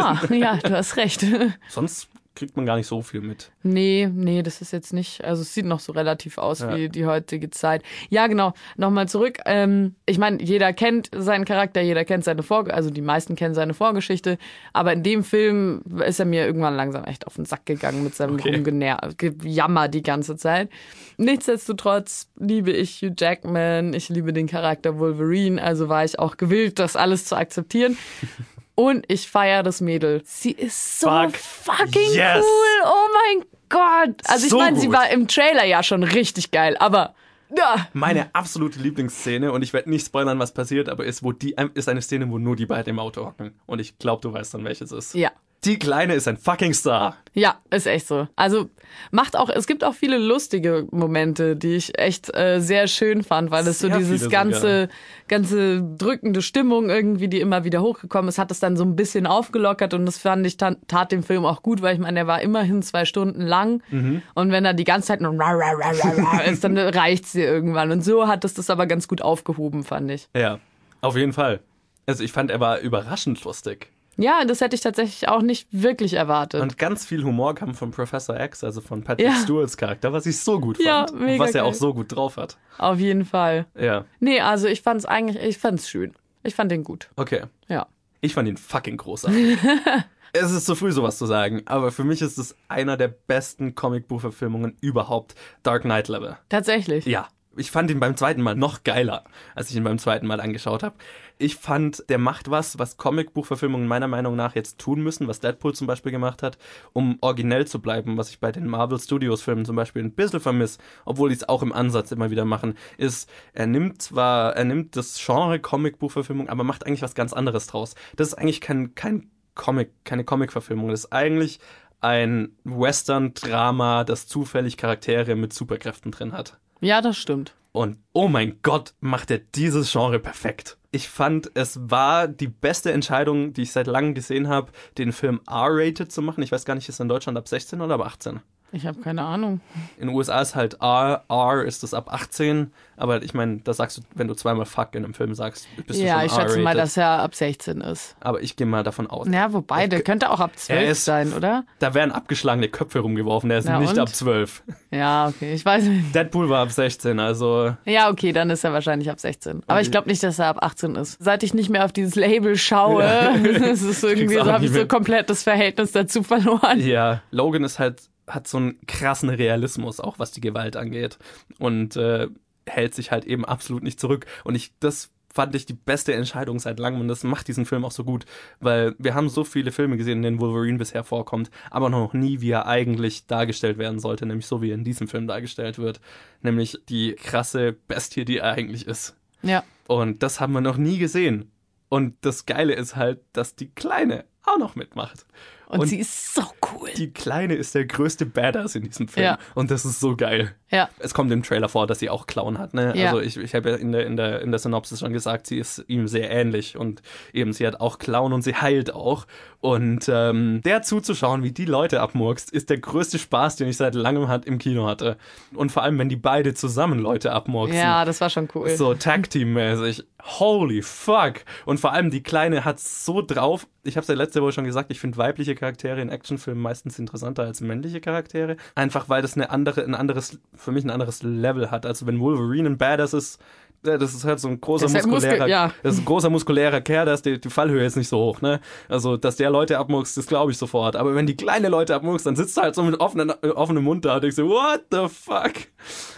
ah, 0.00 0.18
ja, 0.30 0.56
du 0.56 0.70
hast 0.70 0.96
recht. 0.96 1.24
Sonst 1.68 2.08
kriegt 2.38 2.56
man 2.56 2.64
gar 2.66 2.76
nicht 2.76 2.86
so 2.86 3.02
viel 3.02 3.20
mit. 3.20 3.50
Nee, 3.62 4.08
nee, 4.12 4.42
das 4.42 4.60
ist 4.62 4.72
jetzt 4.72 4.92
nicht. 4.92 5.24
Also 5.24 5.42
es 5.42 5.52
sieht 5.52 5.66
noch 5.66 5.80
so 5.80 5.92
relativ 5.92 6.38
aus 6.38 6.60
Ja. 6.60 6.74
wie 6.76 6.88
die 6.88 7.04
heutige 7.04 7.50
Zeit. 7.50 7.82
Ja, 8.08 8.26
genau. 8.28 8.54
Nochmal 8.76 9.08
zurück. 9.08 9.38
Ähm, 9.44 9.96
ich 10.06 10.18
meine, 10.18 10.40
jeder 10.42 10.72
kennt 10.72 11.10
seinen 11.14 11.44
Charakter, 11.44 11.80
jeder 11.80 12.04
kennt 12.04 12.22
seine 12.24 12.42
Vor, 12.42 12.72
also 12.72 12.90
die 12.90 13.02
meisten 13.02 13.34
kennen 13.36 13.54
seine 13.54 13.74
Vorgeschichte. 13.74 14.38
Aber 14.72 14.92
in 14.92 15.02
dem 15.02 15.24
Film 15.24 15.82
ist 16.06 16.20
er 16.20 16.26
mir 16.26 16.46
irgendwann 16.46 16.76
langsam 16.76 17.04
echt 17.04 17.26
auf 17.26 17.34
den 17.34 17.44
Sack 17.44 17.66
gegangen 17.66 18.04
mit 18.04 18.14
seinem 18.14 18.34
Okay. 18.34 18.54
Rumgener- 18.54 18.98
Gejammer 19.16 19.88
die 19.88 20.02
ganze 20.02 20.36
Zeit. 20.36 20.70
Nichtsdestotrotz 21.16 22.28
liebe 22.38 22.70
ich 22.70 23.02
Hugh 23.02 23.12
Jackman, 23.18 23.92
ich 23.94 24.08
liebe 24.08 24.32
den 24.32 24.46
Charakter 24.46 24.98
Wolverine, 24.98 25.60
also 25.62 25.88
war 25.88 26.04
ich 26.04 26.18
auch 26.18 26.36
gewillt, 26.36 26.78
das 26.78 26.94
alles 26.96 27.24
zu 27.24 27.36
akzeptieren. 27.36 27.98
Und 28.78 29.06
ich 29.08 29.28
feiere 29.28 29.64
das 29.64 29.80
Mädel. 29.80 30.22
Sie 30.24 30.52
ist 30.52 31.00
so 31.00 31.08
Fuck. 31.10 31.34
fucking 31.36 32.12
Yes. 32.12 32.44
cool. 32.44 32.84
Oh 32.86 33.08
mein 33.12 33.44
Gott. 33.68 34.20
Also 34.28 34.44
ich 34.44 34.50
So 34.50 34.58
meine, 34.58 34.78
sie 34.78 34.92
war 34.92 35.10
im 35.10 35.26
Trailer 35.26 35.64
ja 35.64 35.82
schon 35.82 36.04
richtig 36.04 36.52
geil, 36.52 36.76
aber 36.78 37.12
ja, 37.56 37.88
Meine 37.92 38.32
absolute 38.36 38.78
Lieblingsszene, 38.78 39.50
und 39.50 39.62
ich 39.62 39.72
werde 39.72 39.90
nicht 39.90 40.06
spoilern, 40.06 40.38
was 40.38 40.54
passiert, 40.54 40.88
aber 40.88 41.04
ist, 41.06 41.24
wo 41.24 41.32
die, 41.32 41.56
ist 41.74 41.88
eine 41.88 42.02
Szene, 42.02 42.30
wo 42.30 42.38
nur 42.38 42.54
die 42.54 42.66
beiden 42.66 42.90
im 42.90 43.00
Auto 43.00 43.24
hocken. 43.26 43.58
Und 43.66 43.80
ich 43.80 43.98
glaube, 43.98 44.22
du 44.22 44.32
weißt 44.32 44.54
dann, 44.54 44.64
welches 44.64 44.92
ist. 44.92 45.12
ja. 45.14 45.32
Die 45.64 45.76
Kleine 45.78 46.14
ist 46.14 46.28
ein 46.28 46.36
fucking 46.36 46.72
Star. 46.72 47.16
Ja, 47.34 47.56
ist 47.70 47.86
echt 47.86 48.06
so. 48.06 48.28
Also 48.36 48.70
macht 49.10 49.36
auch, 49.36 49.50
es 49.50 49.66
gibt 49.66 49.82
auch 49.82 49.94
viele 49.94 50.16
lustige 50.16 50.86
Momente, 50.92 51.56
die 51.56 51.74
ich 51.74 51.98
echt 51.98 52.32
äh, 52.36 52.60
sehr 52.60 52.86
schön 52.86 53.24
fand, 53.24 53.50
weil 53.50 53.66
es 53.66 53.80
so 53.80 53.88
dieses 53.88 54.28
ganze, 54.30 54.88
ganze 55.26 55.82
drückende 55.82 56.42
Stimmung 56.42 56.90
irgendwie, 56.90 57.26
die 57.28 57.40
immer 57.40 57.64
wieder 57.64 57.82
hochgekommen 57.82 58.28
ist, 58.28 58.38
hat 58.38 58.50
es 58.52 58.60
dann 58.60 58.76
so 58.76 58.84
ein 58.84 58.94
bisschen 58.94 59.26
aufgelockert 59.26 59.94
und 59.94 60.06
das 60.06 60.18
fand 60.18 60.46
ich, 60.46 60.56
tat, 60.58 61.12
dem 61.12 61.22
Film 61.24 61.44
auch 61.44 61.62
gut, 61.62 61.82
weil 61.82 61.94
ich 61.94 62.00
meine, 62.00 62.14
der 62.14 62.26
war 62.28 62.40
immerhin 62.40 62.82
zwei 62.82 63.04
Stunden 63.04 63.42
lang 63.42 63.82
Mhm. 63.90 64.22
und 64.34 64.52
wenn 64.52 64.64
er 64.64 64.74
die 64.74 64.84
ganze 64.84 65.08
Zeit 65.08 65.20
nur 65.20 65.32
ist, 66.46 66.64
dann 66.64 66.78
reicht's 66.78 67.32
dir 67.32 67.44
irgendwann 67.46 67.90
und 67.90 68.02
so 68.02 68.28
hat 68.28 68.44
es 68.44 68.54
das 68.54 68.70
aber 68.70 68.86
ganz 68.86 69.08
gut 69.08 69.22
aufgehoben, 69.22 69.82
fand 69.84 70.10
ich. 70.10 70.28
Ja, 70.36 70.60
auf 71.00 71.16
jeden 71.16 71.32
Fall. 71.32 71.60
Also 72.06 72.22
ich 72.24 72.32
fand, 72.32 72.50
er 72.50 72.60
war 72.60 72.78
überraschend 72.78 73.42
lustig. 73.44 73.90
Ja, 74.20 74.44
das 74.44 74.60
hätte 74.60 74.74
ich 74.74 74.80
tatsächlich 74.82 75.28
auch 75.28 75.42
nicht 75.42 75.68
wirklich 75.70 76.14
erwartet. 76.14 76.60
Und 76.60 76.76
ganz 76.76 77.06
viel 77.06 77.22
Humor 77.24 77.54
kam 77.54 77.74
von 77.74 77.92
Professor 77.92 78.38
X, 78.38 78.64
also 78.64 78.80
von 78.80 79.04
Patrick 79.04 79.26
Ja. 79.28 79.34
Stewarts 79.34 79.76
Charakter, 79.76 80.12
was 80.12 80.26
ich 80.26 80.38
so 80.40 80.58
gut 80.60 80.78
Ja, 80.82 81.06
fand. 81.06 81.12
und 81.20 81.38
was 81.38 81.54
er 81.54 81.62
geil. 81.62 81.70
auch 81.70 81.74
so 81.74 81.94
gut 81.94 82.14
drauf 82.14 82.36
hat. 82.36 82.58
Auf 82.78 82.98
jeden 82.98 83.24
Fall. 83.24 83.66
Ja, 83.78 84.04
Nee, 84.20 84.40
also 84.40 84.66
ich 84.66 84.82
fand's 84.82 85.04
eigentlich, 85.04 85.40
ich 85.42 85.58
fand's 85.58 85.88
schön. 85.88 86.14
Ich 86.42 86.54
fand 86.54 86.70
den 86.72 86.82
gut. 86.84 87.08
okay. 87.16 87.42
Ja. 87.68 87.86
Ich 88.20 88.34
fand 88.34 88.48
ihn 88.48 88.56
fucking 88.56 88.96
großartig. 88.96 89.56
es 90.32 90.50
ist 90.50 90.66
zu 90.66 90.74
früh, 90.74 90.90
sowas 90.90 91.18
zu 91.18 91.26
sagen, 91.26 91.62
aber 91.66 91.92
für 91.92 92.02
mich 92.02 92.20
ist 92.20 92.36
es 92.38 92.56
einer 92.66 92.96
der 92.96 93.06
besten 93.08 93.76
Comicbuchverfilmungen 93.76 94.76
überhaupt. 94.80 95.36
Dark 95.62 95.82
Knight 95.82 96.08
Level. 96.08 96.36
Tatsächlich. 96.48 97.06
Ja, 97.06 97.28
ich 97.56 97.70
fand 97.70 97.90
ihn 97.92 98.00
beim 98.00 98.16
zweiten 98.16 98.42
Mal 98.42 98.56
noch 98.56 98.82
geiler, 98.82 99.22
als 99.54 99.70
ich 99.70 99.76
ihn 99.76 99.84
beim 99.84 99.98
zweiten 99.98 100.26
Mal 100.26 100.40
angeschaut 100.40 100.82
habe. 100.82 100.96
Ich 101.40 101.54
fand, 101.54 102.04
der 102.08 102.18
macht 102.18 102.50
was, 102.50 102.80
was 102.80 102.96
Comicbuchverfilmungen 102.96 103.86
meiner 103.86 104.08
Meinung 104.08 104.34
nach 104.34 104.56
jetzt 104.56 104.78
tun 104.78 105.02
müssen, 105.02 105.28
was 105.28 105.38
Deadpool 105.38 105.72
zum 105.72 105.86
Beispiel 105.86 106.10
gemacht 106.10 106.42
hat, 106.42 106.58
um 106.92 107.16
originell 107.20 107.64
zu 107.66 107.80
bleiben, 107.80 108.16
was 108.16 108.30
ich 108.30 108.40
bei 108.40 108.50
den 108.50 108.66
Marvel 108.66 108.98
Studios 108.98 109.42
Filmen 109.42 109.64
zum 109.64 109.76
Beispiel 109.76 110.02
ein 110.02 110.12
bisschen 110.12 110.40
vermisse, 110.40 110.78
obwohl 111.04 111.28
die 111.28 111.36
es 111.36 111.48
auch 111.48 111.62
im 111.62 111.72
Ansatz 111.72 112.10
immer 112.10 112.30
wieder 112.30 112.44
machen, 112.44 112.74
ist, 112.96 113.30
er 113.52 113.68
nimmt 113.68 114.02
zwar, 114.02 114.56
er 114.56 114.64
nimmt 114.64 114.96
das 114.96 115.16
Genre 115.24 115.60
Comicbuchverfilmung, 115.60 116.48
aber 116.48 116.64
macht 116.64 116.84
eigentlich 116.84 117.02
was 117.02 117.14
ganz 117.14 117.32
anderes 117.32 117.68
draus. 117.68 117.94
Das 118.16 118.28
ist 118.28 118.34
eigentlich 118.34 118.60
kein, 118.60 118.96
kein 118.96 119.30
Comic, 119.54 119.90
keine 120.04 120.24
Comicverfilmung, 120.24 120.88
das 120.88 121.04
ist 121.04 121.12
eigentlich 121.12 121.60
ein 122.00 122.56
Western-Drama, 122.64 124.04
das 124.04 124.26
zufällig 124.26 124.76
Charaktere 124.76 125.36
mit 125.36 125.52
Superkräften 125.52 126.10
drin 126.10 126.32
hat. 126.32 126.58
Ja, 126.80 127.00
das 127.00 127.16
stimmt. 127.16 127.54
Und 127.78 127.96
oh 128.12 128.26
mein 128.26 128.58
Gott, 128.64 128.94
macht 128.98 129.30
er 129.30 129.38
dieses 129.38 129.92
Genre 129.92 130.18
perfekt. 130.18 130.78
Ich 130.90 131.08
fand, 131.08 131.52
es 131.54 131.78
war 131.88 132.26
die 132.26 132.48
beste 132.48 132.90
Entscheidung, 132.90 133.52
die 133.52 133.62
ich 133.62 133.70
seit 133.70 133.86
langem 133.86 134.14
gesehen 134.14 134.48
habe, 134.48 134.72
den 134.98 135.12
Film 135.12 135.40
R-rated 135.48 136.10
zu 136.10 136.20
machen. 136.20 136.42
Ich 136.42 136.50
weiß 136.50 136.64
gar 136.64 136.74
nicht, 136.74 136.88
ist 136.88 136.98
in 136.98 137.06
Deutschland 137.06 137.38
ab 137.38 137.46
16 137.46 137.80
oder 137.80 137.94
ab 137.94 138.00
18? 138.00 138.40
Ich 138.72 138.84
habe 138.84 139.00
keine 139.00 139.22
Ahnung. 139.22 139.60
In 139.96 140.08
den 140.08 140.16
USA 140.16 140.40
ist 140.40 140.56
halt 140.56 140.82
R, 140.82 141.22
R 141.28 141.64
ist 141.64 141.84
es 141.84 141.94
ab 141.94 142.12
18, 142.12 142.72
aber 142.98 143.22
ich 143.22 143.32
meine, 143.34 143.58
da 143.58 143.72
sagst 143.72 143.98
du, 143.98 144.02
wenn 144.14 144.28
du 144.28 144.34
zweimal 144.34 144.66
Fuck 144.66 144.94
in 144.94 145.04
einem 145.04 145.14
Film 145.14 145.34
sagst, 145.34 145.66
bist 145.86 146.00
Ja, 146.00 146.20
du 146.20 146.26
ich 146.26 146.32
schon 146.32 146.40
schätze 146.40 146.48
R-rated. 146.54 146.64
mal, 146.64 146.74
dass 146.76 146.96
er 146.96 147.08
ab 147.20 147.34
16 147.34 147.80
ist. 147.80 148.16
aber 148.20 148.42
ich 148.42 148.56
gehe 148.56 148.66
mal 148.66 148.82
davon 148.82 149.06
aus. 149.06 149.26
Ja, 149.30 149.52
wobei, 149.52 149.86
der 149.86 150.02
könnte 150.02 150.30
auch 150.30 150.40
ab 150.40 150.52
12 150.56 150.78
Er 150.80 150.90
ist- 150.90 151.04
sein, 151.04 151.32
oder? 151.32 151.64
Da 151.78 151.94
werden 151.94 152.12
abgeschlagene 152.12 152.68
Köpfe 152.68 152.98
rumgeworfen, 153.00 153.48
der 153.48 153.58
ist 153.58 153.64
Na 153.66 153.78
nicht 153.78 153.92
und? 153.92 153.98
ab 153.98 154.08
12. 154.08 154.62
Ja, 154.90 155.28
okay, 155.28 155.52
ich 155.54 155.64
weiß 155.64 155.84
nicht. 155.84 156.14
Deadpool 156.14 156.48
war 156.48 156.62
ab 156.62 156.72
16, 156.72 157.18
also 157.20 157.74
Ja, 157.84 158.10
okay, 158.10 158.32
dann 158.32 158.50
ist 158.50 158.64
er 158.64 158.72
wahrscheinlich 158.72 159.10
ab 159.10 159.20
16. 159.20 159.62
Aber 159.66 159.80
ich 159.80 159.90
glaube 159.90 160.08
nicht, 160.08 160.22
dass 160.22 160.38
er 160.38 160.46
ab 160.48 160.58
18 160.62 160.94
ist. 160.96 161.16
Seit 161.22 161.42
ich 161.42 161.54
nicht 161.54 161.70
mehr 161.70 161.84
auf 161.84 161.92
dieses 161.92 162.14
Label 162.14 162.56
schaue, 162.56 163.04
es 163.04 163.82
ist 163.82 164.02
irgendwie 164.04 164.26
Krieg's 164.26 164.40
auch 164.40 164.44
so, 164.46 164.52
habe 164.52 164.64
ich 164.64 164.72
so 164.72 164.86
komplett 164.86 165.30
das 165.30 165.42
Verhältnis 165.42 165.92
dazu 165.92 166.22
verloren. 166.22 166.80
Ja, 166.80 167.22
Logan 167.30 167.64
ist 167.64 167.78
halt, 167.78 168.02
hat 168.26 168.46
so 168.48 168.58
einen 168.58 168.78
krassen 168.86 169.30
Realismus, 169.30 170.00
auch 170.00 170.18
was 170.18 170.32
die 170.32 170.40
Gewalt 170.40 170.76
angeht. 170.76 171.18
Und 171.58 171.96
äh, 171.96 172.28
hält 172.68 172.94
sich 172.94 173.10
halt 173.10 173.24
eben 173.24 173.44
absolut 173.44 173.82
nicht 173.82 174.00
zurück. 174.00 174.26
Und 174.44 174.54
ich, 174.54 174.72
das 174.80 175.10
fand 175.32 175.54
ich 175.54 175.66
die 175.66 175.74
beste 175.74 176.14
Entscheidung 176.14 176.58
seit 176.58 176.78
langem 176.78 177.00
und 177.00 177.08
das 177.08 177.22
macht 177.22 177.48
diesen 177.48 177.66
Film 177.66 177.84
auch 177.84 177.92
so 177.92 178.02
gut, 178.02 178.24
weil 178.60 178.94
wir 178.98 179.14
haben 179.14 179.28
so 179.28 179.44
viele 179.44 179.70
Filme 179.70 179.96
gesehen, 179.96 180.18
in 180.18 180.22
denen 180.22 180.40
Wolverine 180.40 180.78
bisher 180.78 181.04
vorkommt, 181.04 181.50
aber 181.70 181.90
noch 181.90 182.12
nie, 182.12 182.40
wie 182.40 182.50
er 182.50 182.66
eigentlich 182.66 183.26
dargestellt 183.26 183.78
werden 183.78 184.00
sollte, 184.00 184.26
nämlich 184.26 184.46
so, 184.46 184.62
wie 184.62 184.70
er 184.70 184.74
in 184.74 184.84
diesem 184.84 185.06
Film 185.06 185.26
dargestellt 185.26 185.78
wird, 185.78 186.00
nämlich 186.42 186.78
die 186.88 187.14
krasse 187.14 187.72
Bestie, 187.72 188.24
die 188.24 188.38
er 188.38 188.52
eigentlich 188.52 188.86
ist. 188.86 189.16
Ja. 189.42 189.62
Und 189.86 190.22
das 190.22 190.40
haben 190.40 190.54
wir 190.54 190.60
noch 190.60 190.76
nie 190.76 190.98
gesehen. 190.98 191.52
Und 191.88 192.16
das 192.22 192.44
Geile 192.44 192.74
ist 192.74 192.96
halt, 192.96 193.20
dass 193.32 193.54
die 193.54 193.70
Kleine 193.70 194.24
auch 194.44 194.58
noch 194.58 194.76
mitmacht. 194.76 195.26
Und, 195.68 195.80
Und 195.80 195.86
sie 195.88 195.98
ist 195.98 196.34
so 196.34 196.42
cool. 196.72 196.88
Die 196.96 197.12
Kleine 197.12 197.54
ist 197.54 197.74
der 197.74 197.84
größte 197.84 198.24
Badass 198.24 198.74
in 198.74 198.84
diesem 198.84 199.06
Film. 199.06 199.24
Ja. 199.24 199.38
Und 199.54 199.70
das 199.70 199.84
ist 199.84 200.00
so 200.00 200.16
geil. 200.16 200.54
Ja. 200.70 200.88
Es 200.98 201.12
kommt 201.12 201.30
im 201.30 201.42
Trailer 201.42 201.68
vor, 201.68 201.86
dass 201.86 201.98
sie 201.98 202.08
auch 202.08 202.26
Clown 202.26 202.58
hat. 202.58 202.72
Ne? 202.72 202.94
Ja. 202.96 203.08
Also 203.08 203.20
ich, 203.20 203.36
ich 203.36 203.54
habe 203.54 203.70
ja 203.70 203.76
in 203.76 203.92
der, 203.92 204.06
in, 204.06 204.16
der, 204.16 204.40
in 204.40 204.50
der 204.50 204.58
Synopsis 204.58 205.00
schon 205.00 205.12
gesagt, 205.12 205.46
sie 205.46 205.58
ist 205.58 205.84
ihm 205.86 206.08
sehr 206.08 206.30
ähnlich. 206.30 206.78
Und 206.78 207.02
eben, 207.34 207.52
sie 207.52 207.66
hat 207.66 207.80
auch 207.80 207.98
Clown 207.98 208.32
und 208.32 208.42
sie 208.42 208.54
heilt 208.54 208.94
auch. 208.94 209.26
Und 209.60 210.08
ähm, 210.10 210.62
der 210.64 210.82
zuzuschauen, 210.82 211.42
wie 211.42 211.52
die 211.52 211.66
Leute 211.66 212.00
abmurkst, 212.00 212.50
ist 212.50 212.70
der 212.70 212.78
größte 212.78 213.18
Spaß, 213.18 213.56
den 213.56 213.68
ich 213.68 213.76
seit 213.76 213.94
langem 213.94 214.28
hat, 214.28 214.46
im 214.46 214.58
Kino 214.58 214.86
hatte. 214.86 215.18
Und 215.54 215.70
vor 215.70 215.82
allem, 215.82 215.98
wenn 215.98 216.08
die 216.08 216.16
beide 216.16 216.54
zusammen 216.54 216.98
Leute 216.98 217.32
abmurksen. 217.32 217.78
Ja, 217.78 218.06
das 218.06 218.22
war 218.22 218.30
schon 218.30 218.48
cool. 218.54 218.70
So 218.70 218.94
Tag-Team-mäßig. 218.94 220.06
Holy 220.22 220.82
fuck. 220.82 221.44
Und 221.64 221.78
vor 221.80 221.92
allem 221.92 222.10
die 222.10 222.22
Kleine 222.22 222.64
hat 222.64 222.80
so 222.80 223.22
drauf. 223.22 223.66
Ich 223.82 223.96
habe 223.96 224.02
es 224.02 224.08
ja 224.08 224.14
letzte 224.14 224.42
Woche 224.42 224.52
schon 224.52 224.64
gesagt, 224.64 224.90
ich 224.90 225.00
finde 225.00 225.16
weibliche 225.16 225.54
Charaktere 225.58 226.00
in 226.00 226.08
Actionfilmen 226.08 226.62
meistens 226.62 226.98
interessanter 226.98 227.42
als 227.42 227.60
männliche 227.60 228.00
Charaktere. 228.00 228.56
Einfach 228.74 229.08
weil 229.08 229.22
das 229.22 229.34
eine 229.34 229.50
andere, 229.50 229.84
ein 229.84 229.94
anderes, 229.94 230.38
für 230.54 230.72
mich 230.72 230.84
ein 230.84 230.90
anderes 230.90 231.22
Level 231.22 231.70
hat. 231.70 231.84
Also 231.84 232.06
wenn 232.06 232.20
Wolverine 232.20 232.70
ein 232.70 232.78
Badass 232.78 233.12
ist, 233.12 233.40
das 233.82 234.14
ist 234.14 234.24
halt 234.24 234.40
so 234.40 234.48
ein 234.48 234.60
großer 234.60 234.86
halt 234.86 235.06
Muskel- 235.06 235.10
muskulärer, 235.10 235.46
ja. 235.48 235.72
das 235.82 235.94
ist 235.94 236.00
ein 236.00 236.04
großer 236.04 236.30
muskulärer 236.30 236.80
Kerl, 236.80 237.06
da 237.06 237.14
ist 237.14 237.24
die, 237.24 237.40
die 237.40 237.50
Fallhöhe 237.50 237.82
jetzt 237.82 237.96
nicht 237.96 238.08
so 238.08 238.18
hoch, 238.18 238.40
ne? 238.40 238.60
Also, 238.88 239.16
dass 239.16 239.36
der 239.36 239.50
Leute 239.50 239.78
abmurkst, 239.78 240.16
das 240.16 240.26
glaube 240.26 240.50
ich 240.52 240.58
sofort. 240.58 240.96
Aber 240.96 241.14
wenn 241.14 241.26
die 241.26 241.36
kleine 241.36 241.68
Leute 241.68 241.94
abmurkst, 241.94 242.26
dann 242.26 242.36
sitzt 242.36 242.56
du 242.56 242.62
halt 242.62 242.74
so 242.74 242.82
mit 242.82 242.98
offenen, 243.00 243.32
äh, 243.42 243.48
offenem 243.48 243.84
Mund 243.84 244.04
da 244.04 244.16
und 244.16 244.22
denkst 244.22 244.36
so, 244.36 244.48
what 244.48 244.84
the 244.90 245.06
fuck? 245.08 245.52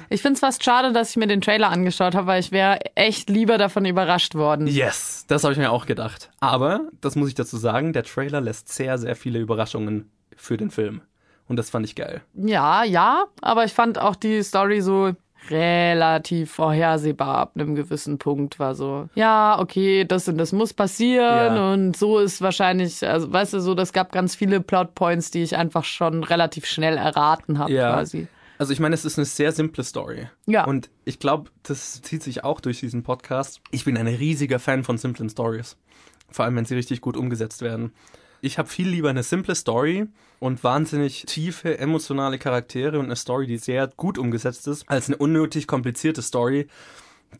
Ich 0.08 0.22
finde 0.22 0.34
es 0.34 0.40
fast 0.40 0.64
schade, 0.64 0.92
dass 0.92 1.10
ich 1.10 1.16
mir 1.16 1.26
den 1.26 1.40
Trailer 1.40 1.70
angeschaut 1.70 2.14
habe, 2.14 2.26
weil 2.26 2.40
ich 2.40 2.50
wäre 2.52 2.78
echt 2.94 3.30
lieber 3.30 3.58
davon 3.58 3.84
überrascht 3.84 4.34
worden. 4.34 4.66
Yes, 4.66 5.24
das 5.28 5.44
habe 5.44 5.52
ich 5.52 5.58
mir 5.58 5.70
auch 5.70 5.86
gedacht. 5.86 6.30
Aber, 6.40 6.80
das 7.00 7.16
muss 7.16 7.28
ich 7.28 7.34
dazu 7.34 7.56
sagen, 7.56 7.92
der 7.92 8.04
Trailer 8.04 8.40
lässt 8.40 8.72
sehr, 8.72 8.98
sehr 8.98 9.16
viele 9.16 9.38
Überraschungen 9.38 10.10
für 10.36 10.56
den 10.56 10.70
Film. 10.70 11.02
Und 11.48 11.56
das 11.56 11.68
fand 11.68 11.84
ich 11.84 11.96
geil. 11.96 12.22
Ja, 12.34 12.84
ja, 12.84 13.24
aber 13.42 13.64
ich 13.64 13.72
fand 13.72 13.98
auch 13.98 14.14
die 14.14 14.40
Story 14.42 14.80
so 14.80 15.12
relativ 15.48 16.52
vorhersehbar 16.52 17.38
ab 17.38 17.52
einem 17.54 17.74
gewissen 17.74 18.18
Punkt 18.18 18.58
war 18.58 18.74
so, 18.74 19.08
ja, 19.14 19.58
okay, 19.58 20.04
das 20.04 20.28
und 20.28 20.38
das 20.38 20.52
muss 20.52 20.74
passieren 20.74 21.56
Ja. 21.56 21.72
und 21.72 21.96
so 21.96 22.18
ist 22.18 22.40
wahrscheinlich, 22.42 23.06
also 23.06 23.32
weißt 23.32 23.54
du, 23.54 23.60
so, 23.60 23.74
das 23.74 23.92
gab 23.92 24.12
ganz 24.12 24.34
viele 24.34 24.60
Plotpoints, 24.60 25.30
die 25.30 25.42
ich 25.42 25.56
einfach 25.56 25.84
schon 25.84 26.24
relativ 26.24 26.66
schnell 26.66 26.96
erraten 26.96 27.58
habe 27.58 27.72
Ja. 27.72 27.92
quasi. 27.92 28.28
Also 28.58 28.74
ich 28.74 28.80
meine, 28.80 28.94
es 28.94 29.06
ist 29.06 29.18
eine 29.18 29.24
sehr 29.24 29.52
simple 29.52 29.82
Story. 29.84 30.28
Ja. 30.46 30.64
Und 30.66 30.90
ich 31.06 31.18
glaube, 31.18 31.50
das 31.62 32.02
zieht 32.02 32.22
sich 32.22 32.44
auch 32.44 32.60
durch 32.60 32.80
diesen 32.80 33.02
Podcast. 33.02 33.62
Ich 33.70 33.86
bin 33.86 33.96
ein 33.96 34.06
riesiger 34.06 34.58
Fan 34.58 34.84
von 34.84 34.98
simplen 34.98 35.30
Stories. 35.30 35.78
Vor 36.30 36.44
allem, 36.44 36.56
wenn 36.56 36.66
sie 36.66 36.74
richtig 36.74 37.00
gut 37.00 37.16
umgesetzt 37.16 37.62
werden. 37.62 37.92
Ich 38.40 38.58
habe 38.58 38.68
viel 38.68 38.88
lieber 38.88 39.10
eine 39.10 39.22
simple 39.22 39.54
Story 39.54 40.06
und 40.38 40.64
wahnsinnig 40.64 41.24
tiefe, 41.26 41.78
emotionale 41.78 42.38
Charaktere 42.38 42.98
und 42.98 43.06
eine 43.06 43.16
Story, 43.16 43.46
die 43.46 43.58
sehr 43.58 43.88
gut 43.96 44.18
umgesetzt 44.18 44.66
ist, 44.66 44.88
als 44.88 45.08
eine 45.08 45.16
unnötig 45.18 45.66
komplizierte 45.66 46.22
Story, 46.22 46.66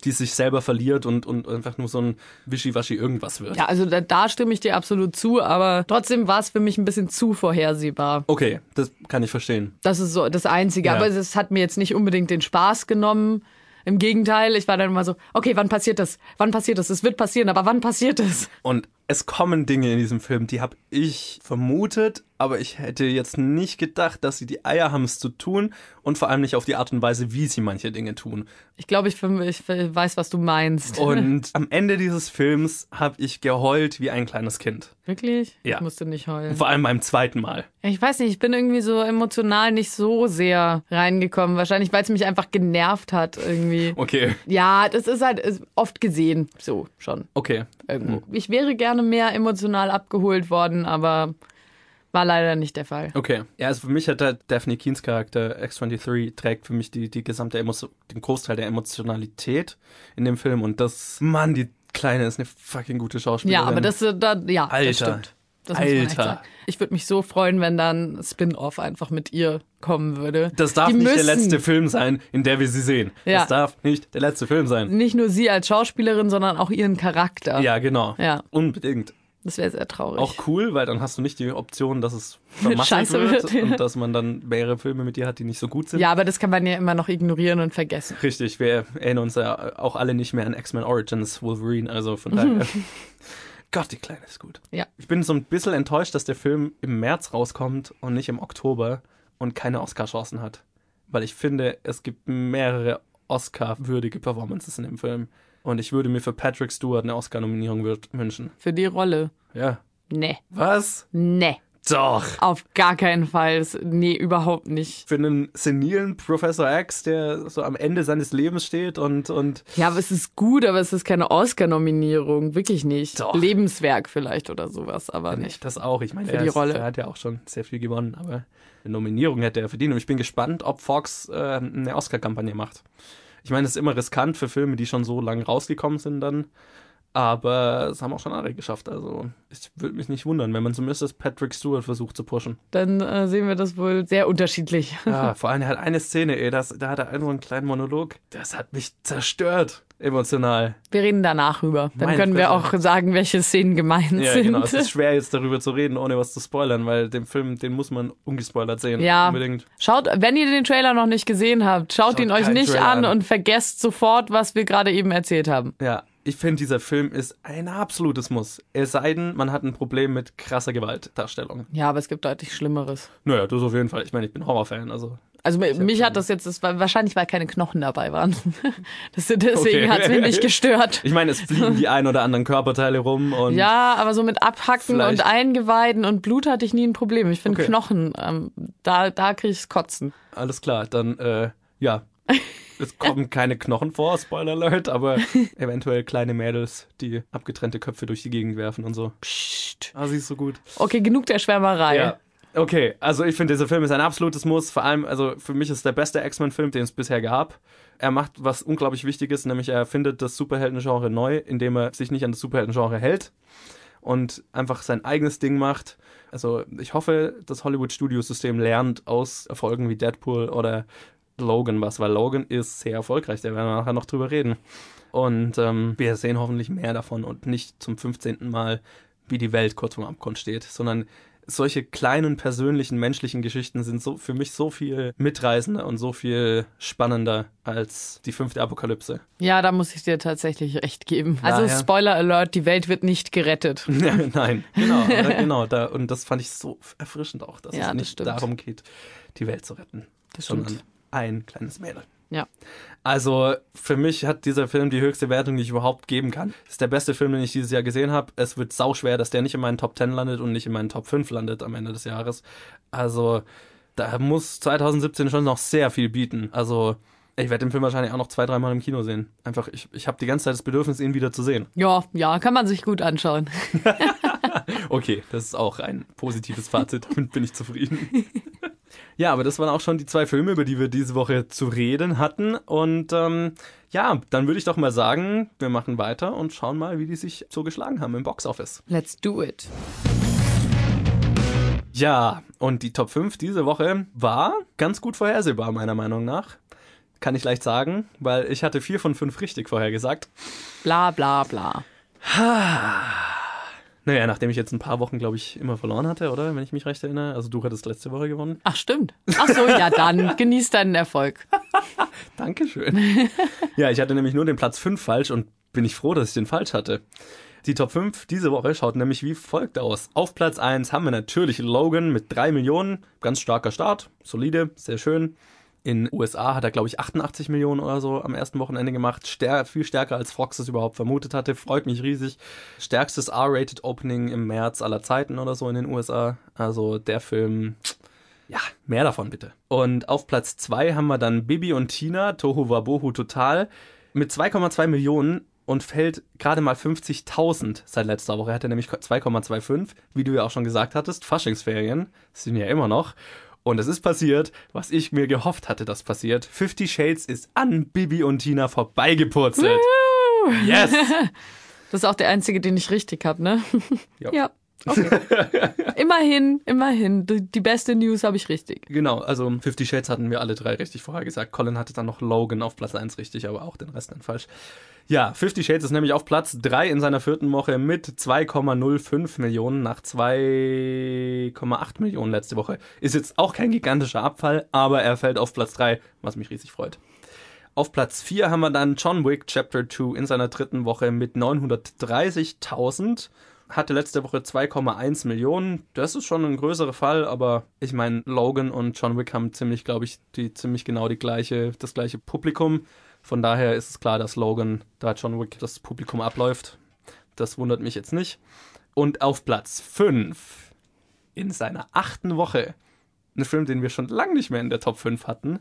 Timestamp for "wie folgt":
319.22-319.78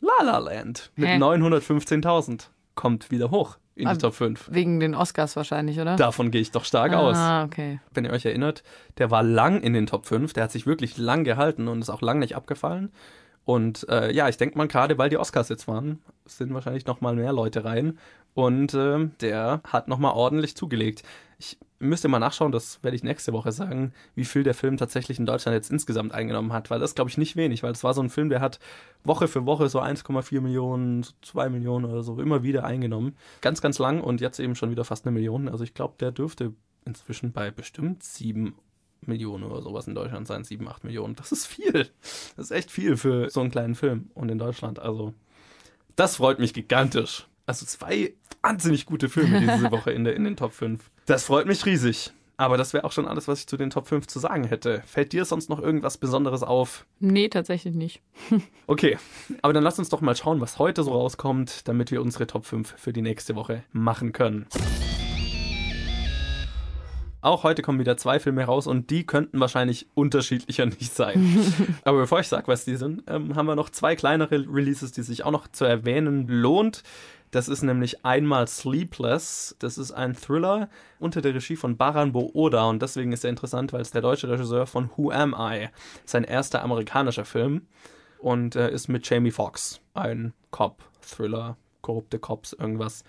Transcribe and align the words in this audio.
La 0.00 0.22
La 0.22 0.38
Land 0.38 0.92
mit 0.94 1.08
Hä? 1.08 1.16
915.000 1.16 2.48
kommt 2.76 3.10
wieder 3.10 3.32
hoch 3.32 3.58
in 3.78 3.84
die 3.84 3.94
Ah, 3.94 3.96
Top 3.96 4.14
5. 4.14 4.50
Wegen 4.52 4.80
den 4.80 4.94
Oscars 4.94 5.36
wahrscheinlich, 5.36 5.80
oder? 5.80 5.96
Davon 5.96 6.30
gehe 6.30 6.40
ich 6.40 6.50
doch 6.50 6.64
stark 6.64 6.92
aus. 6.92 7.16
Ah, 7.16 7.44
okay. 7.44 7.80
Wenn 7.94 8.04
ihr 8.04 8.10
euch 8.12 8.24
erinnert, 8.26 8.62
der 8.98 9.10
war 9.10 9.22
lang 9.22 9.60
in 9.62 9.72
den 9.72 9.86
Top 9.86 10.06
5, 10.06 10.32
der 10.32 10.44
hat 10.44 10.52
sich 10.52 10.66
wirklich 10.66 10.98
lang 10.98 11.24
gehalten 11.24 11.68
und 11.68 11.80
ist 11.80 11.90
auch 11.90 12.02
lang 12.02 12.18
nicht 12.18 12.36
abgefallen. 12.36 12.90
Und 13.44 13.88
äh, 13.88 14.12
ja, 14.12 14.28
ich 14.28 14.36
denke 14.36 14.58
mal, 14.58 14.68
gerade 14.68 14.98
weil 14.98 15.08
die 15.08 15.16
Oscars 15.16 15.48
jetzt 15.48 15.66
waren, 15.68 16.02
sind 16.26 16.52
wahrscheinlich 16.52 16.84
noch 16.86 17.00
mal 17.00 17.14
mehr 17.14 17.32
Leute 17.32 17.64
rein. 17.64 17.98
Und 18.34 18.74
ähm, 18.74 19.12
der 19.20 19.62
hat 19.64 19.88
noch 19.88 19.98
mal 19.98 20.10
ordentlich 20.10 20.54
zugelegt. 20.54 21.02
Ich 21.38 21.56
müsste 21.78 22.08
mal 22.08 22.18
nachschauen, 22.18 22.52
das 22.52 22.82
werde 22.82 22.96
ich 22.96 23.02
nächste 23.02 23.32
Woche 23.32 23.52
sagen, 23.52 23.92
wie 24.14 24.24
viel 24.24 24.42
der 24.42 24.54
Film 24.54 24.76
tatsächlich 24.76 25.18
in 25.18 25.26
Deutschland 25.26 25.54
jetzt 25.54 25.70
insgesamt 25.70 26.12
eingenommen 26.12 26.52
hat. 26.52 26.70
Weil 26.70 26.80
das 26.80 26.94
glaube 26.94 27.10
ich 27.10 27.18
nicht 27.18 27.36
wenig, 27.36 27.62
weil 27.62 27.72
es 27.72 27.84
war 27.84 27.94
so 27.94 28.02
ein 28.02 28.10
Film, 28.10 28.28
der 28.28 28.40
hat 28.40 28.58
Woche 29.04 29.28
für 29.28 29.46
Woche 29.46 29.68
so 29.68 29.80
1,4 29.80 30.40
Millionen, 30.40 31.02
so 31.02 31.12
2 31.22 31.48
Millionen 31.50 31.84
oder 31.84 32.02
so 32.02 32.20
immer 32.20 32.42
wieder 32.42 32.64
eingenommen. 32.64 33.16
Ganz, 33.40 33.60
ganz 33.60 33.78
lang 33.78 34.00
und 34.00 34.20
jetzt 34.20 34.40
eben 34.40 34.56
schon 34.56 34.70
wieder 34.70 34.84
fast 34.84 35.06
eine 35.06 35.12
Million. 35.12 35.48
Also 35.48 35.64
ich 35.64 35.74
glaube, 35.74 35.94
der 36.00 36.10
dürfte 36.10 36.52
inzwischen 36.84 37.32
bei 37.32 37.50
bestimmt 37.50 38.02
sieben 38.02 38.56
Millionen 39.02 39.44
oder 39.44 39.62
sowas 39.62 39.86
in 39.86 39.94
Deutschland 39.94 40.26
sein, 40.26 40.44
sieben, 40.44 40.68
acht 40.68 40.84
Millionen. 40.84 41.14
Das 41.14 41.30
ist 41.30 41.46
viel. 41.46 41.88
Das 42.36 42.46
ist 42.46 42.50
echt 42.50 42.70
viel 42.70 42.96
für 42.96 43.30
so 43.30 43.40
einen 43.40 43.50
kleinen 43.50 43.74
Film 43.74 44.10
und 44.14 44.30
in 44.30 44.38
Deutschland. 44.38 44.80
Also, 44.80 45.14
das 45.94 46.16
freut 46.16 46.40
mich 46.40 46.54
gigantisch. 46.54 47.26
Also 47.46 47.64
zwei 47.64 48.14
wahnsinnig 48.42 48.86
gute 48.86 49.08
Filme 49.08 49.40
diese 49.40 49.70
Woche 49.70 49.90
in, 49.90 50.04
der, 50.04 50.16
in 50.16 50.24
den 50.24 50.36
Top 50.36 50.52
5. 50.52 50.90
Das 51.06 51.24
freut 51.24 51.46
mich 51.46 51.64
riesig. 51.66 52.12
Aber 52.40 52.56
das 52.56 52.72
wäre 52.72 52.84
auch 52.84 52.92
schon 52.92 53.08
alles, 53.08 53.26
was 53.26 53.40
ich 53.40 53.46
zu 53.48 53.56
den 53.56 53.70
Top 53.70 53.88
5 53.88 54.06
zu 54.06 54.20
sagen 54.20 54.44
hätte. 54.44 54.80
Fällt 54.86 55.12
dir 55.12 55.24
sonst 55.24 55.50
noch 55.50 55.60
irgendwas 55.60 55.98
Besonderes 55.98 56.44
auf? 56.44 56.86
Nee, 57.00 57.28
tatsächlich 57.28 57.74
nicht. 57.74 58.00
Okay, 58.68 58.98
aber 59.40 59.54
dann 59.54 59.64
lass 59.64 59.78
uns 59.78 59.88
doch 59.88 60.02
mal 60.02 60.14
schauen, 60.14 60.42
was 60.42 60.58
heute 60.58 60.82
so 60.82 60.92
rauskommt, 60.92 61.66
damit 61.66 61.90
wir 61.90 62.02
unsere 62.02 62.26
Top 62.26 62.44
5 62.44 62.74
für 62.76 62.92
die 62.92 63.00
nächste 63.00 63.34
Woche 63.34 63.64
machen 63.72 64.12
können. 64.12 64.46
Auch 67.20 67.42
heute 67.42 67.62
kommen 67.62 67.80
wieder 67.80 67.96
zwei 67.96 68.20
Filme 68.20 68.44
raus 68.44 68.66
und 68.66 68.90
die 68.90 69.04
könnten 69.04 69.40
wahrscheinlich 69.40 69.88
unterschiedlicher 69.94 70.66
nicht 70.66 70.94
sein. 70.94 71.36
Aber 71.84 71.98
bevor 71.98 72.20
ich 72.20 72.28
sage, 72.28 72.46
was 72.46 72.64
die 72.64 72.76
sind, 72.76 73.02
ähm, 73.08 73.34
haben 73.34 73.46
wir 73.46 73.56
noch 73.56 73.70
zwei 73.70 73.96
kleinere 73.96 74.46
Releases, 74.48 74.92
die 74.92 75.02
sich 75.02 75.24
auch 75.24 75.32
noch 75.32 75.48
zu 75.48 75.64
erwähnen 75.64 76.28
lohnt. 76.28 76.82
Das 77.30 77.48
ist 77.48 77.62
nämlich 77.62 78.04
einmal 78.04 78.46
Sleepless. 78.46 79.56
Das 79.58 79.78
ist 79.78 79.92
ein 79.92 80.14
Thriller 80.14 80.68
unter 80.98 81.20
der 81.20 81.34
Regie 81.34 81.56
von 81.56 81.76
Baran 81.76 82.12
Booda 82.12 82.68
und 82.68 82.80
deswegen 82.82 83.12
ist 83.12 83.24
er 83.24 83.30
interessant, 83.30 83.72
weil 83.72 83.82
es 83.82 83.90
der 83.90 84.02
deutsche 84.02 84.28
Regisseur 84.28 84.66
von 84.66 84.90
Who 84.96 85.10
Am 85.10 85.34
I? 85.38 85.68
Sein 86.04 86.24
erster 86.24 86.62
amerikanischer 86.62 87.24
Film 87.24 87.66
und 88.18 88.56
äh, 88.56 88.70
ist 88.70 88.88
mit 88.88 89.08
Jamie 89.08 89.30
Foxx. 89.30 89.80
Ein 89.94 90.32
Cop-Thriller, 90.50 91.56
korrupte 91.82 92.18
Cops, 92.18 92.52
irgendwas. 92.52 93.04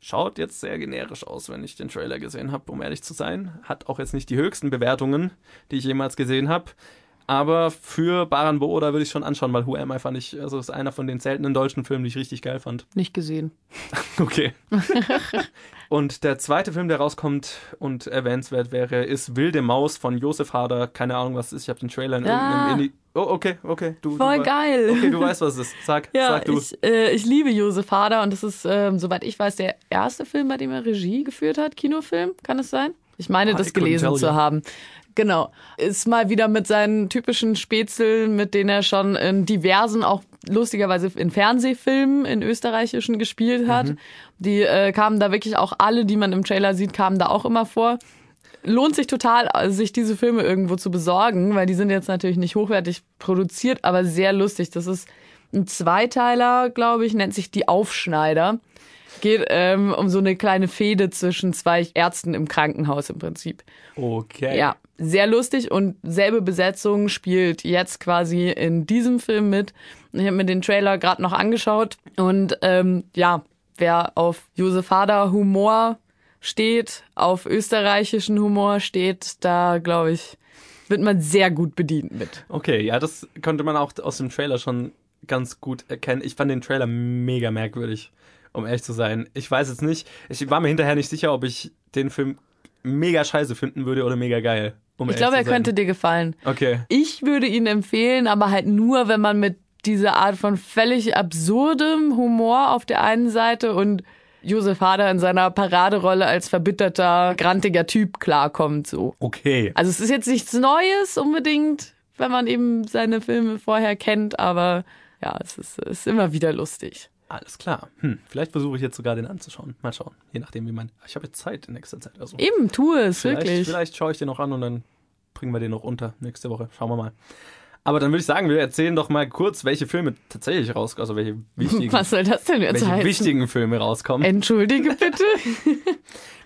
Schaut 0.00 0.38
jetzt 0.38 0.60
sehr 0.60 0.78
generisch 0.78 1.24
aus, 1.24 1.48
wenn 1.48 1.62
ich 1.62 1.76
den 1.76 1.88
Trailer 1.88 2.18
gesehen 2.18 2.50
habe, 2.50 2.72
um 2.72 2.82
ehrlich 2.82 3.02
zu 3.04 3.14
sein. 3.14 3.60
Hat 3.62 3.86
auch 3.86 4.00
jetzt 4.00 4.14
nicht 4.14 4.30
die 4.30 4.36
höchsten 4.36 4.68
Bewertungen, 4.68 5.30
die 5.70 5.76
ich 5.76 5.84
jemals 5.84 6.16
gesehen 6.16 6.48
habe. 6.48 6.72
Aber 7.32 7.70
für 7.70 8.26
Baran 8.26 8.58
Booda 8.58 8.92
würde 8.92 9.04
ich 9.04 9.10
schon 9.10 9.24
anschauen, 9.24 9.52
weil 9.54 9.66
Who 9.66 9.74
Am 9.76 9.90
I 9.90 9.98
fand 9.98 10.18
ich, 10.18 10.38
also 10.38 10.58
ist 10.58 10.68
einer 10.70 10.92
von 10.92 11.06
den 11.06 11.18
seltenen 11.18 11.54
deutschen 11.54 11.82
Filmen, 11.84 12.04
die 12.04 12.08
ich 12.08 12.16
richtig 12.16 12.42
geil 12.42 12.60
fand. 12.60 12.86
Nicht 12.94 13.14
gesehen. 13.14 13.52
Okay. 14.20 14.52
und 15.88 16.22
der 16.22 16.38
zweite 16.38 16.72
Film, 16.72 16.88
der 16.88 16.98
rauskommt 16.98 17.54
und 17.78 18.06
erwähnenswert 18.06 18.70
wäre, 18.72 19.04
ist 19.04 19.36
Wilde 19.36 19.62
Maus 19.62 19.96
von 19.96 20.18
Josef 20.18 20.52
Hader. 20.52 20.86
Keine 20.86 21.16
Ahnung, 21.16 21.34
was 21.34 21.46
es 21.46 21.52
ist. 21.54 21.62
Ich 21.62 21.68
habe 21.70 21.80
den 21.80 21.88
Trailer 21.88 22.18
in 22.18 22.26
Ah. 22.26 22.28
irgendeinem 22.28 22.78
Indie. 22.78 22.92
Oh, 23.14 23.20
okay, 23.28 23.56
okay. 23.62 23.96
Du, 24.02 24.16
Voll 24.18 24.36
du, 24.38 24.42
geil. 24.42 24.90
Okay, 24.90 25.10
du 25.10 25.20
weißt, 25.20 25.40
was 25.40 25.54
es 25.54 25.68
ist. 25.68 25.74
Sag, 25.86 26.10
Ja, 26.14 26.28
sag 26.28 26.44
du. 26.44 26.58
ich, 26.58 26.76
äh, 26.84 27.12
ich 27.12 27.24
liebe 27.24 27.50
Josef 27.50 27.90
Hader 27.90 28.22
und 28.22 28.32
das 28.34 28.42
ist, 28.42 28.66
ähm, 28.68 28.98
soweit 28.98 29.24
ich 29.24 29.38
weiß, 29.38 29.56
der 29.56 29.76
erste 29.88 30.26
Film, 30.26 30.48
bei 30.48 30.58
dem 30.58 30.70
er 30.70 30.84
Regie 30.84 31.24
geführt 31.24 31.56
hat, 31.56 31.74
Kinofilm, 31.76 32.32
kann 32.42 32.58
es 32.58 32.68
sein? 32.70 32.92
Ich 33.18 33.28
meine, 33.28 33.52
Ah, 33.52 33.56
das 33.56 33.72
gelesen 33.72 34.14
zu 34.16 34.34
haben. 34.34 34.62
Genau. 35.14 35.52
Ist 35.76 36.06
mal 36.08 36.28
wieder 36.28 36.48
mit 36.48 36.66
seinen 36.66 37.08
typischen 37.08 37.56
Spätzeln, 37.56 38.36
mit 38.36 38.54
denen 38.54 38.70
er 38.70 38.82
schon 38.82 39.16
in 39.16 39.46
diversen, 39.46 40.02
auch 40.02 40.22
lustigerweise 40.48 41.10
in 41.16 41.30
Fernsehfilmen, 41.30 42.24
in 42.24 42.42
österreichischen 42.42 43.18
gespielt 43.18 43.68
hat. 43.68 43.88
Mhm. 43.90 43.98
Die 44.38 44.62
äh, 44.62 44.92
kamen 44.92 45.20
da 45.20 45.30
wirklich 45.30 45.56
auch 45.56 45.74
alle, 45.78 46.04
die 46.04 46.16
man 46.16 46.32
im 46.32 46.44
Trailer 46.44 46.74
sieht, 46.74 46.92
kamen 46.92 47.18
da 47.18 47.26
auch 47.26 47.44
immer 47.44 47.66
vor 47.66 47.98
lohnt 48.64 48.94
sich 48.94 49.06
total, 49.06 49.50
sich 49.72 49.92
diese 49.92 50.16
Filme 50.16 50.42
irgendwo 50.42 50.76
zu 50.76 50.90
besorgen, 50.90 51.54
weil 51.54 51.66
die 51.66 51.74
sind 51.74 51.90
jetzt 51.90 52.08
natürlich 52.08 52.36
nicht 52.36 52.54
hochwertig 52.54 53.02
produziert, 53.18 53.80
aber 53.82 54.04
sehr 54.04 54.32
lustig. 54.32 54.70
Das 54.70 54.86
ist 54.86 55.08
ein 55.52 55.66
Zweiteiler, 55.66 56.70
glaube 56.70 57.04
ich, 57.04 57.14
nennt 57.14 57.34
sich 57.34 57.50
Die 57.50 57.68
Aufschneider. 57.68 58.60
Geht 59.20 59.44
ähm, 59.48 59.92
um 59.92 60.08
so 60.08 60.18
eine 60.18 60.36
kleine 60.36 60.68
Fehde 60.68 61.10
zwischen 61.10 61.52
zwei 61.52 61.86
Ärzten 61.94 62.34
im 62.34 62.48
Krankenhaus 62.48 63.10
im 63.10 63.18
Prinzip. 63.18 63.62
Okay. 63.96 64.58
Ja, 64.58 64.76
sehr 64.98 65.26
lustig 65.26 65.70
und 65.70 65.96
selbe 66.02 66.42
Besetzung 66.42 67.08
spielt 67.08 67.64
jetzt 67.64 68.00
quasi 68.00 68.50
in 68.50 68.86
diesem 68.86 69.20
Film 69.20 69.50
mit. 69.50 69.72
Ich 70.12 70.20
habe 70.20 70.32
mir 70.32 70.44
den 70.44 70.62
Trailer 70.62 70.98
gerade 70.98 71.22
noch 71.22 71.32
angeschaut 71.32 71.96
und 72.16 72.58
ähm, 72.62 73.04
ja, 73.14 73.44
wer 73.78 74.12
auf 74.16 74.48
Josef 74.54 74.90
Hader 74.90 75.32
Humor 75.32 75.98
steht, 76.40 77.04
auf 77.14 77.46
österreichischen 77.46 78.38
Humor 78.38 78.80
steht, 78.80 79.44
da 79.44 79.78
glaube 79.78 80.12
ich, 80.12 80.36
wird 80.88 81.00
man 81.00 81.20
sehr 81.20 81.50
gut 81.50 81.74
bedient 81.74 82.12
mit. 82.12 82.44
Okay, 82.48 82.82
ja, 82.82 82.98
das 82.98 83.26
konnte 83.42 83.64
man 83.64 83.76
auch 83.76 83.92
aus 84.02 84.18
dem 84.18 84.28
Trailer 84.28 84.58
schon 84.58 84.92
ganz 85.26 85.60
gut 85.60 85.84
erkennen. 85.88 86.22
Ich 86.24 86.34
fand 86.34 86.50
den 86.50 86.60
Trailer 86.60 86.86
mega 86.86 87.50
merkwürdig, 87.50 88.10
um 88.52 88.66
ehrlich 88.66 88.82
zu 88.82 88.92
sein. 88.92 89.28
Ich 89.34 89.50
weiß 89.50 89.68
jetzt 89.68 89.82
nicht, 89.82 90.08
ich 90.28 90.48
war 90.50 90.60
mir 90.60 90.68
hinterher 90.68 90.94
nicht 90.94 91.08
sicher, 91.08 91.32
ob 91.32 91.44
ich 91.44 91.72
den 91.94 92.10
Film 92.10 92.38
mega 92.82 93.24
scheiße 93.24 93.54
finden 93.54 93.86
würde 93.86 94.04
oder 94.04 94.16
mega 94.16 94.40
geil. 94.40 94.74
Um 94.96 95.10
Ich 95.10 95.16
glaube, 95.16 95.36
er 95.36 95.44
könnte 95.44 95.74
dir 95.74 95.84
gefallen. 95.84 96.36
Okay. 96.44 96.80
Ich 96.88 97.22
würde 97.22 97.46
ihn 97.46 97.66
empfehlen, 97.66 98.26
aber 98.26 98.50
halt 98.50 98.66
nur, 98.66 99.08
wenn 99.08 99.20
man 99.20 99.40
mit 99.40 99.58
dieser 99.84 100.16
Art 100.16 100.36
von 100.36 100.56
völlig 100.56 101.16
absurdem 101.16 102.16
Humor 102.16 102.70
auf 102.70 102.84
der 102.84 103.02
einen 103.02 103.30
Seite 103.30 103.74
und 103.74 104.02
Josef 104.42 104.80
Hader 104.80 105.10
in 105.10 105.18
seiner 105.18 105.50
Paraderolle 105.50 106.26
als 106.26 106.48
verbitterter, 106.48 107.34
grantiger 107.36 107.86
Typ 107.86 108.18
klarkommt, 108.18 108.86
so. 108.86 109.14
Okay. 109.18 109.72
Also 109.74 109.90
es 109.90 110.00
ist 110.00 110.10
jetzt 110.10 110.26
nichts 110.26 110.52
Neues 110.52 111.16
unbedingt, 111.16 111.94
wenn 112.16 112.30
man 112.30 112.46
eben 112.46 112.84
seine 112.84 113.20
Filme 113.20 113.58
vorher 113.58 113.96
kennt, 113.96 114.38
aber 114.38 114.84
ja, 115.22 115.38
es 115.42 115.58
ist, 115.58 115.78
es 115.78 116.00
ist 116.00 116.06
immer 116.06 116.32
wieder 116.32 116.52
lustig. 116.52 117.08
Alles 117.32 117.56
klar. 117.56 117.88
Hm, 118.00 118.18
vielleicht 118.28 118.52
versuche 118.52 118.76
ich 118.76 118.82
jetzt 118.82 118.96
sogar 118.96 119.14
den 119.16 119.26
anzuschauen. 119.26 119.74
Mal 119.80 119.92
schauen. 119.92 120.14
Je 120.32 120.40
nachdem, 120.40 120.66
wie 120.66 120.72
man. 120.72 120.90
Ich 121.06 121.14
habe 121.16 121.26
jetzt 121.26 121.38
Zeit 121.38 121.66
in 121.66 121.72
nächster 121.74 121.98
Zeit. 121.98 122.20
Also. 122.20 122.36
Eben, 122.38 122.70
tu 122.70 122.94
es, 122.94 123.20
Vielleicht, 123.22 123.38
wirklich. 123.46 123.66
vielleicht 123.68 123.96
schaue 123.96 124.12
ich 124.12 124.18
den 124.18 124.26
noch 124.26 124.38
an 124.38 124.52
und 124.52 124.60
dann 124.60 124.82
bringen 125.32 125.52
wir 125.52 125.60
den 125.60 125.70
noch 125.70 125.82
unter 125.82 126.12
nächste 126.20 126.50
Woche. 126.50 126.68
Schauen 126.76 126.90
wir 126.90 126.96
mal. 126.96 127.12
Aber 127.84 127.98
dann 127.98 128.10
würde 128.12 128.20
ich 128.20 128.26
sagen, 128.26 128.48
wir 128.48 128.60
erzählen 128.60 128.94
doch 128.94 129.08
mal 129.08 129.28
kurz, 129.28 129.64
welche 129.64 129.86
Filme 129.88 130.14
tatsächlich 130.28 130.76
rauskommen, 130.76 131.02
also 131.02 131.16
welche 131.16 131.36
wichtigen, 131.56 131.92
Was 131.92 132.10
soll 132.10 132.22
das 132.22 132.44
denn 132.44 132.62
jetzt 132.62 132.74
welche 132.74 132.86
heißen? 132.88 133.04
wichtigen 133.06 133.48
Filme 133.48 133.78
rauskommen, 133.78 134.24
Entschuldige 134.24 134.90
bitte. 134.90 135.24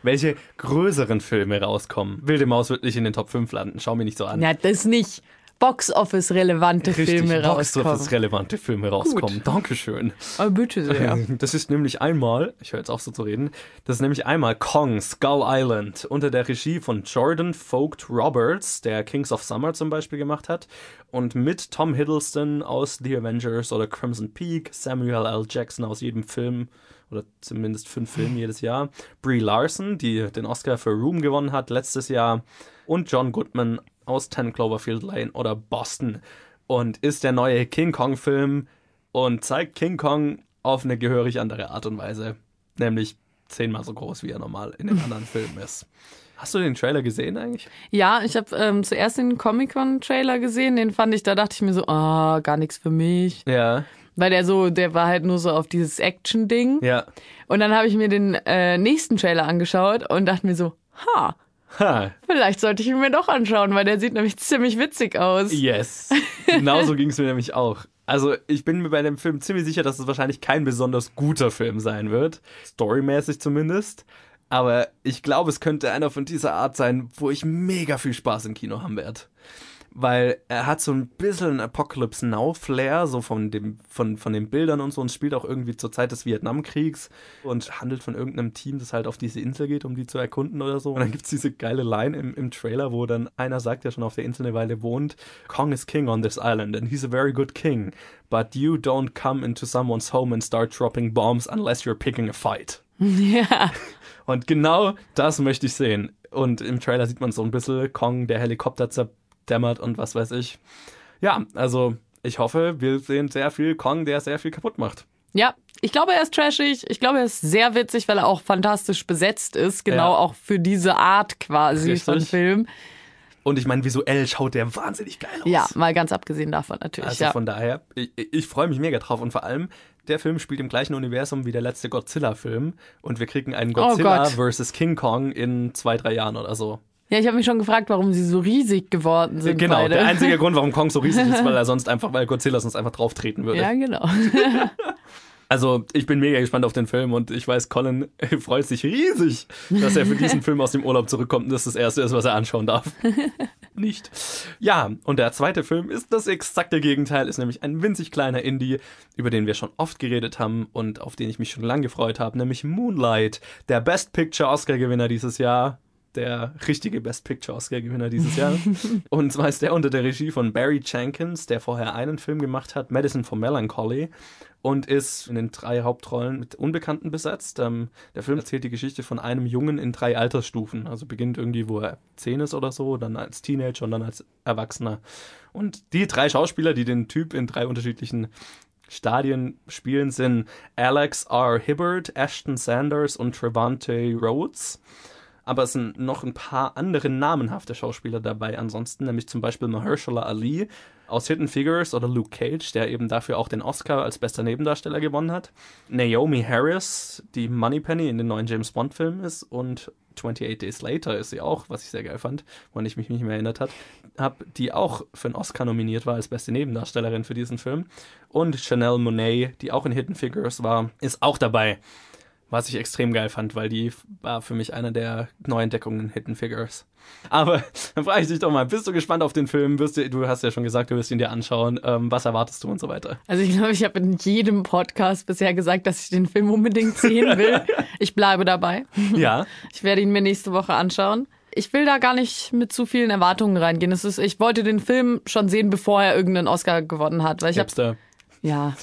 welche 0.03 0.37
größeren 0.57 1.20
Filme 1.20 1.61
rauskommen. 1.61 2.20
Wilde 2.26 2.47
Maus 2.47 2.70
wird 2.70 2.84
nicht 2.84 2.97
in 2.97 3.05
den 3.05 3.12
Top 3.12 3.28
5 3.28 3.53
landen, 3.53 3.80
schau 3.80 3.95
mir 3.97 4.05
nicht 4.05 4.16
so 4.16 4.24
an. 4.24 4.41
ja, 4.41 4.55
das 4.55 4.87
nicht. 4.87 5.22
Box-Office-relevante 5.59 6.93
Filme 6.93 7.43
rauskommen. 7.43 7.87
Office 7.87 8.13
relevante 8.13 8.59
Filme 8.59 8.89
rauskommen. 8.91 9.43
Dankeschön. 9.43 10.13
Oh, 10.39 10.51
bitte 10.51 10.85
sehr. 10.85 11.17
Das 11.39 11.55
ist 11.55 11.71
nämlich 11.71 12.03
einmal, 12.03 12.55
ich 12.61 12.73
höre 12.73 12.81
jetzt 12.81 12.91
auf 12.91 13.01
so 13.01 13.11
zu 13.11 13.23
reden, 13.23 13.51
das 13.85 13.97
ist 13.97 14.03
nämlich 14.03 14.27
einmal 14.27 14.55
Kong, 14.55 15.01
Skull 15.01 15.43
Island, 15.47 16.05
unter 16.05 16.31
der 16.31 16.47
Regie 16.47 16.81
von 16.81 17.05
Jordan 17.05 17.55
Vogt 17.55 18.11
Roberts, 18.11 18.83
der 18.83 19.03
Kings 19.03 19.33
of 19.33 19.43
Summer 19.43 19.73
zum 19.73 19.89
Beispiel 19.89 20.19
gemacht 20.19 20.49
hat, 20.51 20.69
und 21.11 21.35
mit 21.35 21.71
Tom 21.71 21.95
Hiddleston 21.95 22.63
aus 22.63 22.99
The 23.03 23.17
Avengers 23.17 23.73
oder 23.73 23.87
Crimson 23.87 24.35
Peak, 24.35 24.71
Samuel 24.73 25.25
L. 25.25 25.45
Jackson 25.49 25.87
aus 25.87 26.03
jedem 26.03 26.25
Film, 26.25 26.69
oder 27.11 27.25
zumindest 27.41 27.89
fünf 27.89 28.11
Filmen 28.11 28.37
jedes 28.37 28.61
Jahr, 28.61 28.91
Brie 29.23 29.39
Larson, 29.39 29.97
die 29.97 30.31
den 30.31 30.45
Oscar 30.45 30.77
für 30.77 30.91
Room 30.91 31.23
gewonnen 31.23 31.53
hat 31.53 31.71
letztes 31.71 32.09
Jahr, 32.09 32.45
und 32.85 33.11
John 33.11 33.33
Goodman 33.33 33.81
aus 34.07 34.31
10 34.31 34.53
Cloverfield 34.53 35.03
Lane 35.03 35.31
oder 35.33 35.55
Boston. 35.55 36.23
Und 36.67 36.99
ist 36.99 37.23
der 37.23 37.33
neue 37.33 37.67
King 37.67 37.93
Kong-Film 37.93 38.67
und 39.13 39.45
zeigt 39.45 39.77
King 39.77 39.97
Kong 39.97 40.43
auf 40.63 40.85
eine 40.85 40.99
gehörig 40.99 41.39
andere 41.39 41.71
Art 41.71 41.87
und 41.87 41.99
Weise. 41.99 42.37
Nämlich 42.79 43.17
zehnmal 43.49 43.85
so 43.85 43.95
groß, 43.95 44.23
wie 44.23 44.31
er 44.31 44.39
normal 44.39 44.75
in 44.79 44.89
den 44.89 44.99
anderen 45.01 45.25
Filmen 45.27 45.59
ist. 45.59 45.87
Hast 46.37 46.55
du 46.55 46.59
den 46.59 46.75
Trailer 46.75 47.03
gesehen 47.03 47.39
eigentlich? 47.39 47.69
Ja, 47.91 48.21
ich 48.23 48.37
habe 48.37 48.55
ähm, 48.57 48.85
zuerst 48.85 49.17
den 49.17 49.39
Comic-Con-Trailer 49.39 50.39
gesehen, 50.39 50.77
den 50.77 50.93
fand 50.93 51.15
ich, 51.15 51.23
da 51.23 51.35
dachte 51.35 51.55
ich 51.55 51.63
mir 51.63 51.73
so, 51.73 51.87
ah, 51.87 52.41
gar 52.43 52.59
nichts 52.59 52.77
für 52.77 52.91
mich. 52.91 53.43
Ja. 53.47 53.85
Weil 54.17 54.31
der 54.31 54.45
so, 54.45 54.69
der 54.69 54.93
war 54.93 55.07
halt 55.07 55.25
nur 55.25 55.39
so 55.39 55.51
auf 55.51 55.67
dieses 55.67 55.99
Action-Ding. 55.99 56.85
Ja. 56.85 57.07
Und 57.47 57.61
dann 57.61 57.73
habe 57.75 57.87
ich 57.87 57.95
mir 57.97 58.09
den 58.09 58.35
äh, 58.35 58.77
nächsten 58.77 59.17
Trailer 59.17 59.47
angeschaut 59.47 60.11
und 60.11 60.27
dachte 60.27 60.47
mir 60.47 60.57
so, 60.57 60.75
ha, 61.07 61.37
Ha. 61.79 62.12
vielleicht 62.27 62.61
sollte 62.61 62.83
ich 62.83 62.89
ihn 62.89 63.01
mir 63.01 63.11
doch 63.11 63.29
anschauen, 63.29 63.75
weil 63.75 63.85
der 63.85 64.01
sieht 64.01 64.12
nämlich 64.14 64.37
ziemlich 64.37 64.79
witzig 64.79 65.19
aus. 65.19 65.53
Yes. 65.53 66.11
Genauso 66.47 66.95
ging 66.95 67.11
es 67.11 67.19
mir 67.19 67.27
nämlich 67.27 67.55
auch. 67.55 67.85
Also 68.07 68.37
ich 68.47 68.64
bin 68.64 68.83
mir 68.83 68.91
bei 68.91 69.03
dem 69.03 69.19
Film 69.19 69.41
ziemlich 69.41 69.64
sicher, 69.64 69.83
dass 69.83 69.99
es 69.99 70.07
wahrscheinlich 70.07 70.41
kein 70.41 70.64
besonders 70.64 71.14
guter 71.17 71.51
Film 71.51 71.81
sein 71.81 72.11
wird. 72.11 72.41
Storymäßig 72.64 73.41
zumindest. 73.41 74.05
Aber 74.49 74.89
ich 75.03 75.23
glaube, 75.23 75.51
es 75.51 75.59
könnte 75.59 75.91
einer 75.91 76.11
von 76.11 76.25
dieser 76.25 76.53
Art 76.53 76.77
sein, 76.77 77.11
wo 77.17 77.31
ich 77.31 77.45
mega 77.45 77.99
viel 77.99 78.14
Spaß 78.14 78.45
im 78.47 78.55
Kino 78.55 78.81
haben 78.81 78.97
werde. 78.97 79.23
Weil 79.99 80.43
er 80.49 80.67
hat 80.67 80.83
so 80.83 80.93
ein 80.93 81.07
bisschen 81.07 81.59
Apocalypse 81.59 82.27
Now 82.27 82.53
Flair, 82.53 83.07
so 83.07 83.23
von 83.23 83.51
dem, 83.51 83.79
von, 83.89 84.19
von 84.19 84.35
den 84.35 84.51
Bildern 84.51 84.83
und 84.83 84.93
so, 84.93 85.01
und 85.01 85.11
spielt 85.11 85.33
auch 85.33 85.47
irgendwie 85.47 85.75
zur 85.75 85.91
Zeit 85.91 86.13
des 86.13 86.27
Vietnamkriegs 86.27 87.09
und 87.45 87.81
handelt 87.81 88.03
von 88.03 88.15
irgendeinem 88.15 88.53
Team, 88.53 88.79
das 88.79 88.93
halt 88.93 89.07
auf 89.07 89.17
diese 89.17 89.41
Insel 89.41 89.69
geht, 89.69 89.87
um 89.87 89.97
die 89.97 90.07
zu 90.07 90.19
erkunden 90.19 90.61
oder 90.61 90.81
so. 90.81 90.93
Und 90.93 91.01
dann 91.01 91.13
gibt's 91.13 91.31
diese 91.31 91.51
geile 91.51 91.83
Line 91.83 92.15
im, 92.15 92.35
im 92.35 92.51
Trailer, 92.51 92.93
wo 92.93 93.07
dann 93.07 93.31
einer 93.39 93.59
sagt, 93.59 93.85
der 93.85 93.91
schon 93.91 94.05
auf 94.05 94.15
der 94.15 94.25
Insel 94.25 94.45
eine 94.45 94.55
Weile 94.55 94.83
wohnt, 94.83 95.17
Kong 95.49 95.73
is 95.73 95.87
king 95.87 96.09
on 96.09 96.21
this 96.21 96.37
island 96.37 96.77
and 96.77 96.89
he's 96.89 97.03
a 97.03 97.09
very 97.09 97.33
good 97.33 97.55
king, 97.55 97.93
but 98.29 98.55
you 98.55 98.75
don't 98.75 99.15
come 99.15 99.47
into 99.47 99.65
someone's 99.65 100.13
home 100.13 100.35
and 100.35 100.45
start 100.45 100.79
dropping 100.79 101.15
bombs 101.15 101.47
unless 101.47 101.85
you're 101.87 101.95
picking 101.95 102.29
a 102.29 102.35
fight. 102.35 102.83
Ja. 102.99 103.73
Und 104.27 104.47
genau 104.47 104.95
das 105.15 105.39
möchte 105.39 105.67
ich 105.67 105.75
sehen. 105.75 106.13
Und 106.31 106.61
im 106.61 106.81
Trailer 106.81 107.07
sieht 107.07 107.21
man 107.21 107.33
so 107.33 107.43
ein 107.43 107.51
bisschen 107.51 107.93
Kong, 107.93 108.27
der 108.27 108.41
Helikopter 108.41 108.91
zerdämmert 109.47 109.79
und 109.81 109.99
was 109.99 110.15
weiß 110.15 110.33
ich. 110.33 110.59
Ja, 111.21 111.45
also 111.55 111.97
ich 112.23 112.39
hoffe, 112.39 112.81
wir 112.81 112.99
sehen 112.99 113.29
sehr 113.29 113.51
viel 113.51 113.75
Kong, 113.75 114.05
der 114.05 114.21
sehr 114.21 114.39
viel 114.39 114.51
kaputt 114.51 114.79
macht. 114.79 115.07
Ja, 115.33 115.55
ich 115.81 115.93
glaube, 115.93 116.13
er 116.13 116.23
ist 116.23 116.35
trashig. 116.35 116.85
Ich 116.89 117.01
glaube, 117.01 117.19
er 117.19 117.25
ist 117.25 117.41
sehr 117.41 117.75
witzig, 117.75 118.09
weil 118.09 118.19
er 118.19 118.27
auch 118.27 118.41
fantastisch 118.41 119.07
besetzt 119.07 119.55
ist. 119.57 119.85
Genau 119.85 120.13
Ja. 120.13 120.19
auch 120.19 120.35
für 120.35 120.59
diese 120.59 120.97
Art 120.97 121.39
quasi 121.41 121.93
Richtig. 121.93 122.05
von 122.05 122.21
Film. 122.21 122.67
Und 123.43 123.59
ich 123.59 123.67
meine, 123.67 123.85
visuell 123.85 124.27
schaut 124.27 124.55
der 124.55 124.75
wahnsinnig 124.75 125.21
geil 125.21 125.43
aus. 125.43 125.49
Ja, 125.49 125.67
mal 125.75 125.95
ganz 125.95 126.11
abgesehen 126.11 126.51
davon 126.51 126.79
natürlich. 126.81 127.09
Also 127.11 127.25
ja. 127.25 127.33
von 127.33 127.47
daher, 127.47 127.83
ich, 127.95 128.11
ich 128.17 128.47
freue 128.47 128.67
mich 128.67 128.81
mega 128.81 128.99
drauf. 128.99 129.21
Und 129.21 129.31
vor 129.31 129.45
allem, 129.45 129.69
der 130.09 130.19
Film 130.19 130.39
spielt 130.41 130.59
im 130.59 130.69
gleichen 130.69 130.95
Universum 130.95 131.45
wie 131.45 131.53
der 131.53 131.61
letzte 131.63 131.89
Godzilla-Film. 131.89 132.73
Und 133.03 133.21
wir 133.21 133.27
kriegen 133.27 133.55
einen 133.55 133.71
Oh 133.77 133.89
Godzilla 133.89 134.25
Gott. 134.25 134.33
versus 134.33 134.73
King 134.73 134.97
Kong 134.97 135.31
in 135.31 135.75
zwei, 135.75 135.97
drei 135.97 136.15
Jahren 136.15 136.37
oder 136.37 136.57
so. 136.57 136.81
Ja, 137.09 137.19
ich 137.19 137.27
habe 137.27 137.37
mich 137.37 137.47
schon 137.47 137.59
gefragt, 137.59 137.89
warum 137.89 138.13
sie 138.13 138.25
so 138.25 138.41
riesig 138.41 138.91
geworden 138.91 139.41
sind. 139.41 139.59
genau, 139.59 139.77
beide. 139.77 139.95
der 139.95 140.07
einzige 140.07 140.39
Grund, 140.39 140.57
warum 140.57 140.73
Kong 140.73 140.91
so 140.91 141.01
riesig 141.01 141.29
ist, 141.29 141.45
weil 141.45 141.55
er 141.55 141.65
sonst 141.65 141.89
einfach, 141.89 142.13
weil 142.13 142.27
Godzilla 142.27 142.61
sonst 142.61 142.77
einfach 142.77 142.93
drauf 142.93 143.15
treten 143.15 143.45
würde. 143.45 143.61
Ja, 143.61 143.73
genau. 143.73 144.09
Also 145.49 145.85
ich 145.93 146.07
bin 146.07 146.19
mega 146.19 146.41
gespannt 146.41 146.65
auf 146.65 146.73
den 146.73 146.89
Film 146.89 147.13
und 147.13 147.31
ich 147.31 147.47
weiß, 147.47 147.69
Colin 147.69 148.09
freut 148.41 148.67
sich 148.67 148.85
riesig, 148.85 149.47
dass 149.71 149.95
er 149.95 150.05
für 150.05 150.17
diesen 150.17 150.43
Film 150.43 150.61
aus 150.61 150.73
dem 150.73 150.85
Urlaub 150.85 151.09
zurückkommt 151.09 151.45
und 151.45 151.53
das 151.53 151.65
das 151.65 151.77
erste 151.77 152.03
ist, 152.03 152.13
was 152.13 152.25
er 152.25 152.35
anschauen 152.35 152.67
darf. 152.67 152.91
Nicht. 153.75 154.11
Ja, 154.59 154.91
und 155.05 155.19
der 155.19 155.31
zweite 155.33 155.63
Film 155.63 155.91
ist 155.91 156.13
das 156.13 156.27
exakte 156.27 156.81
Gegenteil, 156.81 157.29
ist 157.29 157.39
nämlich 157.39 157.63
ein 157.63 157.81
winzig 157.81 158.11
kleiner 158.11 158.43
Indie, 158.43 158.79
über 159.15 159.31
den 159.31 159.47
wir 159.47 159.55
schon 159.55 159.71
oft 159.77 160.01
geredet 160.01 160.41
haben 160.41 160.67
und 160.73 161.01
auf 161.01 161.15
den 161.15 161.31
ich 161.31 161.39
mich 161.39 161.53
schon 161.53 161.63
lange 161.63 161.83
gefreut 161.83 162.19
habe, 162.19 162.39
nämlich 162.39 162.65
Moonlight, 162.65 163.41
der 163.69 163.81
Best 163.81 164.13
Picture 164.13 164.49
Oscar-Gewinner 164.49 165.07
dieses 165.07 165.39
Jahr. 165.39 165.79
Der 166.17 166.55
richtige 166.67 167.01
Best 167.01 167.25
Picture 167.25 167.57
Oscar-Gewinner 167.57 168.09
dieses 168.09 168.37
Jahr. 168.37 168.59
und 169.11 169.33
zwar 169.33 169.49
ist 169.49 169.62
der 169.62 169.75
unter 169.75 169.91
der 169.91 170.03
Regie 170.03 170.31
von 170.31 170.53
Barry 170.53 170.81
Jenkins, 170.85 171.47
der 171.47 171.61
vorher 171.61 171.95
einen 171.95 172.19
Film 172.19 172.41
gemacht 172.41 172.75
hat, 172.75 172.91
Medicine 172.91 173.23
for 173.23 173.39
Melancholy 173.39 174.09
und 174.67 174.87
ist 174.87 175.29
in 175.29 175.37
den 175.37 175.53
drei 175.53 175.83
Hauptrollen 175.83 176.41
mit 176.41 176.57
Unbekannten 176.57 177.12
besetzt. 177.12 177.61
Ähm, 177.61 177.89
der 178.17 178.25
Film 178.25 178.39
erzählt 178.39 178.64
die 178.64 178.71
Geschichte 178.71 179.05
von 179.05 179.21
einem 179.21 179.47
Jungen 179.47 179.79
in 179.79 179.93
drei 179.93 180.19
Altersstufen. 180.19 180.89
Also 180.89 181.07
beginnt 181.07 181.39
irgendwie, 181.39 181.69
wo 181.69 181.79
er 181.79 181.99
zehn 182.17 182.41
ist 182.41 182.53
oder 182.53 182.73
so, 182.73 182.97
dann 182.97 183.17
als 183.17 183.43
Teenager 183.43 183.85
und 183.85 183.93
dann 183.93 184.03
als 184.03 184.25
Erwachsener. 184.45 184.99
Und 185.53 185.93
die 185.93 186.09
drei 186.09 186.29
Schauspieler, 186.29 186.75
die 186.75 186.85
den 186.85 187.07
Typ 187.07 187.33
in 187.33 187.47
drei 187.47 187.69
unterschiedlichen 187.69 188.27
Stadien 188.89 189.61
spielen, 189.69 190.11
sind 190.11 190.49
Alex 190.75 191.27
R. 191.31 191.61
Hibbert, 191.61 192.17
Ashton 192.17 192.57
Sanders 192.57 193.17
und 193.17 193.37
Trevante 193.37 194.17
Rhodes. 194.21 194.81
Aber 195.47 195.63
es 195.63 195.73
sind 195.73 195.99
noch 195.99 196.25
ein 196.25 196.35
paar 196.35 196.77
andere 196.77 197.09
namenhafte 197.09 197.75
Schauspieler 197.75 198.21
dabei 198.21 198.59
ansonsten, 198.59 199.07
nämlich 199.07 199.29
zum 199.29 199.41
Beispiel 199.41 199.69
Mahershala 199.69 200.23
Ali 200.23 200.69
aus 201.07 201.29
Hidden 201.29 201.47
Figures 201.47 201.95
oder 201.95 202.09
Luke 202.09 202.31
Cage, 202.31 202.73
der 202.73 202.91
eben 202.91 203.09
dafür 203.09 203.39
auch 203.39 203.49
den 203.49 203.63
Oscar 203.63 204.03
als 204.03 204.19
bester 204.19 204.43
Nebendarsteller 204.43 205.01
gewonnen 205.01 205.31
hat. 205.31 205.53
Naomi 205.89 206.43
Harris, 206.43 207.23
die 207.37 207.49
Moneypenny 207.49 208.09
in 208.09 208.19
den 208.19 208.27
neuen 208.27 208.49
James 208.49 208.73
Bond 208.73 208.93
Filmen 208.93 209.21
ist 209.21 209.45
und 209.45 209.93
28 210.17 210.59
Days 210.59 210.83
Later 210.83 211.17
ist 211.17 211.31
sie 211.31 211.41
auch, 211.41 211.67
was 211.69 211.85
ich 211.85 211.91
sehr 211.91 212.03
geil 212.03 212.19
fand, 212.19 212.45
woran 212.73 212.87
ich 212.87 212.97
mich 212.97 213.09
nicht 213.09 213.23
mehr 213.23 213.35
erinnert 213.35 213.61
hat, 213.61 213.71
hab, 214.19 214.43
die 214.55 214.73
auch 214.73 215.07
für 215.15 215.29
einen 215.29 215.37
Oscar 215.37 215.65
nominiert 215.65 216.07
war 216.07 216.15
als 216.15 216.29
beste 216.29 216.51
Nebendarstellerin 216.51 217.23
für 217.23 217.35
diesen 217.35 217.59
Film. 217.59 217.87
Und 218.29 218.57
Chanel 218.57 218.99
Monet, 218.99 219.63
die 219.63 219.71
auch 219.71 219.87
in 219.87 219.93
Hidden 219.93 220.15
Figures 220.17 220.63
war, 220.63 220.91
ist 221.01 221.23
auch 221.23 221.39
dabei. 221.39 221.79
Was 222.49 222.69
ich 222.69 222.77
extrem 222.77 223.13
geil 223.13 223.29
fand, 223.29 223.57
weil 223.57 223.69
die 223.69 223.93
war 224.23 224.41
für 224.41 224.55
mich 224.55 224.73
eine 224.73 224.93
der 224.93 225.29
Neuentdeckungen 225.47 226.11
Hidden 226.11 226.37
Figures. 226.37 226.87
Aber 227.29 227.65
dann 227.95 228.05
frage 228.05 228.23
ich 228.23 228.29
dich 228.29 228.39
doch 228.39 228.53
mal, 228.53 228.67
bist 228.67 228.87
du 228.87 228.93
gespannt 228.93 229.23
auf 229.25 229.33
den 229.33 229.49
Film? 229.49 229.81
Wirst 229.81 229.97
du, 229.97 230.09
du 230.09 230.29
hast 230.29 230.43
ja 230.45 230.53
schon 230.53 230.63
gesagt, 230.63 230.91
du 230.91 230.97
wirst 230.97 231.11
ihn 231.11 231.19
dir 231.19 231.31
anschauen. 231.31 231.81
Ähm, 231.83 232.11
was 232.11 232.25
erwartest 232.25 232.63
du 232.63 232.69
und 232.69 232.79
so 232.79 232.89
weiter? 232.89 233.19
Also 233.27 233.43
ich 233.43 233.53
glaube, 233.53 233.73
ich 233.73 233.83
habe 233.83 233.99
in 233.99 234.17
jedem 234.19 234.63
Podcast 234.63 235.27
bisher 235.27 235.55
gesagt, 235.55 235.87
dass 235.89 236.05
ich 236.05 236.11
den 236.11 236.27
Film 236.27 236.51
unbedingt 236.51 236.97
sehen 236.99 237.37
will. 237.39 237.63
Ich 237.99 238.15
bleibe 238.15 238.45
dabei. 238.45 238.85
Ja, 239.15 239.47
Ich 239.73 239.83
werde 239.83 240.03
ihn 240.03 240.11
mir 240.13 240.21
nächste 240.21 240.53
Woche 240.53 240.75
anschauen. 240.75 241.27
Ich 241.55 241.73
will 241.73 241.87
da 241.87 241.97
gar 241.97 242.13
nicht 242.15 242.53
mit 242.53 242.71
zu 242.73 242.85
vielen 242.85 243.09
Erwartungen 243.11 243.57
reingehen. 243.57 243.91
Es 243.91 244.05
ist, 244.05 244.19
ich 244.19 244.39
wollte 244.39 244.63
den 244.63 244.79
Film 244.79 245.23
schon 245.27 245.49
sehen, 245.49 245.71
bevor 245.71 246.03
er 246.03 246.15
irgendeinen 246.15 246.47
Oscar 246.47 246.83
gewonnen 246.83 247.23
hat, 247.23 247.41
weil 247.41 247.53
ich 247.53 247.57
Hipster. 247.57 247.97
Ja. 248.43 248.77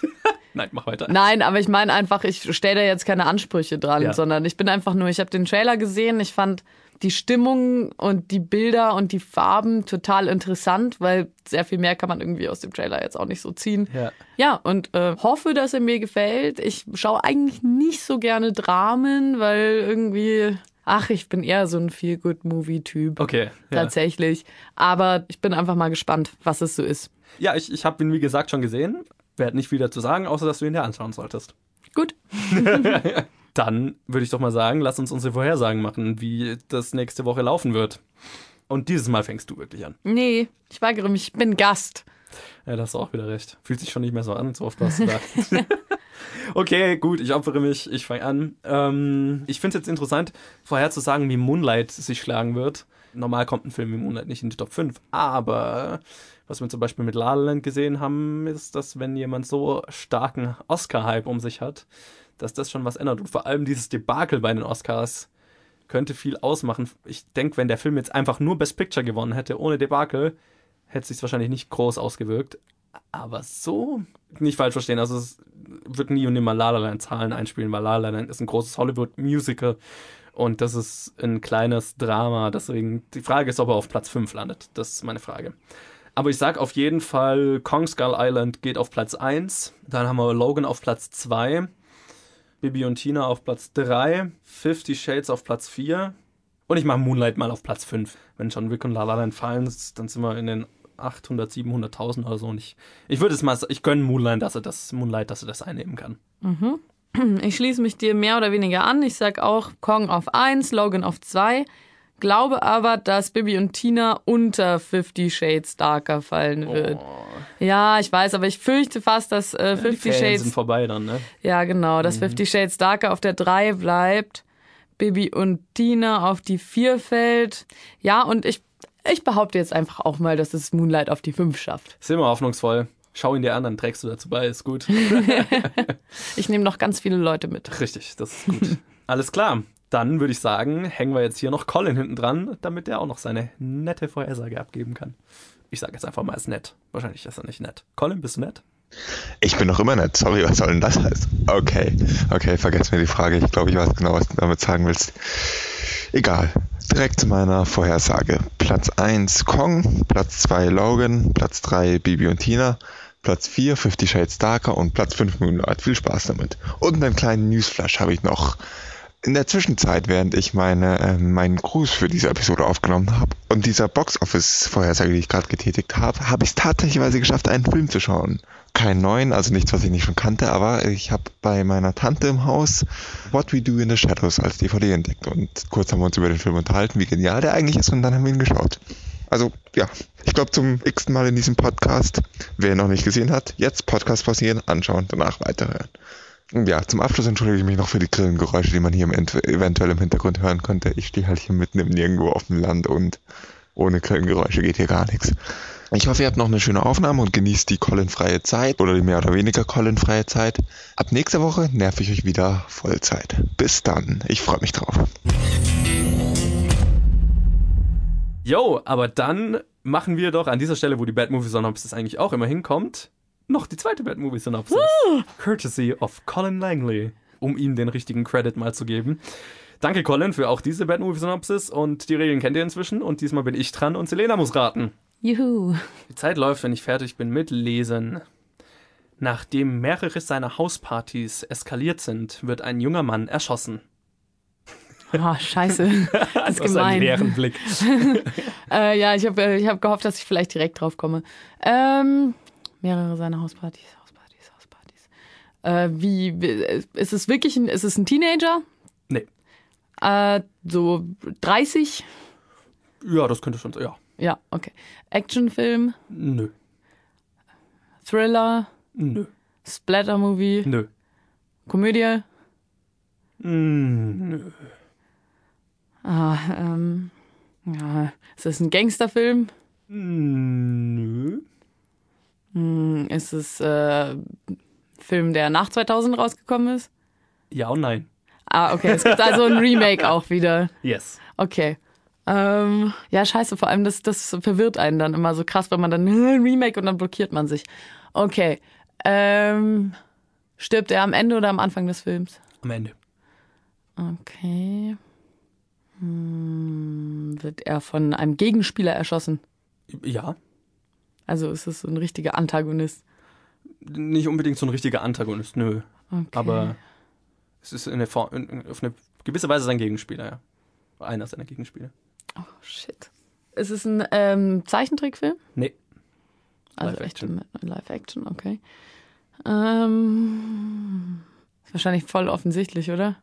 Nein, 0.54 0.70
mach 0.72 0.86
weiter. 0.88 1.08
Nein, 1.10 1.42
aber 1.42 1.60
ich 1.60 1.68
meine 1.68 1.94
einfach, 1.94 2.24
ich 2.24 2.56
stelle 2.56 2.82
da 2.82 2.86
jetzt 2.86 3.06
keine 3.06 3.26
Ansprüche 3.26 3.80
dran, 3.80 4.04
Ja. 4.04 4.14
sondern 4.14 4.46
ich 4.46 4.58
bin 4.58 4.70
einfach 4.70 4.94
nur, 4.94 5.08
ich 5.10 5.20
habe 5.20 5.30
den 5.30 5.46
Trailer 5.46 5.78
gesehen, 5.78 6.20
ich 6.20 6.34
fand 6.34 6.64
die 7.02 7.12
Stimmung 7.12 7.92
und 7.94 8.32
die 8.32 8.40
Bilder 8.40 8.96
und 8.96 9.12
die 9.12 9.20
Farben 9.20 9.86
total 9.86 10.28
interessant, 10.28 11.02
weil 11.02 11.28
sehr 11.46 11.66
viel 11.66 11.78
mehr 11.78 11.96
kann 11.98 12.08
man 12.08 12.22
irgendwie 12.22 12.48
aus 12.48 12.62
dem 12.62 12.72
Trailer 12.72 13.02
jetzt 13.04 13.20
auch 13.20 13.26
nicht 13.26 13.42
so 13.42 13.52
ziehen. 13.52 13.90
Ja. 13.94 14.12
Ja, 14.38 14.56
und 14.64 14.94
äh, 14.94 15.16
hoffe, 15.18 15.54
dass 15.54 15.74
er 15.74 15.82
mir 15.82 16.00
gefällt. 16.00 16.60
Ich 16.60 16.86
schaue 16.94 17.22
eigentlich 17.24 17.62
nicht 17.62 18.02
so 18.04 18.20
gerne 18.20 18.54
Dramen, 18.54 19.40
weil 19.40 19.84
irgendwie, 19.86 20.58
ach, 20.86 21.10
ich 21.10 21.28
bin 21.28 21.44
eher 21.44 21.68
so 21.68 21.78
ein 21.78 21.90
Feel-Good-Movie-Typ. 21.90 23.20
Okay. 23.20 23.50
Ja, 23.70 23.82
Tatsächlich. 23.82 24.46
Aber 24.76 25.26
ich 25.28 25.40
bin 25.40 25.54
einfach 25.54 25.76
mal 25.76 25.90
gespannt, 25.90 26.32
was 26.44 26.62
es 26.62 26.76
so 26.76 26.84
ist. 26.84 27.12
ja 27.40 27.56
ich, 27.56 27.72
ich 27.72 27.84
habe 27.86 28.04
ihn, 28.04 28.14
wie 28.14 28.20
gesagt, 28.20 28.50
schon 28.52 28.62
gesehen. 28.62 29.04
Werde 29.38 29.58
nicht 29.58 29.70
viel 29.70 29.80
dazu 29.80 30.00
sagen, 30.00 30.28
außer 30.28 30.46
dass 30.46 30.60
du 30.60 30.66
ihn 30.66 30.74
dir 30.74 30.84
anschauen 30.84 31.14
solltest. 31.14 31.56
Gut. 31.96 32.16
Dann 33.54 33.96
würde 34.08 34.24
ich 34.24 34.30
doch 34.30 34.40
mal 34.40 34.52
sagen, 34.52 34.82
lass 34.82 35.00
uns 35.00 35.12
unsere 35.12 35.34
Vorhersagen 35.34 35.82
machen, 35.82 36.22
wie 36.22 36.58
das 36.70 36.94
nächste 36.94 37.26
Woche 37.26 37.42
laufen 37.42 37.74
wird. 37.74 38.00
Und 38.68 38.90
dieses 38.90 39.08
Mal 39.08 39.24
fängst 39.24 39.50
du 39.52 39.58
wirklich 39.58 39.86
an. 39.86 39.96
Nee, 40.04 40.48
ich 40.72 40.82
weigere 40.82 41.10
mich, 41.10 41.28
ich 41.28 41.34
bin 41.34 41.58
Gast. 41.58 42.06
Ja, 42.66 42.76
da 42.76 42.84
hast 42.84 42.96
du 42.96 43.00
auch 43.00 43.14
wieder 43.14 43.28
recht. 43.28 43.58
Fühlt 43.64 43.80
sich 43.80 43.92
schon 43.92 44.02
nicht 44.02 44.14
mehr 44.14 44.24
so 44.24 44.34
an, 44.34 44.56
so 44.56 44.66
oft 44.66 44.80
warst 44.82 45.00
du 45.00 45.06
da. 45.06 45.20
okay, 46.56 46.98
gut, 46.98 47.20
ich 47.20 47.34
opfere 47.34 47.60
mich, 47.60 47.92
ich 47.92 48.08
fange 48.08 48.24
an. 48.24 48.56
Ähm, 48.64 49.44
ich 49.46 49.60
finde 49.60 49.78
es 49.78 49.82
jetzt 49.82 49.90
interessant, 49.90 50.34
vorherzusagen, 50.64 51.30
wie 51.30 51.38
Moonlight 51.38 51.92
sich 51.92 52.22
schlagen 52.22 52.56
wird. 52.56 52.88
Normal 53.14 53.46
kommt 53.46 53.66
ein 53.66 53.72
Film 53.72 53.92
wie 53.92 53.98
Moonlight 53.98 54.28
nicht 54.28 54.44
in 54.44 54.50
die 54.50 54.58
Top 54.58 54.72
5, 54.72 55.00
aber 55.12 56.00
was 56.48 56.62
wir 56.62 56.70
zum 56.70 56.80
Beispiel 56.80 57.06
mit 57.06 57.16
La 57.16 57.34
La 57.34 57.46
Land 57.46 57.64
gesehen 57.64 58.00
haben, 58.00 58.48
ist, 58.48 58.76
dass 58.76 59.00
wenn 59.00 59.16
jemand 59.16 59.48
so 59.48 59.84
starken 59.90 60.56
Oscar-Hype 60.68 61.28
um 61.28 61.40
sich 61.40 61.62
hat, 61.62 61.88
dass 62.38 62.54
das 62.54 62.70
schon 62.70 62.86
was 62.86 62.96
ändert. 62.96 63.22
Und 63.22 63.30
vor 63.30 63.46
allem 63.46 63.66
dieses 63.66 63.90
Debakel 63.90 64.40
bei 64.40 64.54
den 64.54 64.64
Oscars 64.64 65.30
könnte 65.88 66.14
viel 66.14 66.38
ausmachen. 66.38 66.90
Ich 67.06 67.26
denke, 67.34 67.58
wenn 67.58 67.68
der 67.68 67.78
Film 67.78 67.98
jetzt 67.98 68.14
einfach 68.14 68.40
nur 68.40 68.58
Best 68.58 68.78
Picture 68.78 69.04
gewonnen 69.04 69.34
hätte, 69.34 69.60
ohne 69.60 69.78
Debakel, 69.78 70.36
hätte 70.88 71.08
sich 71.08 71.22
wahrscheinlich 71.22 71.50
nicht 71.50 71.70
groß 71.70 71.98
ausgewirkt. 71.98 72.58
Aber 73.12 73.44
so, 73.44 74.02
nicht 74.40 74.58
falsch 74.58 74.74
verstehen, 74.74 75.00
also 75.00 75.18
es 75.18 75.38
wird 75.86 76.10
nie 76.10 76.28
und 76.28 76.34
nimmer 76.34 76.54
La 76.54 76.72
La 76.72 76.80
Land 76.80 77.02
Zahlen 77.02 77.34
einspielen, 77.34 77.72
weil 77.72 77.84
La 77.84 77.98
La 77.98 78.10
Land 78.10 78.30
ist 78.30 78.42
ein 78.42 78.46
großes 78.46 78.78
Hollywood-Musical 78.78 79.78
und 80.34 80.62
das 80.62 80.74
ist 80.74 81.14
ein 81.22 81.42
kleines 81.42 81.96
Drama. 81.96 82.52
Deswegen, 82.52 83.04
die 83.14 83.22
Frage 83.22 83.50
ist, 83.50 83.60
ob 83.60 83.70
er 83.70 83.76
auf 83.76 83.88
Platz 83.88 84.10
5 84.10 84.34
landet. 84.34 84.70
Das 84.74 84.90
ist 84.90 85.04
meine 85.04 85.20
Frage. 85.20 85.54
Aber 86.16 86.30
ich 86.30 86.38
sag 86.38 86.58
auf 86.58 86.72
jeden 86.74 87.02
Fall, 87.02 87.60
Kong 87.62 87.88
Skull 87.88 88.16
Island 88.18 88.62
geht 88.62 88.78
auf 88.78 88.90
Platz 88.90 89.16
1. 89.16 89.74
Dann 89.88 90.08
haben 90.08 90.18
wir 90.18 90.34
Logan 90.34 90.66
auf 90.66 90.82
Platz 90.82 91.10
2. 91.12 91.68
Bibi 92.62 92.86
und 92.86 92.96
Tina 92.96 93.26
auf 93.26 93.44
Platz 93.44 93.74
3. 93.74 94.32
Fifty 94.44 94.96
Shades 94.96 95.30
auf 95.30 95.44
Platz 95.44 95.70
4. 95.70 96.14
Und 96.68 96.78
ich 96.78 96.86
mache 96.86 97.00
Moonlight 97.00 97.38
mal 97.38 97.52
auf 97.52 97.62
Platz 97.62 97.86
5. 97.86 98.18
Wenn 98.38 98.50
John 98.50 98.72
Wick 98.72 98.86
und 98.86 98.92
La 98.92 99.04
La 99.04 99.16
Land 99.16 99.34
fallen, 99.36 99.66
dann 99.96 100.08
sind 100.08 100.22
wir 100.22 100.38
in 100.38 100.48
den 100.48 100.66
800, 100.98 101.52
700.000 101.52 102.26
oder 102.26 102.38
so. 102.38 102.48
Und 102.48 102.58
ich, 102.58 102.76
ich 103.08 103.20
würde 103.20 103.36
es 103.36 103.44
mal, 103.44 103.58
ich 103.70 103.84
gönne 103.84 104.04
Moonlight, 104.04 104.42
dass 104.42 104.56
er 104.56 104.62
das, 104.62 104.94
Moonlight, 104.94 105.30
dass 105.30 105.44
er 105.44 105.48
das 105.48 105.62
einnehmen 105.62 105.96
kann. 105.96 106.18
Ich 107.42 107.56
schließe 107.56 107.82
mich 107.82 107.98
dir 107.98 108.16
mehr 108.16 108.38
oder 108.38 108.52
weniger 108.52 108.86
an. 108.86 109.04
Ich 109.04 109.16
sag 109.16 109.40
auch 109.40 109.72
Kong 109.82 110.10
auf 110.10 110.34
1, 110.34 110.72
Logan 110.72 111.04
auf 111.04 111.22
2. 111.22 111.66
Glaube 112.20 112.64
aber, 112.64 112.98
dass 112.98 113.32
Bibi 113.32 113.58
und 113.58 113.74
Tina 113.74 114.20
unter 114.26 114.80
Fifty 114.80 115.30
Shades 115.30 115.76
Darker 115.76 116.22
fallen 116.22 116.72
wird. 116.72 116.98
Ja, 117.60 118.00
ich 118.00 118.12
weiß, 118.12 118.34
aber 118.34 118.48
ich 118.48 118.60
fürchte 118.60 119.02
fast, 119.02 119.32
dass 119.32 119.54
äh, 119.54 119.76
Die 119.76 119.82
Fifty 119.82 120.12
Ferien 120.12 120.24
Shades 120.24 120.44
sind 120.44 120.54
vorbei 120.54 120.88
dann, 120.88 121.06
ne? 121.06 121.20
Ja, 121.42 121.66
genau, 121.66 122.02
dass 122.02 122.18
Fifty 122.18 122.46
Shades 122.46 122.78
Darker 122.78 123.12
auf 123.12 123.20
der 123.20 123.34
3 123.34 123.74
bleibt, 123.74 124.46
Bibi 124.98 125.32
und 125.34 125.60
Tina 125.74 126.30
auf 126.30 126.40
die 126.40 126.60
4 126.60 126.98
fällt. 127.00 127.66
Ja, 128.00 128.22
und 128.22 128.46
ich, 128.46 128.62
ich 129.12 129.26
behaupte 129.26 129.58
jetzt 129.58 129.74
einfach 129.74 130.00
auch 130.00 130.20
mal, 130.20 130.38
dass 130.38 130.54
es 130.54 130.72
Moonlight 130.72 131.10
auf 131.10 131.22
die 131.22 131.34
5 131.34 131.60
schafft. 131.60 131.98
Ist 132.00 132.10
immer 132.10 132.28
hoffnungsvoll. 132.28 132.88
Schau 133.14 133.36
ihn 133.36 133.42
dir 133.42 133.56
an, 133.56 133.64
dann 133.64 133.78
trägst 133.78 134.04
du 134.04 134.08
dazu 134.08 134.30
bei, 134.30 134.48
ist 134.48 134.64
gut. 134.64 134.88
Ich 136.36 136.50
nehme 136.50 136.64
noch 136.64 136.78
ganz 136.78 137.00
viele 137.00 137.18
Leute 137.18 137.48
mit. 137.48 137.80
Richtig, 137.80 138.16
das 138.16 138.32
ist 138.32 138.46
gut. 138.46 138.78
Alles 139.08 139.32
klar. 139.32 139.64
Dann 139.90 140.20
würde 140.20 140.32
ich 140.32 140.40
sagen, 140.40 140.86
hängen 140.86 141.14
wir 141.14 141.22
jetzt 141.22 141.38
hier 141.38 141.52
noch 141.52 141.68
Colin 141.68 141.96
hinten 141.96 142.16
dran, 142.16 142.58
damit 142.62 142.88
er 142.88 143.00
auch 143.00 143.06
noch 143.06 143.20
seine 143.20 143.52
nette 143.60 144.08
Vorhersage 144.08 144.60
abgeben 144.60 144.96
kann. 144.96 145.14
Ich 145.70 145.80
sage 145.80 145.94
jetzt 145.94 146.06
einfach 146.06 146.24
mal, 146.24 146.34
ist 146.34 146.48
nett. 146.48 146.74
Wahrscheinlich 146.92 147.26
ist 147.26 147.38
er 147.38 147.46
nicht 147.46 147.62
nett. 147.62 147.84
Colin, 147.96 148.22
bist 148.22 148.38
du 148.38 148.42
nett? 148.42 148.64
Ich 149.40 149.56
bin 149.58 149.68
noch 149.68 149.80
immer 149.80 149.96
nett. 149.96 150.18
Sorry, 150.18 150.44
was 150.44 150.58
soll 150.58 150.68
denn 150.68 150.82
das 150.82 150.98
heißen? 150.98 151.46
Okay, 151.48 151.96
okay, 152.32 152.58
vergesst 152.58 152.92
mir 152.92 153.00
die 153.00 153.08
Frage. 153.08 153.38
Ich 153.38 153.52
glaube, 153.52 153.70
ich 153.70 153.76
weiß 153.76 153.96
genau, 153.96 154.14
was 154.14 154.28
du 154.28 154.36
damit 154.36 154.60
sagen 154.60 154.86
willst. 154.86 155.14
Egal. 156.12 156.52
Direkt 156.92 157.20
zu 157.20 157.28
meiner 157.28 157.66
Vorhersage. 157.66 158.40
Platz 158.58 158.90
1 158.90 159.46
Kong, 159.46 160.06
Platz 160.08 160.40
2 160.40 160.68
Logan, 160.68 161.34
Platz 161.34 161.62
3 161.62 162.00
Bibi 162.00 162.28
und 162.28 162.38
Tina, 162.38 162.78
Platz 163.24 163.48
4 163.48 163.78
Fifty 163.78 164.06
Shades 164.06 164.38
Darker 164.38 164.78
und 164.78 164.94
Platz 164.94 165.16
5 165.16 165.40
Moonlight. 165.40 165.82
Viel 165.82 165.96
Spaß 165.96 166.26
damit. 166.26 166.58
Und 166.80 167.02
einen 167.02 167.16
kleinen 167.16 167.50
Newsflash 167.50 168.02
habe 168.02 168.14
ich 168.14 168.22
noch. 168.22 168.58
In 169.26 169.34
der 169.34 169.48
Zwischenzeit, 169.48 170.10
während 170.10 170.34
ich 170.34 170.54
meine, 170.54 171.00
äh, 171.00 171.18
meinen 171.18 171.56
Gruß 171.56 171.92
für 171.92 172.10
diese 172.10 172.30
Episode 172.30 172.66
aufgenommen 172.66 173.18
habe 173.18 173.32
und 173.48 173.66
dieser 173.66 173.88
Box-Office-Vorhersage, 173.88 175.14
die 175.14 175.20
ich 175.20 175.30
gerade 175.30 175.48
getätigt 175.48 175.96
habe, 175.96 176.30
habe 176.30 176.44
ich 176.44 176.50
es 176.50 176.56
tatsächlich 176.56 177.22
geschafft, 177.22 177.48
einen 177.48 177.64
Film 177.64 177.90
zu 177.90 178.02
schauen. 178.02 178.42
Keinen 178.74 179.00
neuen, 179.00 179.32
also 179.32 179.54
nichts, 179.54 179.72
was 179.72 179.86
ich 179.86 179.92
nicht 179.92 180.04
schon 180.04 180.18
kannte, 180.18 180.52
aber 180.52 180.86
ich 180.86 181.12
habe 181.12 181.24
bei 181.42 181.64
meiner 181.64 181.96
Tante 181.96 182.28
im 182.28 182.44
Haus 182.44 182.86
What 183.32 183.54
We 183.54 183.62
Do 183.62 183.78
in 183.78 183.90
the 183.90 183.96
Shadows 183.96 184.42
als 184.42 184.58
DVD 184.58 184.92
entdeckt 184.92 185.28
und 185.28 185.70
kurz 185.70 185.94
haben 185.94 186.00
wir 186.00 186.08
uns 186.08 186.18
über 186.18 186.28
den 186.28 186.40
Film 186.40 186.56
unterhalten, 186.56 187.00
wie 187.00 187.06
genial 187.06 187.40
der 187.40 187.54
eigentlich 187.54 187.78
ist 187.78 187.94
und 187.94 188.02
dann 188.02 188.14
haben 188.14 188.26
wir 188.26 188.34
ihn 188.34 188.40
geschaut. 188.40 188.82
Also 189.34 189.52
ja, 189.76 189.90
ich 190.26 190.36
glaube 190.36 190.52
zum 190.52 190.80
x-ten 190.86 191.12
Mal 191.12 191.28
in 191.28 191.36
diesem 191.36 191.56
Podcast, 191.56 192.22
wer 192.58 192.74
ihn 192.74 192.78
noch 192.78 192.88
nicht 192.88 193.04
gesehen 193.04 193.32
hat, 193.32 193.56
jetzt 193.58 193.88
Podcast 193.88 194.24
passieren, 194.24 194.62
anschauen, 194.68 195.08
danach 195.10 195.40
weiterhören. 195.40 195.88
Und 196.52 196.70
ja, 196.70 196.84
zum 196.84 197.02
Abschluss 197.02 197.26
entschuldige 197.26 197.58
ich 197.58 197.64
mich 197.64 197.78
noch 197.78 197.88
für 197.88 197.98
die 197.98 198.12
Grillengeräusche, 198.12 198.70
die 198.70 198.80
man 198.80 198.94
hier 198.94 199.06
im 199.06 199.12
Ent- 199.12 199.44
eventuell 199.48 199.90
im 199.90 199.98
Hintergrund 199.98 200.40
hören 200.40 200.62
könnte. 200.62 200.94
Ich 200.98 201.08
stehe 201.08 201.26
halt 201.26 201.40
hier 201.40 201.56
mitten 201.56 201.80
im 201.80 201.88
Nirgendwo 201.88 202.30
auf 202.30 202.44
dem 202.44 202.60
Land 202.60 202.86
und 202.86 203.20
ohne 203.74 204.02
Grillengeräusche 204.02 204.62
geht 204.62 204.78
hier 204.78 204.86
gar 204.86 205.08
nichts. 205.12 205.32
Ich 205.92 206.06
hoffe, 206.06 206.22
ihr 206.22 206.28
habt 206.28 206.38
noch 206.38 206.46
eine 206.46 206.60
schöne 206.60 206.86
Aufnahme 206.86 207.24
und 207.24 207.34
genießt 207.34 207.72
die 207.72 207.78
Colin-freie 207.80 208.44
Zeit 208.44 208.80
oder 208.82 208.94
die 208.94 209.02
mehr 209.02 209.18
oder 209.18 209.34
weniger 209.34 209.64
Colin-freie 209.64 210.28
Zeit. 210.28 210.60
Ab 210.96 211.12
nächster 211.12 211.42
Woche 211.42 211.72
nerv 211.74 212.00
ich 212.02 212.12
euch 212.12 212.24
wieder 212.24 212.66
Vollzeit. 212.68 213.36
Bis 213.58 213.82
dann. 213.82 214.24
Ich 214.28 214.42
freue 214.42 214.60
mich 214.62 214.74
drauf. 214.74 214.94
Jo, 218.46 218.82
aber 218.84 219.08
dann 219.08 219.62
machen 219.84 220.18
wir 220.18 220.32
doch 220.32 220.48
an 220.48 220.60
dieser 220.60 220.76
Stelle, 220.76 221.00
wo 221.00 221.06
die 221.06 221.14
Bad 221.14 221.32
Movie 221.32 221.48
Synopsis 221.48 221.94
eigentlich 221.94 222.20
auch 222.20 222.34
immer 222.34 222.46
hinkommt, 222.46 223.10
noch 223.48 223.68
die 223.68 223.78
zweite 223.78 224.04
Bad 224.04 224.18
Movie 224.18 224.40
Synopsis. 224.40 224.78
Courtesy 225.38 225.96
of 226.00 226.26
Colin 226.26 226.60
Langley, 226.60 227.12
um 227.40 227.58
ihm 227.58 227.76
den 227.76 227.88
richtigen 227.88 228.26
Credit 228.26 228.58
mal 228.58 228.74
zu 228.74 228.86
geben. 228.86 229.20
Danke, 229.80 230.04
Colin, 230.04 230.34
für 230.34 230.50
auch 230.50 230.60
diese 230.60 230.86
Bad 230.86 231.00
Movie 231.00 231.20
Synopsis 231.20 231.70
und 231.70 232.10
die 232.10 232.16
Regeln 232.16 232.40
kennt 232.42 232.58
ihr 232.58 232.64
inzwischen 232.64 233.02
und 233.02 233.22
diesmal 233.22 233.44
bin 233.44 233.56
ich 233.56 233.72
dran 233.72 233.96
und 233.96 234.10
Selena 234.10 234.36
muss 234.36 234.56
raten. 234.56 234.92
Juhu. 235.22 235.76
Die 236.10 236.16
Zeit 236.16 236.38
läuft, 236.38 236.64
wenn 236.64 236.74
ich 236.74 236.84
fertig 236.84 237.16
bin 237.16 237.30
mit 237.30 237.50
Lesen. 237.50 238.20
Nachdem 239.20 239.80
mehrere 239.80 240.20
seiner 240.20 240.58
Hauspartys 240.58 241.44
eskaliert 241.44 242.02
sind, 242.02 242.46
wird 242.46 242.62
ein 242.62 242.82
junger 242.82 243.04
Mann 243.04 243.30
erschossen. 243.30 243.80
Oh, 245.14 245.36
scheiße. 245.40 246.08
Das 246.12 246.26
ist 246.26 246.34
hast 246.34 246.62
einen 246.62 246.74
gemein. 246.74 247.00
leeren 247.02 247.34
Blick. 247.34 247.56
Äh, 248.72 248.98
ja, 249.00 249.14
ich 249.14 249.26
habe 249.28 249.56
ich 249.58 249.68
hab 249.68 249.82
gehofft, 249.82 250.04
dass 250.04 250.18
ich 250.18 250.26
vielleicht 250.26 250.54
direkt 250.56 250.82
drauf 250.82 250.98
komme. 250.98 251.22
Ähm, 251.62 252.34
mehrere 252.82 253.16
seiner 253.18 253.40
Hauspartys, 253.42 253.84
Hauspartys, 254.02 254.52
Hauspartys. 254.56 255.10
Äh, 255.62 255.90
wie, 256.02 256.42
wie- 256.42 257.00
ist 257.00 257.14
es 257.14 257.28
wirklich 257.28 257.56
ein, 257.56 257.68
ist 257.68 257.84
es 257.84 257.98
ein 258.00 258.08
Teenager? 258.08 258.62
Nee. 259.10 259.28
Äh, 260.02 260.42
so 260.64 261.06
30? 261.42 262.04
Ja, 263.06 263.28
das 263.28 263.42
könnte 263.44 263.60
schon 263.60 263.74
sein. 263.74 263.84
Ja. 263.84 263.96
Ja, 264.18 264.40
okay. 264.50 264.72
Actionfilm, 265.12 265.94
Nö. 266.10 266.50
Thriller, 268.06 268.68
Nö. 268.94 269.26
Splatter-Movie, 269.68 270.64
Nö. 270.66 270.86
Komödie. 271.68 272.24
Mm, 273.40 274.30
Nö. 274.30 274.40
Ah, 276.04 276.38
ähm, 276.58 277.12
ja, 277.66 278.12
ist 278.36 278.46
es 278.46 278.60
ein 278.60 278.70
Gangsterfilm? 278.70 279.48
Nö. 279.88 281.40
Hm, 282.54 283.08
ist 283.08 283.34
es 283.34 283.60
äh, 283.60 284.12
ein 284.12 284.26
Film, 285.00 285.34
der 285.34 285.50
nach 285.50 285.70
2000 285.70 286.18
rausgekommen 286.18 286.76
ist? 286.76 286.92
Ja 287.50 287.70
und 287.70 287.82
nein. 287.82 288.10
Ah, 288.46 288.74
okay. 288.74 288.92
Es 288.92 289.04
gibt 289.04 289.20
also 289.22 289.46
ein 289.46 289.58
Remake 289.58 290.08
auch 290.08 290.30
wieder. 290.30 290.70
Yes. 290.84 291.20
Okay. 291.38 291.78
Ähm, 292.26 292.94
ja, 293.10 293.26
scheiße, 293.26 293.58
vor 293.58 293.68
allem 293.68 293.84
das, 293.84 294.02
das 294.02 294.38
verwirrt 294.42 294.78
einen 294.78 295.00
dann 295.00 295.14
immer 295.14 295.36
so 295.36 295.44
krass, 295.44 295.72
wenn 295.72 295.82
man 295.82 295.92
dann 295.92 296.08
ein 296.08 296.42
Remake 296.42 296.80
und 296.80 296.86
dann 296.86 296.98
blockiert 296.98 297.32
man 297.32 297.48
sich. 297.48 297.64
Okay. 298.14 298.62
Ähm, 299.06 299.94
stirbt 300.58 300.92
er 300.92 301.02
am 301.04 301.14
Ende 301.14 301.36
oder 301.38 301.50
am 301.50 301.60
Anfang 301.60 301.88
des 301.88 302.02
Films? 302.02 302.40
Am 302.62 302.72
Ende. 302.72 302.92
Okay. 303.98 304.98
Hm, 306.04 307.42
wird 307.42 307.62
er 307.62 307.80
von 307.80 308.14
einem 308.14 308.36
Gegenspieler 308.36 308.92
erschossen? 308.92 309.40
Ja. 310.04 310.36
Also 311.26 311.50
ist 311.50 311.66
es 311.66 311.82
so 311.82 311.88
ein 311.88 311.96
richtiger 311.96 312.38
Antagonist? 312.38 313.06
Nicht 313.80 314.28
unbedingt 314.28 314.58
so 314.58 314.66
ein 314.66 314.70
richtiger 314.70 315.02
Antagonist, 315.02 315.56
nö. 315.56 315.82
Okay. 316.12 316.26
Aber 316.34 316.76
es 317.62 317.72
ist 317.72 317.88
in 317.88 318.00
der 318.00 318.08
Form, 318.08 318.36
in, 318.36 318.68
auf 318.68 318.84
eine 318.84 318.94
gewisse 319.24 319.48
Weise 319.48 319.64
sein 319.64 319.78
Gegenspieler, 319.78 320.26
ja. 320.26 320.40
Einer 321.00 321.26
seiner 321.28 321.46
Gegenspieler. 321.46 321.90
Oh, 322.38 322.44
shit. 322.62 323.10
Ist 323.56 323.70
es 323.70 323.86
ein 323.86 324.06
ähm, 324.12 324.66
Zeichentrickfilm? 324.66 325.36
Nee. 325.56 325.74
Also 326.76 326.98
Live-Action. 326.98 327.42
Live-Action, 327.62 328.28
okay. 328.28 328.60
Ähm, 329.46 331.22
ist 331.66 331.74
wahrscheinlich 331.74 332.04
voll 332.04 332.28
offensichtlich, 332.28 332.92
oder? 332.92 333.18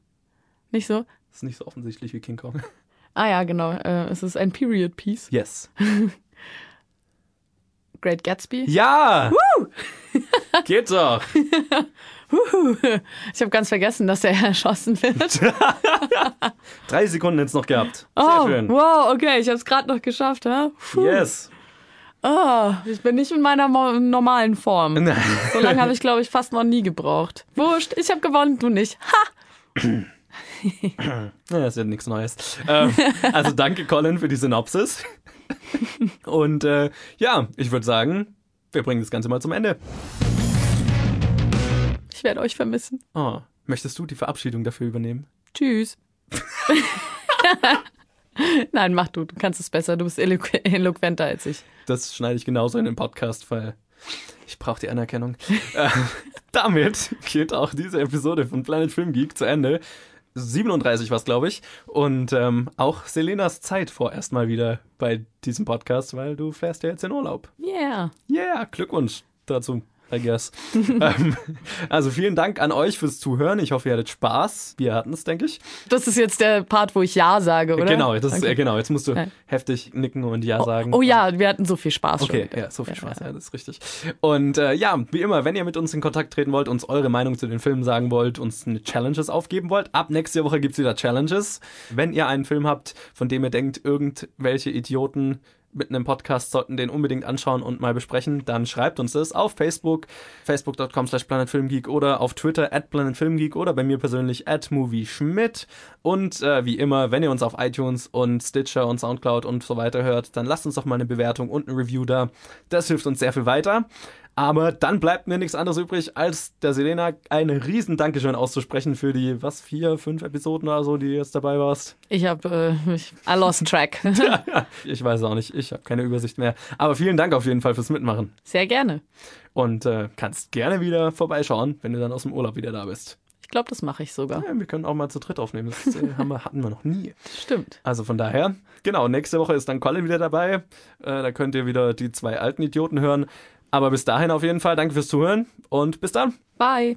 Nicht 0.73 0.87
so? 0.87 1.05
Ist 1.33 1.43
nicht 1.43 1.57
so 1.57 1.67
offensichtlich 1.67 2.13
wie 2.13 2.21
King 2.21 2.37
Kong. 2.37 2.63
Ah 3.13 3.29
ja, 3.29 3.43
genau. 3.43 3.73
Äh, 3.73 4.09
es 4.11 4.23
ist 4.23 4.37
ein 4.37 4.53
Period 4.53 4.95
Piece. 4.95 5.33
Yes. 5.33 5.69
Great 8.01 8.23
Gatsby. 8.23 8.71
Ja! 8.71 9.33
Geht 10.65 10.93
doch. 10.93 11.21
Ich 13.35 13.41
habe 13.41 13.51
ganz 13.51 13.69
vergessen, 13.69 14.07
dass 14.07 14.23
er 14.23 14.41
erschossen 14.41 15.03
wird. 15.03 15.41
Drei 16.87 17.07
Sekunden 17.07 17.41
jetzt 17.41 17.53
noch 17.53 17.67
gehabt. 17.67 18.07
Sehr 18.17 18.17
oh, 18.17 18.47
schön. 18.47 18.69
wow, 18.69 19.13
okay, 19.13 19.41
ich 19.41 19.49
habe 19.49 19.57
es 19.57 19.65
gerade 19.65 19.89
noch 19.89 20.01
geschafft. 20.01 20.45
Hä? 20.45 20.69
Puh. 20.93 21.05
Yes. 21.05 21.51
Oh, 22.23 22.75
ich 22.85 23.01
bin 23.01 23.17
nicht 23.17 23.33
in 23.33 23.41
meiner 23.41 23.69
normalen 23.99 24.55
Form. 24.55 24.95
Nein. 24.95 25.17
So 25.53 25.61
lange 25.61 25.81
habe 25.81 25.93
ich, 25.93 26.01
glaube 26.01 26.21
ich, 26.21 26.31
fast 26.31 26.53
noch 26.53 26.65
nie 26.65 26.83
gebraucht. 26.83 27.47
Wurscht, 27.57 27.95
ich 27.97 28.11
habe 28.11 28.21
gewonnen, 28.21 28.59
du 28.59 28.69
nicht. 28.69 28.99
Ha! 29.01 29.81
Ja, 30.99 31.33
das 31.49 31.69
ist 31.69 31.77
ja 31.79 31.85
nichts 31.85 32.07
Neues. 32.07 32.59
Ähm, 32.69 32.95
also 33.33 33.53
danke, 33.53 33.85
Colin, 33.87 34.19
für 34.19 34.29
die 34.29 34.37
Synopsis. 34.37 35.03
Und 36.25 36.65
äh, 36.65 36.91
ja, 37.19 37.49
ich 37.57 37.71
würde 37.71 37.87
sagen, 37.87 38.37
wir 38.73 38.83
bringen 38.83 39.01
das 39.01 39.11
Ganze 39.11 39.29
mal 39.29 39.41
zum 39.41 39.53
Ende. 39.53 39.79
Ich 42.13 42.25
werde 42.25 42.41
euch 42.41 42.55
vermissen. 42.57 43.01
Oh, 43.15 43.41
möchtest 43.67 43.99
du 43.99 44.07
die 44.07 44.15
Verabschiedung 44.15 44.63
dafür 44.65 44.87
übernehmen? 44.89 45.27
Tschüss. 45.55 45.97
Nein, 48.73 48.95
mach 48.95 49.09
du. 49.09 49.25
Du 49.25 49.35
kannst 49.37 49.61
es 49.61 49.71
besser. 49.71 49.97
Du 49.97 50.05
bist 50.05 50.19
eloqu 50.19 50.59
eloquenter 50.65 51.25
als 51.25 51.47
ich. 51.47 51.63
Das 51.87 52.15
schneide 52.15 52.37
ich 52.37 52.45
genauso 52.45 52.79
in 52.79 52.85
den 52.85 52.97
Podcast, 52.97 53.51
weil 53.51 53.75
ich 54.47 54.59
brauche 54.59 54.81
die 54.81 54.89
Anerkennung. 54.89 55.37
äh, 55.75 55.89
damit 56.53 57.15
geht 57.31 57.53
auch 57.53 57.75
diese 57.75 58.01
Episode 58.01 58.47
von 58.47 58.63
Planet 58.63 58.93
Film 58.93 59.13
Geek 59.13 59.37
zu 59.37 59.45
Ende. 59.45 59.81
37 60.35 61.11
war 61.11 61.17
es, 61.17 61.25
glaube 61.25 61.49
ich. 61.49 61.63
Und 61.87 62.33
ähm, 62.33 62.71
auch 62.77 63.07
Selenas 63.07 63.61
Zeit 63.61 63.91
vorerst 63.91 64.33
mal 64.33 64.49
wieder 64.49 64.81
bei 64.99 65.25
diesem 65.45 65.65
Podcast, 65.65 66.15
weil 66.15 66.37
du 66.37 66.53
fährst 66.53 66.83
ja 66.83 66.91
jetzt 66.91 67.05
in 67.05 67.13
Urlaub. 67.13 67.49
Yeah. 67.59 68.11
Yeah, 68.31 68.65
Glückwunsch 68.65 69.23
dazu. 69.47 69.83
I 70.13 70.19
guess. 70.21 70.51
ähm, 70.75 71.37
also 71.89 72.11
vielen 72.11 72.35
Dank 72.35 72.61
an 72.61 72.73
euch 72.73 72.99
fürs 72.99 73.21
Zuhören. 73.21 73.59
Ich 73.59 73.73
hoffe, 73.73 73.89
ihr 73.89 73.93
hattet 73.95 74.09
Spaß. 74.09 74.75
Wir 74.79 74.95
hatten 74.95 75.13
es, 75.13 75.25
denke 75.25 75.45
ich. 75.45 75.61
Das 75.89 76.07
ist 76.09 76.17
jetzt 76.17 76.41
der 76.41 76.63
Part, 76.63 76.95
wo 76.95 77.03
ich 77.03 77.15
Ja 77.15 77.41
sage, 77.41 77.75
oder? 77.77 77.85
Genau, 77.85 78.15
das 78.15 78.33
ist, 78.33 78.43
Okay. 78.43 78.53
äh, 78.53 78.55
genau. 78.55 78.77
Jetzt 78.77 78.91
musst 78.91 79.07
du 79.09 79.13
Ja. 79.13 79.27
heftig 79.47 79.93
nicken 79.95 80.25
und 80.25 80.45
Ja 80.45 80.63
sagen. 80.65 80.93
Oh 80.95 81.03
ja, 81.03 81.39
wir 81.39 81.49
hatten 81.49 81.65
so 81.65 81.77
viel 81.77 81.91
Spaß 81.93 82.23
Okay, 82.23 82.49
schon. 82.51 82.61
ja, 82.61 82.71
so 82.71 82.85
viel 82.85 82.95
Spaß, 82.97 83.21
ja, 83.21 83.33
das 83.33 83.45
ist 83.45 83.53
richtig. 83.53 83.79
Und 84.21 84.59
äh, 84.59 84.73
ja, 84.73 84.99
wie 85.13 85.21
immer, 85.23 85.45
wenn 85.45 85.57
ihr 85.57 85.65
mit 85.65 85.77
uns 85.77 85.95
in 85.95 86.01
Kontakt 86.01 86.33
treten 86.33 86.53
wollt, 86.53 86.69
uns 86.69 86.89
eure 86.89 87.09
Meinung 87.09 87.39
zu 87.39 87.47
den 87.47 87.59
Filmen 87.59 87.85
sagen 87.85 88.11
wollt, 88.11 88.39
uns 88.39 88.67
eine 88.67 88.83
Challenges 88.83 89.31
aufgeben 89.31 89.71
wollt, 89.71 89.95
ab 89.95 90.11
nächste 90.11 90.45
Woche 90.45 90.61
gibt's 90.61 90.79
wieder 90.79 90.95
Challenges. 90.95 91.61
Wenn 91.91 92.13
ihr 92.13 92.27
einen 92.27 92.45
Film 92.45 92.67
habt, 92.67 92.95
von 93.15 93.29
dem 93.29 93.45
ihr 93.45 93.51
denkt, 93.51 93.81
irgendwelche 93.85 94.71
Idioten 94.71 95.41
mit 95.73 95.91
einem 95.91 96.05
Podcast 96.05 96.51
sollten 96.51 96.77
den 96.77 96.91
unbedingt 96.91 97.25
anschauen 97.25 97.63
und 97.63 97.81
mal 97.81 97.95
besprechen, 97.95 98.45
dann 98.45 98.67
schreibt 98.67 98.99
uns 99.01 99.13
das 99.13 99.33
auf 99.33 99.53
Facebook, 99.53 100.07
facebook.com 100.45 101.07
slash 101.07 101.25
planetfilmgeek 101.25 101.89
oder 101.89 102.21
auf 102.21 102.35
Twitter 102.35 102.73
at 102.73 102.91
planetfilmgeek 102.91 103.57
oder 103.57 103.73
bei 103.73 103.85
mir 103.85 103.99
persönlich 103.99 104.49
at 104.49 104.71
movieschmidt. 104.71 105.67
Und 106.03 106.43
äh, 106.43 106.65
wie 106.65 106.79
immer, 106.79 107.11
wenn 107.11 107.23
ihr 107.23 107.31
uns 107.31 107.43
auf 107.43 107.55
iTunes 107.59 108.07
und 108.07 108.43
Stitcher 108.43 108.87
und 108.87 108.99
Soundcloud 108.99 109.45
und 109.45 109.63
so 109.63 109.77
weiter 109.77 110.03
hört, 110.03 110.37
dann 110.37 110.47
lasst 110.47 110.67
uns 110.67 110.75
doch 110.75 110.85
mal 110.85 110.97
eine 110.97 111.07
Bewertung 111.07 111.49
und 111.49 111.69
ein 111.69 111.75
Review 111.75 112.05
da. 112.05 112.31
Das 112.69 112.89
hilft 112.89 113.07
uns 113.07 113.19
sehr 113.19 113.33
viel 113.33 113.47
weiter. 113.47 113.87
Aber 114.41 114.73
dann 114.73 115.01
bleibt 115.01 115.27
mir 115.27 115.37
nichts 115.37 115.55
anderes 115.55 115.77
übrig, 115.77 116.17
als 116.17 116.59
der 116.61 116.73
Selena 116.73 117.13
ein 117.29 117.51
riesen 117.51 117.99
Dankeschön 117.99 118.35
auszusprechen 118.35 118.95
für 118.95 119.13
die, 119.13 119.43
was, 119.43 119.61
vier, 119.61 119.99
fünf 119.99 120.23
Episoden 120.23 120.67
oder 120.67 120.83
so, 120.83 120.97
die 120.97 121.09
du 121.09 121.13
jetzt 121.15 121.35
dabei 121.35 121.59
warst. 121.59 121.99
Ich 122.09 122.25
habe, 122.25 122.75
äh, 122.89 122.95
ich, 122.95 123.13
I 123.29 123.39
lost 123.39 123.67
track. 123.67 124.01
Ich 124.85 125.05
weiß 125.05 125.25
auch 125.25 125.35
nicht, 125.35 125.55
ich 125.55 125.73
habe 125.73 125.83
keine 125.83 126.01
Übersicht 126.05 126.39
mehr. 126.39 126.55
Aber 126.79 126.95
vielen 126.95 127.19
Dank 127.19 127.35
auf 127.35 127.45
jeden 127.45 127.61
Fall 127.61 127.75
fürs 127.75 127.91
Mitmachen. 127.91 128.33
Sehr 128.43 128.67
gerne. 128.67 129.03
Und 129.53 129.85
äh, 129.85 130.09
kannst 130.17 130.53
gerne 130.53 130.81
wieder 130.81 131.13
vorbeischauen, 131.13 131.79
wenn 131.83 131.93
du 131.93 132.01
dann 132.01 132.11
aus 132.11 132.23
dem 132.23 132.33
Urlaub 132.33 132.57
wieder 132.57 132.73
da 132.73 132.87
bist. 132.87 133.19
Ich 133.43 133.49
glaube, 133.49 133.69
das 133.69 133.83
mache 133.83 134.05
ich 134.05 134.15
sogar. 134.15 134.43
Ja, 134.43 134.59
wir 134.59 134.65
können 134.65 134.87
auch 134.87 134.95
mal 134.95 135.11
zu 135.11 135.19
dritt 135.19 135.39
aufnehmen. 135.39 135.69
Das 135.85 135.97
äh, 135.97 136.15
haben 136.17 136.29
wir, 136.29 136.47
hatten 136.47 136.63
wir 136.63 136.71
noch 136.71 136.85
nie. 136.85 137.13
Stimmt. 137.43 137.81
Also 137.83 138.05
von 138.05 138.17
daher, 138.17 138.55
genau, 138.85 139.07
nächste 139.07 139.39
Woche 139.39 139.53
ist 139.53 139.69
dann 139.69 139.81
Colin 139.81 140.05
wieder 140.05 140.19
dabei. 140.19 140.55
Äh, 140.55 140.63
da 141.01 141.31
könnt 141.31 141.55
ihr 141.55 141.67
wieder 141.67 141.93
die 141.93 142.11
zwei 142.11 142.39
alten 142.39 142.63
Idioten 142.63 143.01
hören. 143.01 143.27
Aber 143.71 143.91
bis 143.91 144.05
dahin 144.05 144.31
auf 144.31 144.43
jeden 144.43 144.61
Fall, 144.61 144.77
danke 144.77 144.95
fürs 144.95 145.09
Zuhören 145.09 145.47
und 145.69 146.01
bis 146.01 146.13
dann. 146.13 146.35
Bye. 146.59 146.97